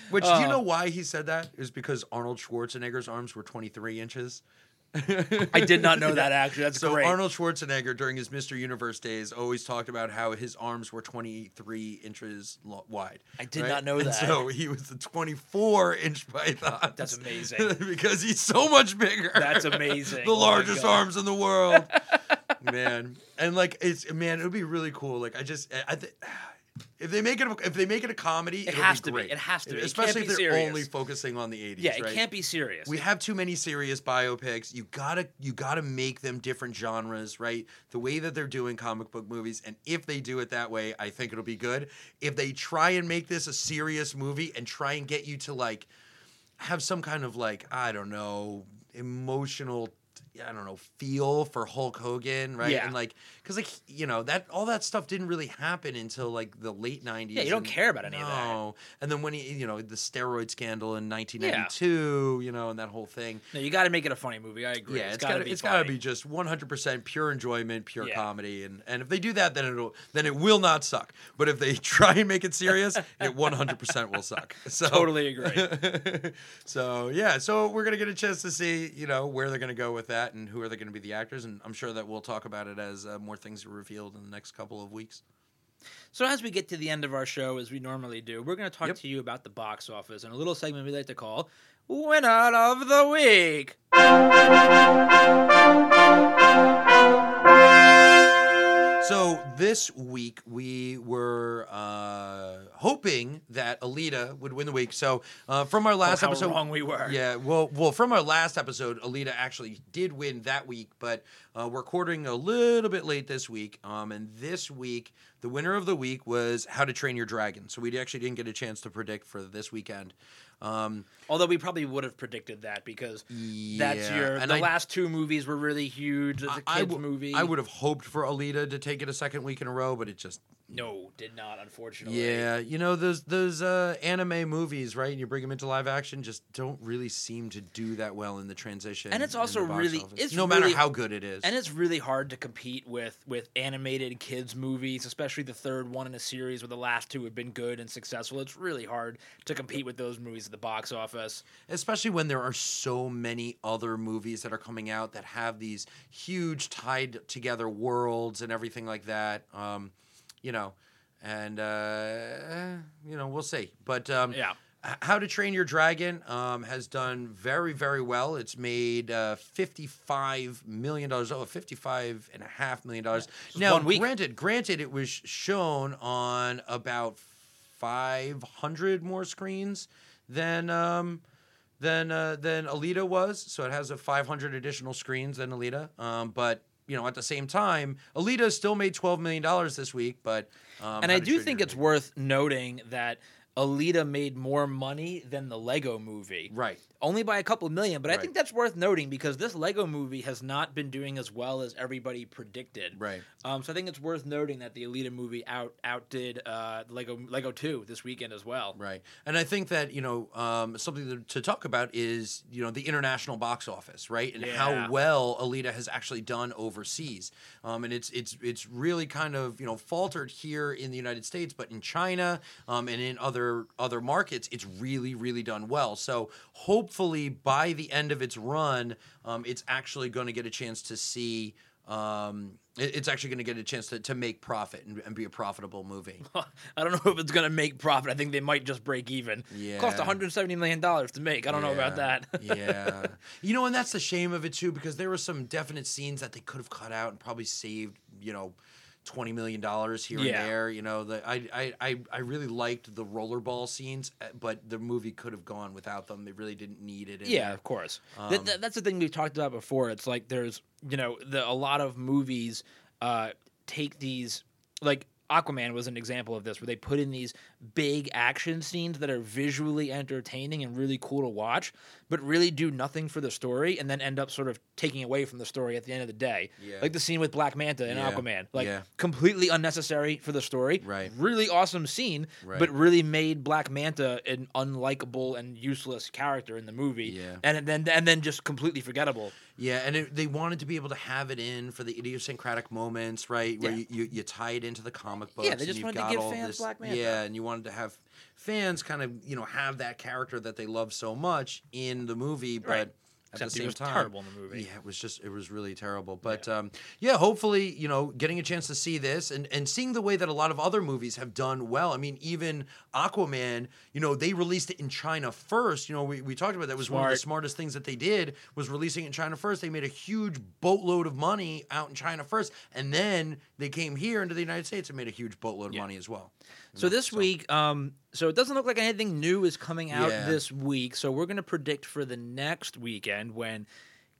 Which 0.09 0.23
do 0.23 0.29
you 0.29 0.35
Uh. 0.35 0.47
know 0.47 0.61
why 0.61 0.89
he 0.89 1.03
said 1.03 1.25
that? 1.27 1.49
Is 1.57 1.71
because 1.71 2.03
Arnold 2.11 2.37
Schwarzenegger's 2.37 3.07
arms 3.07 3.35
were 3.35 3.43
23 3.43 3.99
inches. 3.99 4.41
I 5.53 5.59
did 5.61 5.81
not 5.81 5.99
know 5.99 6.13
that 6.13 6.31
actually. 6.31 6.63
That's 6.63 6.79
So 6.79 6.93
great. 6.93 7.05
Arnold 7.05 7.31
Schwarzenegger 7.31 7.95
during 7.95 8.15
his 8.17 8.29
Mr. 8.29 8.57
Universe 8.57 8.99
days 8.99 9.31
always 9.31 9.63
talked 9.63 9.89
about 9.89 10.09
how 10.11 10.31
his 10.33 10.55
arms 10.55 10.93
were 10.93 11.01
23 11.01 11.99
inches 12.03 12.57
lo- 12.63 12.85
wide. 12.87 13.19
I 13.39 13.45
did 13.45 13.63
right? 13.63 13.69
not 13.69 13.83
know 13.83 13.97
And 13.99 14.07
that. 14.07 14.15
so 14.15 14.47
he 14.47 14.67
was 14.67 14.83
the 14.89 14.97
24 14.97 15.95
inch 15.95 16.27
python. 16.27 16.93
That's 16.95 17.17
amazing. 17.17 17.75
because 17.89 18.21
he's 18.21 18.39
so 18.41 18.69
much 18.69 18.97
bigger. 18.97 19.31
That's 19.33 19.65
amazing. 19.65 20.25
the 20.25 20.31
Oh 20.31 20.39
largest 20.39 20.83
God. 20.83 20.89
arms 20.99 21.17
in 21.17 21.25
the 21.25 21.33
world. 21.33 21.83
man. 22.61 23.17
And 23.37 23.55
like 23.55 23.77
it's 23.81 24.11
man, 24.11 24.39
it 24.39 24.43
would 24.43 24.51
be 24.53 24.63
really 24.63 24.91
cool. 24.91 25.19
Like 25.19 25.37
I 25.37 25.43
just 25.43 25.73
I 25.87 25.95
th- 25.95 26.13
if 26.99 27.11
they 27.11 27.21
make 27.21 27.39
it 27.39 27.47
a, 27.47 27.55
if 27.65 27.73
they 27.73 27.85
make 27.85 28.03
it 28.03 28.09
a 28.09 28.13
comedy, 28.13 28.67
It 28.67 28.73
has 28.73 28.99
be 28.99 29.11
to 29.11 29.17
be. 29.17 29.31
It 29.31 29.37
has 29.37 29.63
to 29.65 29.75
be. 29.75 29.81
Especially 29.81 30.21
if 30.21 30.27
they're 30.27 30.37
serious. 30.37 30.67
only 30.67 30.83
focusing 30.83 31.37
on 31.37 31.49
the 31.49 31.57
80s. 31.57 31.75
Yeah, 31.79 31.95
it 31.95 32.03
right? 32.03 32.13
can't 32.13 32.31
be 32.31 32.41
serious. 32.41 32.87
We 32.87 32.97
have 32.97 33.19
too 33.19 33.35
many 33.35 33.55
serious 33.55 34.01
biopics. 34.01 34.73
You 34.73 34.85
gotta 34.91 35.27
you 35.39 35.53
gotta 35.53 35.81
make 35.81 36.21
them 36.21 36.39
different 36.39 36.75
genres, 36.75 37.39
right? 37.39 37.65
The 37.91 37.99
way 37.99 38.19
that 38.19 38.35
they're 38.35 38.47
doing 38.47 38.75
comic 38.75 39.11
book 39.11 39.27
movies, 39.29 39.61
and 39.65 39.75
if 39.85 40.05
they 40.05 40.19
do 40.19 40.39
it 40.39 40.49
that 40.49 40.69
way, 40.71 40.93
I 40.99 41.09
think 41.09 41.31
it'll 41.31 41.43
be 41.43 41.55
good. 41.55 41.89
If 42.21 42.35
they 42.35 42.51
try 42.51 42.91
and 42.91 43.07
make 43.07 43.27
this 43.27 43.47
a 43.47 43.53
serious 43.53 44.15
movie 44.15 44.51
and 44.55 44.67
try 44.67 44.93
and 44.93 45.07
get 45.07 45.27
you 45.27 45.37
to 45.37 45.53
like 45.53 45.87
have 46.57 46.83
some 46.83 47.01
kind 47.01 47.23
of 47.23 47.35
like 47.35 47.65
I 47.71 47.91
don't 47.91 48.09
know 48.09 48.65
emotional. 48.93 49.89
I 50.45 50.51
don't 50.51 50.65
know, 50.65 50.75
feel 50.97 51.45
for 51.45 51.65
Hulk 51.65 51.95
Hogan, 51.95 52.57
right? 52.57 52.71
Yeah. 52.71 52.83
And 52.83 52.93
like, 52.93 53.15
cause 53.45 53.55
like 53.55 53.67
you 53.87 54.05
know 54.07 54.23
that 54.23 54.45
all 54.49 54.65
that 54.65 54.83
stuff 54.83 55.07
didn't 55.07 55.27
really 55.27 55.47
happen 55.47 55.95
until 55.95 56.29
like 56.29 56.59
the 56.59 56.71
late 56.73 57.05
'90s. 57.05 57.27
Yeah, 57.29 57.43
you 57.43 57.49
don't 57.51 57.59
and- 57.59 57.67
care 57.67 57.89
about 57.89 58.05
any 58.05 58.17
of 58.17 58.27
that. 58.27 58.47
no. 58.47 58.75
And 59.01 59.11
then 59.11 59.21
when 59.21 59.33
he, 59.33 59.53
you 59.53 59.67
know, 59.67 59.81
the 59.81 59.95
steroid 59.95 60.49
scandal 60.51 60.95
in 60.95 61.07
1992, 61.09 62.41
you 62.43 62.51
know, 62.51 62.69
and 62.69 62.79
that 62.79 62.89
whole 62.89 63.05
thing. 63.05 63.41
no, 63.53 63.59
you 63.59 63.69
got 63.69 63.83
to 63.85 63.89
make 63.89 64.05
it 64.05 64.11
a 64.11 64.15
funny 64.15 64.39
movie. 64.39 64.65
I 64.65 64.73
agree. 64.73 64.99
Yeah, 64.99 65.05
it's 65.07 65.15
it's 65.15 65.23
got 65.23 65.27
to 65.29 65.33
gotta, 65.35 65.45
be. 65.45 65.51
it's 65.51 65.61
gotta 65.61 65.85
be 65.85 65.97
just 65.97 66.29
100% 66.29 67.03
pure 67.05 67.31
enjoyment, 67.31 67.85
pure 67.85 68.07
Yeah. 68.07 68.15
comedy, 68.15 68.63
and 68.63 68.81
and 68.87 69.01
if 69.01 69.09
they 69.09 69.19
do 69.19 69.33
that, 69.33 69.53
then 69.53 69.65
it'll 69.65 69.95
then 70.13 70.25
it 70.25 70.35
will 70.35 70.59
not 70.59 70.83
suck. 70.83 71.13
But 71.37 71.49
if 71.49 71.59
they 71.59 71.73
try 71.95 72.13
and 72.13 72.27
make 72.27 72.43
it 72.43 72.53
serious, 72.53 72.97
it 72.97 73.35
100% 73.35 74.11
will 74.11 74.21
suck. 74.21 74.55
So 74.67 74.89
Totally 74.89 75.27
agree. 75.27 76.31
so 76.65 77.09
yeah, 77.09 77.37
so 77.37 77.67
we're 77.69 77.83
gonna 77.83 77.97
get 77.97 78.07
a 78.07 78.13
chance 78.13 78.41
to 78.41 78.51
see, 78.51 78.91
you 78.95 79.07
know, 79.07 79.27
where 79.27 79.49
they're 79.49 79.59
gonna 79.59 79.73
go 79.73 79.93
with 79.93 80.07
that 80.07 80.33
and 80.33 80.49
who 80.49 80.61
are 80.61 80.69
they 80.69 80.75
gonna 80.75 80.91
be 80.91 80.99
the 80.99 81.13
actors, 81.13 81.45
and 81.45 81.61
I'm 81.63 81.73
sure 81.73 81.93
that 81.93 82.07
we'll 82.07 82.21
talk 82.21 82.45
about 82.45 82.67
it 82.67 82.79
as 82.79 83.05
uh, 83.05 83.19
more 83.19 83.34
things 83.35 83.65
are 83.65 83.69
revealed 83.69 84.15
in 84.15 84.23
the 84.23 84.29
next 84.29 84.51
couple 84.51 84.83
of 84.83 84.91
weeks. 84.91 85.23
So 86.11 86.25
as 86.25 86.41
we 86.41 86.49
get 86.51 86.69
to 86.69 86.77
the 86.77 86.89
end 86.89 87.03
of 87.05 87.13
our 87.13 87.25
show, 87.25 87.57
as 87.57 87.69
we 87.71 87.79
normally 87.79 88.21
do, 88.21 88.41
we're 88.41 88.55
going 88.55 88.69
to 88.69 88.75
talk 88.75 88.87
Yep. 88.87 88.97
to 88.97 89.07
you 89.07 89.19
about 89.19 89.43
the 89.43 89.49
box 89.49 89.89
office 89.89 90.23
and 90.23 90.33
a 90.33 90.35
little 90.35 90.55
segment 90.55 90.85
we 90.85 90.91
like 90.91 91.05
to 91.07 91.15
call 91.15 91.49
"Winner 91.87 92.51
of 92.55 92.87
the 92.87 93.07
Week." 93.09 93.77
So 99.07 99.39
this 99.55 99.91
week 99.95 100.39
we 100.47 100.97
were 100.97 101.67
uh, 101.69 102.55
hoping 102.73 103.41
that 103.51 103.79
Alita 103.81 104.35
would 104.39 104.51
win 104.51 104.65
the 104.65 104.71
week. 104.71 104.93
So 104.93 105.21
uh, 105.47 105.65
from 105.65 105.85
our 105.85 105.95
last 105.95 106.21
how 106.21 106.27
episode, 106.27 106.49
wrong 106.49 106.69
we 106.69 106.81
were. 106.81 107.07
Yeah, 107.11 107.35
well, 107.35 107.69
well, 107.71 107.91
from 107.91 108.11
our 108.11 108.23
last 108.23 108.57
episode, 108.57 108.99
Alita 109.01 109.31
actually 109.37 109.79
did 109.91 110.11
win 110.11 110.41
that 110.43 110.65
week, 110.65 110.89
but 110.97 111.23
uh, 111.57 111.67
we're 111.69 111.79
recording 111.79 112.27
a 112.27 112.33
little 112.35 112.89
bit 112.89 113.05
late 113.05 113.27
this 113.27 113.49
week. 113.49 113.79
Um, 113.83 114.11
and 114.11 114.29
this 114.35 114.69
week, 114.69 115.13
the 115.41 115.47
winner 115.49 115.75
of 115.75 115.85
the 115.85 115.95
week 115.95 116.27
was 116.27 116.65
How 116.69 116.83
to 116.83 116.91
Train 116.91 117.15
Your 117.15 117.25
Dragon. 117.25 117.69
So 117.69 117.81
we 117.81 117.97
actually 117.97 118.19
didn't 118.21 118.35
get 118.35 118.47
a 118.47 118.53
chance 118.53 118.81
to 118.81 118.89
predict 118.89 119.25
for 119.25 119.41
this 119.41 119.71
weekend. 119.71 120.13
Um, 120.61 121.05
Although 121.29 121.45
we 121.45 121.57
probably 121.57 121.85
would 121.85 122.03
have 122.03 122.17
predicted 122.17 122.63
that 122.63 122.83
because 122.85 123.23
that's 123.29 124.09
your 124.09 124.39
the 124.39 124.53
I- 124.55 124.59
last 124.59 124.89
two 124.89 125.07
movies 125.09 125.45
were 125.47 125.55
really 125.55 125.87
huge. 125.87 126.43
It's 126.43 126.51
a 126.51 126.61
I 126.67 126.79
kids 126.79 126.91
w- 126.91 126.99
movie. 126.99 127.33
I 127.33 127.43
would 127.43 127.57
have 127.57 127.67
hoped 127.67 128.05
for 128.05 128.23
Alita 128.23 128.69
to 128.69 128.79
take 128.79 129.01
it 129.01 129.09
a 129.09 129.13
second 129.13 129.43
week 129.43 129.61
in 129.61 129.67
a 129.67 129.71
row, 129.71 129.95
but 129.95 130.09
it 130.09 130.17
just 130.17 130.41
no, 130.75 131.11
did 131.17 131.35
not 131.35 131.59
unfortunately. 131.59 132.21
Yeah, 132.25 132.57
you 132.57 132.77
know 132.77 132.95
those 132.95 133.23
those 133.23 133.61
uh, 133.61 133.95
anime 134.03 134.49
movies, 134.49 134.95
right? 134.95 135.11
And 135.11 135.19
you 135.19 135.27
bring 135.27 135.41
them 135.41 135.51
into 135.51 135.67
live 135.67 135.87
action, 135.87 136.23
just 136.23 136.43
don't 136.53 136.79
really 136.81 137.09
seem 137.09 137.49
to 137.51 137.61
do 137.61 137.95
that 137.95 138.15
well 138.15 138.39
in 138.39 138.47
the 138.47 138.55
transition. 138.55 139.13
And 139.13 139.23
it's 139.23 139.35
also 139.35 139.61
really- 139.61 139.99
office. 139.99 140.19
it's 140.19 140.33
no 140.33 140.47
matter 140.47 140.69
how 140.69 140.89
good 140.89 141.11
it 141.11 141.23
is. 141.23 141.43
And 141.43 141.55
it's 141.55 141.71
really 141.71 141.99
hard 141.99 142.29
to 142.31 142.37
compete 142.37 142.87
with 142.87 143.17
with 143.27 143.49
animated 143.55 144.19
kids 144.19 144.55
movies, 144.55 145.05
especially 145.05 145.43
the 145.43 145.53
third 145.53 145.89
one 145.89 146.07
in 146.07 146.15
a 146.15 146.19
series 146.19 146.61
where 146.61 146.69
the 146.69 146.77
last 146.77 147.09
two 147.09 147.23
have 147.23 147.35
been 147.35 147.51
good 147.51 147.79
and 147.79 147.89
successful. 147.89 148.39
It's 148.39 148.57
really 148.57 148.85
hard 148.85 149.17
to 149.45 149.55
compete 149.55 149.85
with 149.85 149.97
those 149.97 150.19
movies 150.19 150.45
at 150.45 150.51
the 150.51 150.57
box 150.57 150.91
office. 150.91 151.43
especially 151.69 152.11
when 152.11 152.27
there 152.27 152.41
are 152.41 152.53
so 152.53 153.09
many 153.09 153.57
other 153.63 153.97
movies 153.97 154.41
that 154.43 154.53
are 154.53 154.57
coming 154.57 154.89
out 154.89 155.13
that 155.13 155.23
have 155.25 155.59
these 155.59 155.85
huge 156.09 156.69
tied 156.69 157.19
together 157.27 157.67
worlds 157.69 158.41
and 158.41 158.51
everything 158.51 158.85
like 158.85 159.05
that. 159.05 159.43
Um, 159.53 159.91
you 160.45 160.51
know, 160.51 160.73
and 161.23 161.59
uh, 161.59 162.77
you 163.03 163.17
know 163.17 163.27
we'll 163.27 163.43
see. 163.43 163.71
But 163.83 164.09
um, 164.09 164.33
Yeah. 164.33 164.53
How 165.01 165.17
to 165.17 165.25
Train 165.25 165.55
Your 165.55 165.65
Dragon 165.65 166.21
um, 166.27 166.61
has 166.61 166.85
done 166.85 167.29
very, 167.29 167.73
very 167.73 168.03
well. 168.03 168.35
It's 168.35 168.55
made 168.55 169.09
uh, 169.09 169.35
$55 169.57 170.67
million. 170.67 171.11
Oh, 171.11 171.23
$55.5 171.23 172.85
million. 172.85 173.03
Now, 173.57 173.73
one 173.73 173.85
week. 173.85 173.99
granted, 173.99 174.35
granted, 174.35 174.79
it 174.79 174.91
was 174.91 175.09
shown 175.09 175.95
on 176.01 176.61
about 176.67 177.17
500 177.17 179.01
more 179.01 179.25
screens 179.25 179.87
than 180.29 180.69
um, 180.69 181.21
than 181.79 182.11
uh, 182.11 182.35
than 182.39 182.65
Alita 182.67 183.07
was. 183.07 183.41
So 183.41 183.63
it 183.63 183.71
has 183.71 183.89
a 183.89 183.97
500 183.97 184.53
additional 184.53 184.93
screens 184.93 185.37
than 185.37 185.49
Alita. 185.49 185.89
Um, 185.99 186.29
but 186.29 186.61
you 186.87 186.95
know, 186.95 187.07
at 187.07 187.15
the 187.15 187.23
same 187.23 187.47
time, 187.47 187.97
Alita 188.15 188.51
still 188.51 188.75
made 188.75 188.93
12 188.93 189.19
million 189.19 189.41
dollars 189.43 189.75
this 189.75 189.93
week. 189.93 190.17
But 190.23 190.49
um, 190.81 191.03
and 191.03 191.11
I 191.11 191.19
do 191.19 191.39
think 191.39 191.61
it's 191.61 191.75
worth 191.75 192.11
noting 192.15 192.81
that 192.89 193.19
Alita 193.57 194.07
made 194.07 194.35
more 194.35 194.67
money 194.67 195.23
than 195.29 195.49
the 195.49 195.57
Lego 195.57 195.97
movie. 195.97 196.51
right. 196.53 196.79
Only 197.05 197.21
by 197.21 197.37
a 197.37 197.43
couple 197.43 197.69
million, 197.69 198.01
but 198.01 198.09
I 198.09 198.17
think 198.17 198.33
that's 198.33 198.51
worth 198.51 198.75
noting 198.75 199.11
because 199.11 199.37
this 199.37 199.53
Lego 199.53 199.85
movie 199.85 200.21
has 200.21 200.41
not 200.41 200.73
been 200.73 200.89
doing 200.89 201.19
as 201.19 201.31
well 201.31 201.61
as 201.61 201.75
everybody 201.77 202.25
predicted. 202.25 202.93
Right. 202.97 203.21
Um, 203.43 203.61
so 203.61 203.71
I 203.73 203.75
think 203.75 203.87
it's 203.87 204.01
worth 204.01 204.25
noting 204.25 204.57
that 204.59 204.73
the 204.73 204.85
Alita 204.85 205.11
movie 205.11 205.45
out 205.45 205.75
outdid 205.83 206.41
uh, 206.47 206.83
Lego 206.89 207.15
Lego 207.29 207.51
Two 207.51 207.85
this 207.87 208.03
weekend 208.03 208.33
as 208.33 208.43
well. 208.43 208.73
Right, 208.75 209.03
and 209.27 209.37
I 209.37 209.43
think 209.43 209.67
that 209.67 209.93
you 209.93 210.01
know 210.01 210.29
um, 210.33 210.79
something 210.79 211.07
to, 211.07 211.17
to 211.35 211.41
talk 211.41 211.63
about 211.63 211.91
is 211.93 212.43
you 212.51 212.63
know 212.63 212.71
the 212.71 212.87
international 212.87 213.37
box 213.37 213.67
office, 213.67 214.09
right, 214.09 214.33
and 214.33 214.43
Yeah. 214.43 214.55
how 214.55 214.89
well 214.89 215.37
Alita 215.39 215.71
has 215.71 215.87
actually 215.87 216.21
done 216.21 216.53
overseas. 216.57 217.31
Um, 217.63 217.83
and 217.83 217.93
it's 217.93 218.09
it's 218.09 218.35
it's 218.41 218.67
really 218.67 219.05
kind 219.05 219.35
of 219.35 219.59
you 219.59 219.67
know 219.67 219.77
faltered 219.77 220.31
here 220.31 220.73
in 220.73 220.89
the 220.89 220.97
United 220.97 221.23
States, 221.23 221.53
but 221.53 221.69
in 221.69 221.81
China 221.81 222.41
um, 222.67 222.87
and 222.89 222.99
in 222.99 223.19
other 223.19 223.67
other 223.77 224.01
markets, 224.01 224.49
it's 224.51 224.65
really 224.65 225.13
really 225.13 225.43
done 225.43 225.67
well. 225.67 225.95
So 225.95 226.31
hopefully 226.53 226.94
by 227.29 227.73
the 227.73 227.91
end 227.91 228.11
of 228.11 228.21
its 228.21 228.37
run, 228.37 228.95
um, 229.25 229.43
it's 229.45 229.63
actually 229.67 230.09
going 230.09 230.27
to 230.27 230.33
get 230.33 230.45
a 230.45 230.49
chance 230.49 230.81
to 230.83 230.97
see. 230.97 231.53
Um, 231.87 232.57
it- 232.79 232.95
it's 232.95 233.07
actually 233.07 233.29
going 233.29 233.37
to 233.37 233.43
get 233.43 233.57
a 233.57 233.63
chance 233.63 233.87
to, 233.87 233.99
to 233.99 234.15
make 234.15 234.41
profit 234.41 234.83
and, 234.87 234.99
and 235.05 235.13
be 235.15 235.23
a 235.25 235.29
profitable 235.29 235.83
movie. 235.83 236.21
I 236.35 236.83
don't 236.83 236.91
know 237.05 237.11
if 237.11 237.19
it's 237.19 237.31
gonna 237.31 237.49
make 237.49 237.77
profit. 237.77 238.09
I 238.09 238.15
think 238.15 238.31
they 238.31 238.39
might 238.39 238.63
just 238.65 238.83
break 238.83 239.11
even. 239.11 239.43
Yeah. 239.55 239.77
Cost 239.77 239.97
170 239.99 240.55
million 240.55 240.79
dollars 240.79 241.11
to 241.11 241.21
make. 241.21 241.45
I 241.47 241.51
don't 241.51 241.61
know 241.61 241.71
about 241.73 241.97
that. 241.97 242.25
yeah. 242.41 243.05
You 243.43 243.53
know, 243.53 243.65
and 243.67 243.75
that's 243.75 243.91
the 243.91 243.99
shame 243.99 244.33
of 244.33 244.45
it 244.45 244.53
too, 244.53 244.71
because 244.71 244.97
there 244.97 245.09
were 245.09 245.17
some 245.17 245.45
definite 245.45 245.85
scenes 245.85 246.21
that 246.21 246.31
they 246.31 246.39
could 246.39 246.57
have 246.57 246.69
cut 246.71 246.91
out 246.91 247.11
and 247.11 247.19
probably 247.19 247.45
saved, 247.45 247.97
you 248.19 248.33
know, 248.33 248.53
twenty 249.05 249.31
million 249.31 249.61
dollars 249.61 250.03
here 250.03 250.19
Yeah. 250.19 250.41
and 250.41 250.49
there. 250.49 250.69
You 250.69 250.81
know, 250.81 251.03
the 251.05 251.27
I, 251.27 251.73
I 251.79 251.99
I 252.11 252.17
really 252.19 252.47
liked 252.47 252.93
the 252.93 253.05
rollerball 253.05 253.69
scenes, 253.69 254.11
uh, 254.21 254.25
but 254.39 254.67
the 254.69 254.77
movie 254.79 255.11
could 255.11 255.31
have 255.31 255.45
gone 255.45 255.73
without 255.73 256.07
them. 256.07 256.25
They 256.25 256.31
really 256.33 256.55
didn't 256.55 256.81
need 256.81 257.07
it. 257.09 257.21
Yeah, 257.25 257.45
there. 257.45 257.53
of 257.53 257.63
course. 257.63 258.01
Th- 258.29 258.39
Um, 258.41 258.45
th- 258.45 258.59
that's 258.59 258.75
the 258.75 258.81
thing 258.81 258.99
we've 258.99 259.11
talked 259.11 259.37
about 259.37 259.51
before. 259.51 259.89
It's 259.91 260.05
like 260.07 260.27
there's, 260.27 260.61
you 260.89 260.97
know, 260.97 261.17
the, 261.25 261.47
a 261.47 261.53
lot 261.53 261.79
of 261.81 261.97
movies 261.97 262.63
uh, 263.01 263.29
take 263.67 263.99
these, 263.99 264.43
like 264.81 265.05
Aquaman 265.29 265.73
was 265.73 265.87
an 265.87 265.97
example 265.97 266.35
of 266.35 266.43
this, 266.43 266.59
where 266.61 266.67
they 266.67 266.75
put 266.75 266.99
in 266.99 267.09
these 267.11 267.33
big 267.73 268.09
action 268.13 268.61
scenes 268.61 268.99
that 268.99 269.09
are 269.09 269.19
visually 269.19 269.91
entertaining 269.91 270.63
and 270.63 270.77
really 270.77 270.99
cool 271.01 271.21
to 271.21 271.27
watch, 271.27 271.73
but 272.09 272.21
really 272.21 272.51
do 272.51 272.69
nothing 272.69 273.07
for 273.07 273.19
the 273.21 273.31
story, 273.31 273.79
and 273.79 273.89
then 273.89 273.99
end 274.01 274.19
up 274.19 274.29
sort 274.29 274.47
of 274.47 274.59
taking 274.75 275.03
away 275.03 275.25
from 275.25 275.39
the 275.39 275.45
story 275.45 275.75
at 275.77 275.83
the 275.85 275.91
end 275.93 276.01
of 276.01 276.07
the 276.07 276.13
day. 276.13 276.51
Yeah. 276.63 276.75
Like 276.81 276.93
the 276.93 276.99
scene 276.99 277.19
with 277.19 277.31
Black 277.31 277.55
Manta 277.55 277.85
and 277.89 277.97
Yeah. 277.97 278.11
Aquaman, 278.11 278.47
like 278.53 278.67
Yeah. 278.67 278.81
completely 278.97 279.49
unnecessary 279.49 280.17
for 280.17 280.31
the 280.31 280.41
story. 280.41 280.81
Right. 280.85 281.11
Really 281.17 281.49
awesome 281.49 281.87
scene, 281.87 282.27
Right. 282.43 282.59
but 282.59 282.69
really 282.69 283.01
made 283.01 283.43
Black 283.43 283.71
Manta 283.71 284.21
an 284.29 284.47
unlikable 284.53 285.37
and 285.37 285.57
useless 285.57 286.09
character 286.09 286.57
in 286.57 286.65
the 286.65 286.71
movie. 286.71 287.05
Yeah. 287.05 287.37
And 287.43 287.65
then 287.65 287.87
and 287.89 288.07
then 288.07 288.21
just 288.21 288.43
completely 288.43 288.81
forgettable. 288.81 289.31
Yeah, 289.57 289.77
and 289.85 289.95
it, 289.95 290.13
they 290.13 290.27
wanted 290.27 290.59
to 290.59 290.65
be 290.65 290.75
able 290.75 290.89
to 290.89 290.95
have 290.95 291.31
it 291.31 291.39
in 291.39 291.71
for 291.71 291.85
the 291.85 291.97
idiosyncratic 291.97 292.71
moments, 292.73 293.29
right? 293.29 293.57
Where 293.59 293.71
Yeah. 293.71 293.77
you, 293.77 293.85
you, 293.89 294.09
you 294.11 294.23
tie 294.23 294.51
it 294.51 294.65
into 294.65 294.81
the 294.81 294.91
comic 294.91 295.33
books. 295.33 295.47
Yeah, 295.47 295.55
they 295.55 295.63
and 295.63 295.73
just 295.73 295.81
wanted 295.83 296.01
to 296.01 296.09
give 296.11 296.19
fans 296.29 296.47
this, 296.47 296.57
Black 296.57 296.81
Manta. 296.81 296.97
Yeah, 296.97 297.21
and 297.23 297.33
you 297.33 297.41
wanted 297.55 297.69
to 297.69 297.71
have 297.75 297.97
fans 298.35 298.83
kind 298.83 299.01
of 299.01 299.11
you 299.25 299.35
know 299.35 299.45
have 299.45 299.77
that 299.79 299.97
character 299.97 300.39
that 300.39 300.55
they 300.57 300.65
love 300.65 300.93
so 300.93 301.15
much 301.15 301.63
in 301.71 302.05
the 302.05 302.15
movie, 302.15 302.57
but 302.59 302.69
Right. 302.69 302.81
at 303.33 303.41
Except 303.41 303.51
the 303.51 303.55
he 303.55 303.59
same 303.61 303.65
was 303.67 303.75
time. 303.75 303.93
terrible 303.93 304.19
in 304.21 304.25
the 304.27 304.39
movie. 304.39 304.61
Yeah, 304.63 304.75
it 304.77 304.85
was 304.85 304.97
just 304.97 305.21
it 305.23 305.29
was 305.29 305.51
really 305.51 305.75
terrible. 305.75 306.15
But 306.15 306.47
um, 306.47 306.71
yeah, 306.99 307.17
hopefully 307.17 307.69
you 307.69 307.87
know 307.89 308.07
getting 308.17 308.39
a 308.39 308.43
chance 308.43 308.67
to 308.67 308.75
see 308.75 308.97
this 308.97 309.29
and 309.31 309.47
and 309.51 309.67
seeing 309.67 309.91
the 309.93 310.01
way 310.01 310.15
that 310.15 310.29
a 310.29 310.33
lot 310.33 310.51
of 310.51 310.59
other 310.59 310.81
movies 310.81 311.15
have 311.17 311.33
done 311.33 311.69
well. 311.69 311.91
I 311.93 311.97
mean, 311.97 312.17
even 312.21 312.65
Aquaman, 312.93 313.67
you 313.91 313.99
know, 313.99 314.15
they 314.15 314.31
released 314.33 314.69
it 314.71 314.79
in 314.79 314.87
China 314.87 315.31
first. 315.33 315.89
You 315.89 315.95
know, 315.95 316.03
we, 316.05 316.21
we 316.21 316.33
talked 316.35 316.55
about 316.55 316.69
that 316.69 316.77
was 316.77 316.89
one 316.89 317.03
of 317.03 317.09
the 317.09 317.17
smartest 317.17 317.57
things 317.57 317.73
that 317.73 317.83
they 317.83 317.95
did 317.97 318.35
was 318.55 318.69
releasing 318.69 319.03
it 319.03 319.07
in 319.07 319.13
China 319.13 319.35
first. 319.35 319.61
They 319.61 319.69
made 319.69 319.83
a 319.83 319.87
huge 319.89 320.37
boatload 320.61 321.05
of 321.05 321.15
money 321.17 321.65
out 321.71 321.89
in 321.89 321.95
China 321.95 322.23
first, 322.23 322.53
and 322.73 322.93
then 322.93 323.37
they 323.57 323.67
came 323.69 323.95
here 323.97 324.21
into 324.23 324.33
the 324.33 324.41
United 324.41 324.65
States 324.65 324.89
and 324.89 324.95
made 324.95 325.07
a 325.09 325.11
huge 325.11 325.39
boatload 325.41 325.69
of 325.69 325.73
Yeah. 325.75 325.81
money 325.81 325.97
as 325.97 326.07
well. 326.07 326.31
So 326.75 326.89
this 326.89 327.11
week, 327.11 327.49
um, 327.51 327.93
so 328.13 328.27
it 328.27 328.35
doesn't 328.35 328.53
look 328.55 328.65
like 328.65 328.77
anything 328.77 329.19
new 329.19 329.45
is 329.45 329.57
coming 329.57 329.91
out 329.91 330.09
Yeah. 330.09 330.25
this 330.27 330.51
week. 330.51 330.95
So 330.95 331.11
we're 331.11 331.25
going 331.25 331.37
to 331.37 331.43
predict 331.43 331.85
for 331.85 332.05
the 332.05 332.17
next 332.17 332.77
weekend 332.77 333.33
when 333.33 333.65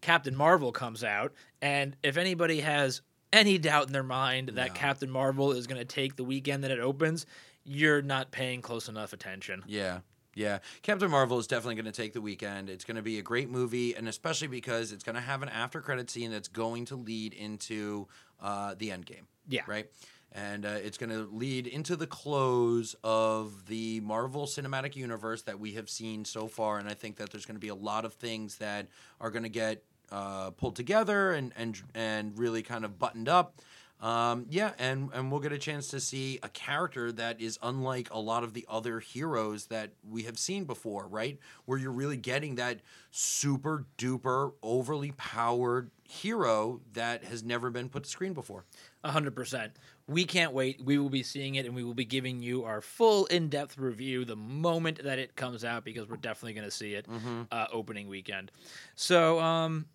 Captain 0.02 0.36
Marvel 0.36 0.72
comes 0.72 1.04
out, 1.04 1.34
and 1.62 1.96
if 2.04 2.18
anybody 2.18 2.62
has 2.62 3.02
any 3.34 3.58
doubt 3.58 3.88
in 3.88 3.94
their 3.94 4.04
mind 4.04 4.50
that 4.50 4.70
No. 4.70 4.74
Captain 4.74 5.10
Marvel 5.10 5.52
is 5.52 5.68
going 5.68 5.80
to 5.80 5.86
take 5.86 6.16
the 6.16 6.24
weekend 6.24 6.64
that 6.64 6.72
it 6.72 6.80
opens, 6.80 7.26
you're 7.64 8.02
not 8.02 8.32
paying 8.32 8.62
close 8.62 8.88
enough 8.88 9.12
attention. 9.14 9.64
Yeah. 9.68 10.00
Yeah. 10.36 10.60
Captain 10.84 11.10
Marvel 11.10 11.40
is 11.40 11.48
definitely 11.48 11.76
going 11.76 11.86
to 11.86 11.92
take 11.92 12.14
the 12.14 12.22
weekend. 12.22 12.70
It's 12.70 12.84
going 12.86 12.98
to 12.98 13.02
be 13.02 13.20
a 13.20 13.22
great 13.22 13.50
movie, 13.50 13.96
and 13.96 14.08
especially 14.08 14.48
because 14.48 14.92
it's 14.92 15.04
going 15.04 15.16
to 15.16 15.22
have 15.22 15.42
an 15.42 15.50
after 15.50 15.82
credit 15.82 16.10
scene 16.10 16.30
that's 16.32 16.50
going 16.50 16.86
to 16.86 16.96
lead 16.96 17.34
into 17.34 18.08
uh, 18.42 18.76
the 18.78 18.92
end 18.92 19.06
game. 19.06 19.28
Yeah. 19.48 19.62
Right? 19.68 19.90
And 20.36 20.66
uh, 20.66 20.80
it's 20.84 20.98
going 20.98 21.12
to 21.12 21.30
lead 21.32 21.66
into 21.66 21.96
the 21.96 22.08
close 22.08 22.94
of 23.06 23.68
the 23.68 24.02
Marvel 24.02 24.46
Cinematic 24.46 24.98
Universe 24.98 25.44
that 25.44 25.60
we 25.60 25.72
have 25.74 25.90
seen 25.90 26.26
so 26.26 26.48
far. 26.48 26.78
And 26.78 26.90
I 26.90 26.94
think 26.94 27.16
that 27.18 27.32
there's 27.32 27.46
going 27.46 27.56
to 27.56 27.62
be 27.62 27.70
a 27.70 27.76
lot 27.76 28.04
of 28.04 28.14
things 28.14 28.58
that 28.58 28.88
are 29.22 29.32
going 29.32 29.44
to 29.44 29.50
get 29.50 29.82
uh, 30.12 30.52
pulled 30.52 30.76
together 30.76 31.32
and, 31.32 31.54
and, 31.56 31.82
and 31.94 32.38
really 32.38 32.62
kind 32.62 32.84
of 32.84 33.00
buttoned 33.00 33.30
up. 33.30 33.62
Um, 34.02 34.46
yeah, 34.50 34.74
and 34.78 35.10
and 35.14 35.32
we'll 35.32 35.40
get 35.40 35.54
a 35.54 35.58
chance 35.58 35.88
to 35.88 36.02
see 36.02 36.38
a 36.44 36.50
character 36.50 37.14
that 37.14 37.40
is 37.40 37.58
unlike 37.64 38.10
a 38.12 38.20
lot 38.20 38.44
of 38.44 38.54
the 38.54 38.66
other 38.70 39.00
heroes 39.00 39.68
that 39.68 39.92
we 40.08 40.24
have 40.24 40.38
seen 40.38 40.66
before, 40.66 41.08
right? 41.08 41.40
Where 41.64 41.80
you're 41.80 41.92
really 41.92 42.18
getting 42.18 42.56
that 42.56 42.82
super 43.10 43.86
duper 43.98 44.52
overly 44.62 45.14
powered 45.14 45.92
hero 46.04 46.82
that 46.94 47.24
has 47.24 47.42
never 47.42 47.70
been 47.72 47.88
put 47.88 48.04
to 48.04 48.10
screen 48.10 48.34
before. 48.34 48.66
A 49.04 49.12
hundred 49.12 49.34
percent. 49.34 49.72
We 50.08 50.26
can't 50.26 50.52
wait. 50.52 50.82
We 50.84 51.00
will 51.00 51.10
be 51.10 51.24
seeing 51.24 51.56
it, 51.56 51.66
and 51.66 51.74
we 51.74 51.84
will 51.84 51.96
be 51.96 52.06
giving 52.06 52.44
you 52.44 52.66
our 52.66 52.82
full 52.82 53.26
in-depth 53.28 53.78
review 53.78 54.24
the 54.24 54.36
moment 54.36 55.02
that 55.04 55.18
it 55.18 55.36
comes 55.36 55.64
out, 55.64 55.84
because 55.84 56.08
we're 56.08 56.18
definitely 56.18 56.54
going 56.54 56.68
to 56.68 56.76
see 56.76 56.94
it 56.94 57.08
uh, 57.52 57.68
opening 57.72 58.08
weekend. 58.08 58.52
So, 58.94 59.40
um, 59.40 59.86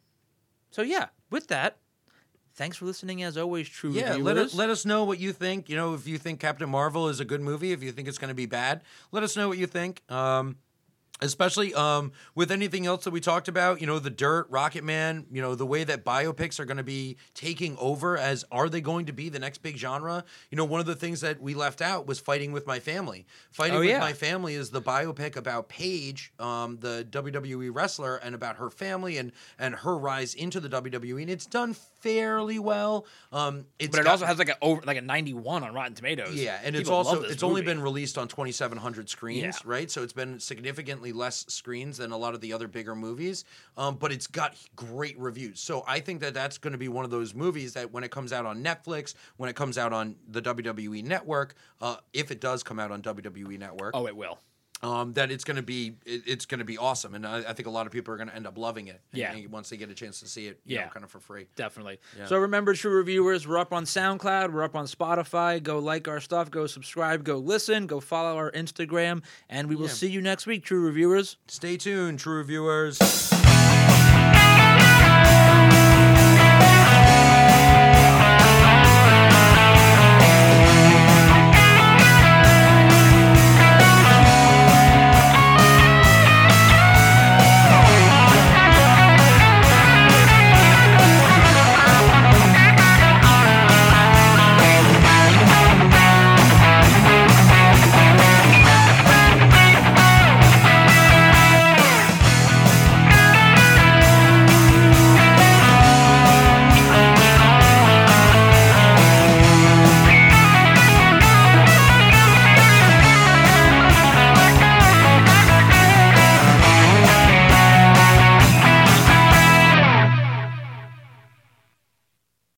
so 0.70 0.82
yeah. 0.82 1.08
With 1.30 1.46
that, 1.48 1.76
thanks 2.54 2.76
for 2.76 2.84
listening. 2.84 3.22
As 3.22 3.36
always, 3.36 3.68
true 3.68 3.90
Yeah, 3.92 4.10
reviewers. 4.10 4.24
let 4.24 4.36
us 4.38 4.54
let 4.54 4.70
us 4.70 4.84
know 4.86 5.04
what 5.04 5.18
you 5.18 5.32
think. 5.32 5.68
You 5.68 5.76
know, 5.76 5.94
if 5.94 6.06
you 6.06 6.18
think 6.18 6.40
Captain 6.40 6.68
Marvel 6.68 7.08
is 7.08 7.20
a 7.20 7.24
good 7.24 7.40
movie, 7.40 7.72
if 7.72 7.82
you 7.82 7.92
think 7.92 8.08
it's 8.08 8.18
going 8.18 8.28
to 8.28 8.34
be 8.34 8.46
bad, 8.46 8.82
let 9.12 9.22
us 9.22 9.36
know 9.36 9.48
what 9.48 9.58
you 9.58 9.66
think. 9.66 10.02
Um, 10.10 10.56
especially 11.22 11.74
um, 11.74 12.12
with 12.34 12.50
anything 12.50 12.86
else 12.86 13.04
that 13.04 13.10
we 13.10 13.20
talked 13.20 13.48
about, 13.48 13.80
you 13.80 13.86
know, 13.86 13.98
the 13.98 14.10
Dirt, 14.10 14.46
Rocket 14.50 14.84
Man, 14.84 15.26
you 15.30 15.40
know, 15.42 15.54
the 15.54 15.66
way 15.66 15.84
that 15.84 16.04
biopics 16.04 16.58
are 16.60 16.64
going 16.64 16.76
to 16.76 16.82
be 16.82 17.16
taking 17.34 17.76
over 17.78 18.16
as 18.16 18.44
are 18.50 18.68
they 18.68 18.80
going 18.80 19.06
to 19.06 19.12
be 19.12 19.28
the 19.28 19.38
next 19.38 19.58
big 19.58 19.76
genre? 19.76 20.24
You 20.50 20.56
know, 20.56 20.64
one 20.64 20.80
of 20.80 20.86
the 20.86 20.94
things 20.96 21.20
that 21.20 21.40
we 21.40 21.54
left 21.54 21.80
out 21.82 22.06
was 22.06 22.18
Fighting 22.20 22.52
with 22.52 22.66
My 22.66 22.78
Family. 22.80 23.26
Fighting 23.50 23.76
Oh, 23.76 23.80
with 23.80 23.88
yeah. 23.88 24.00
My 24.00 24.12
Family 24.12 24.54
is 24.54 24.70
the 24.70 24.82
biopic 24.82 25.36
about 25.36 25.68
Paige, 25.68 26.32
um, 26.38 26.78
the 26.80 27.06
WWE 27.10 27.70
wrestler, 27.72 28.16
and 28.16 28.34
about 28.34 28.56
her 28.56 28.70
family 28.70 29.18
and 29.18 29.32
and 29.58 29.74
her 29.76 29.96
rise 29.96 30.34
into 30.34 30.60
the 30.60 30.68
WWE, 30.68 31.20
and 31.22 31.30
it's 31.30 31.46
done 31.46 31.74
fairly 32.00 32.58
well. 32.58 33.06
Um, 33.32 33.66
it's 33.78 33.90
but 33.90 34.00
it 34.00 34.04
got- 34.04 34.10
also 34.12 34.26
has 34.26 34.38
like 34.38 34.48
a 34.48 34.56
over 34.62 34.80
like 34.86 34.96
a 34.96 35.00
ninety-one 35.02 35.62
on 35.64 35.74
Rotten 35.74 35.94
Tomatoes. 35.94 36.34
yeah, 36.34 36.58
and 36.64 36.74
it's 36.74 36.88
People 36.88 36.98
love 37.04 37.06
also 37.18 37.22
it's 37.28 37.42
only 37.42 37.62
been 37.62 37.80
released 37.80 38.16
on 38.18 38.28
2,700 38.28 39.08
screens, 39.08 39.42
Yeah. 39.42 39.50
right? 39.64 39.90
So 39.90 40.02
it's 40.02 40.12
been 40.12 40.40
significantly 40.40 41.09
less 41.12 41.44
screens 41.48 41.98
than 41.98 42.12
a 42.12 42.16
lot 42.16 42.34
of 42.34 42.40
the 42.40 42.52
other 42.52 42.68
bigger 42.68 42.94
movies, 42.94 43.44
um, 43.76 43.96
but 43.96 44.12
it's 44.12 44.26
got 44.26 44.56
great 44.76 45.18
reviews. 45.18 45.60
So 45.60 45.84
I 45.86 46.00
think 46.00 46.20
that 46.20 46.34
that's 46.34 46.58
going 46.58 46.72
to 46.72 46.78
be 46.78 46.88
one 46.88 47.04
of 47.04 47.10
those 47.10 47.34
movies 47.34 47.72
that 47.74 47.92
when 47.92 48.04
it 48.04 48.10
comes 48.10 48.32
out 48.32 48.46
on 48.46 48.62
Netflix, 48.62 49.14
when 49.36 49.48
it 49.48 49.56
comes 49.56 49.78
out 49.78 49.92
on 49.92 50.16
the 50.28 50.42
WWE 50.42 51.04
Network, 51.04 51.54
uh, 51.80 51.96
if 52.12 52.30
it 52.30 52.40
does 52.40 52.62
come 52.62 52.78
out 52.78 52.90
on 52.90 53.02
WWE 53.02 53.58
Network, 53.58 53.92
Oh, 53.94 54.06
it 54.06 54.16
will. 54.16 54.38
Um, 54.82 55.12
that 55.14 55.30
it's 55.30 55.44
going 55.44 55.56
to 55.56 55.62
be 55.62 55.94
it, 56.06 56.22
it's 56.26 56.46
going 56.46 56.58
to 56.60 56.64
be 56.64 56.78
awesome, 56.78 57.14
and 57.14 57.26
I, 57.26 57.38
I 57.48 57.52
think 57.52 57.66
a 57.66 57.70
lot 57.70 57.86
of 57.86 57.92
people 57.92 58.14
are 58.14 58.16
going 58.16 58.28
to 58.30 58.34
end 58.34 58.46
up 58.46 58.56
loving 58.56 58.88
it. 58.88 59.00
and- 59.12 59.20
Yeah. 59.20 59.32
and 59.34 59.50
once 59.52 59.68
they 59.70 59.76
get 59.76 59.90
a 59.90 59.94
chance 59.94 60.20
to 60.20 60.28
see 60.28 60.46
it, 60.46 60.58
you 60.64 60.76
Yeah. 60.76 60.84
know, 60.84 60.90
kind 60.90 61.04
of 61.04 61.10
for 61.10 61.20
free. 61.20 61.46
Definitely. 61.56 62.00
Yeah. 62.16 62.26
So 62.26 62.38
remember, 62.38 62.74
true 62.74 62.92
reviewers, 62.94 63.46
we're 63.46 63.58
up 63.58 63.72
on 63.72 63.84
SoundCloud, 63.84 64.52
we're 64.52 64.62
up 64.62 64.76
on 64.76 64.86
Spotify. 64.86 65.62
Go 65.62 65.78
like 65.78 66.08
our 66.08 66.20
stuff, 66.20 66.50
go 66.50 66.66
subscribe, 66.66 67.24
go 67.24 67.36
listen, 67.38 67.86
go 67.86 68.00
follow 68.00 68.36
our 68.36 68.50
Instagram, 68.52 69.22
and 69.48 69.68
we 69.68 69.76
will 69.76 69.86
Yeah. 69.86 69.92
see 69.92 70.08
you 70.10 70.22
next 70.22 70.46
week, 70.46 70.64
true 70.64 70.80
reviewers. 70.84 71.36
Stay 71.48 71.76
tuned, 71.76 72.18
true 72.20 72.36
reviewers. 72.36 72.98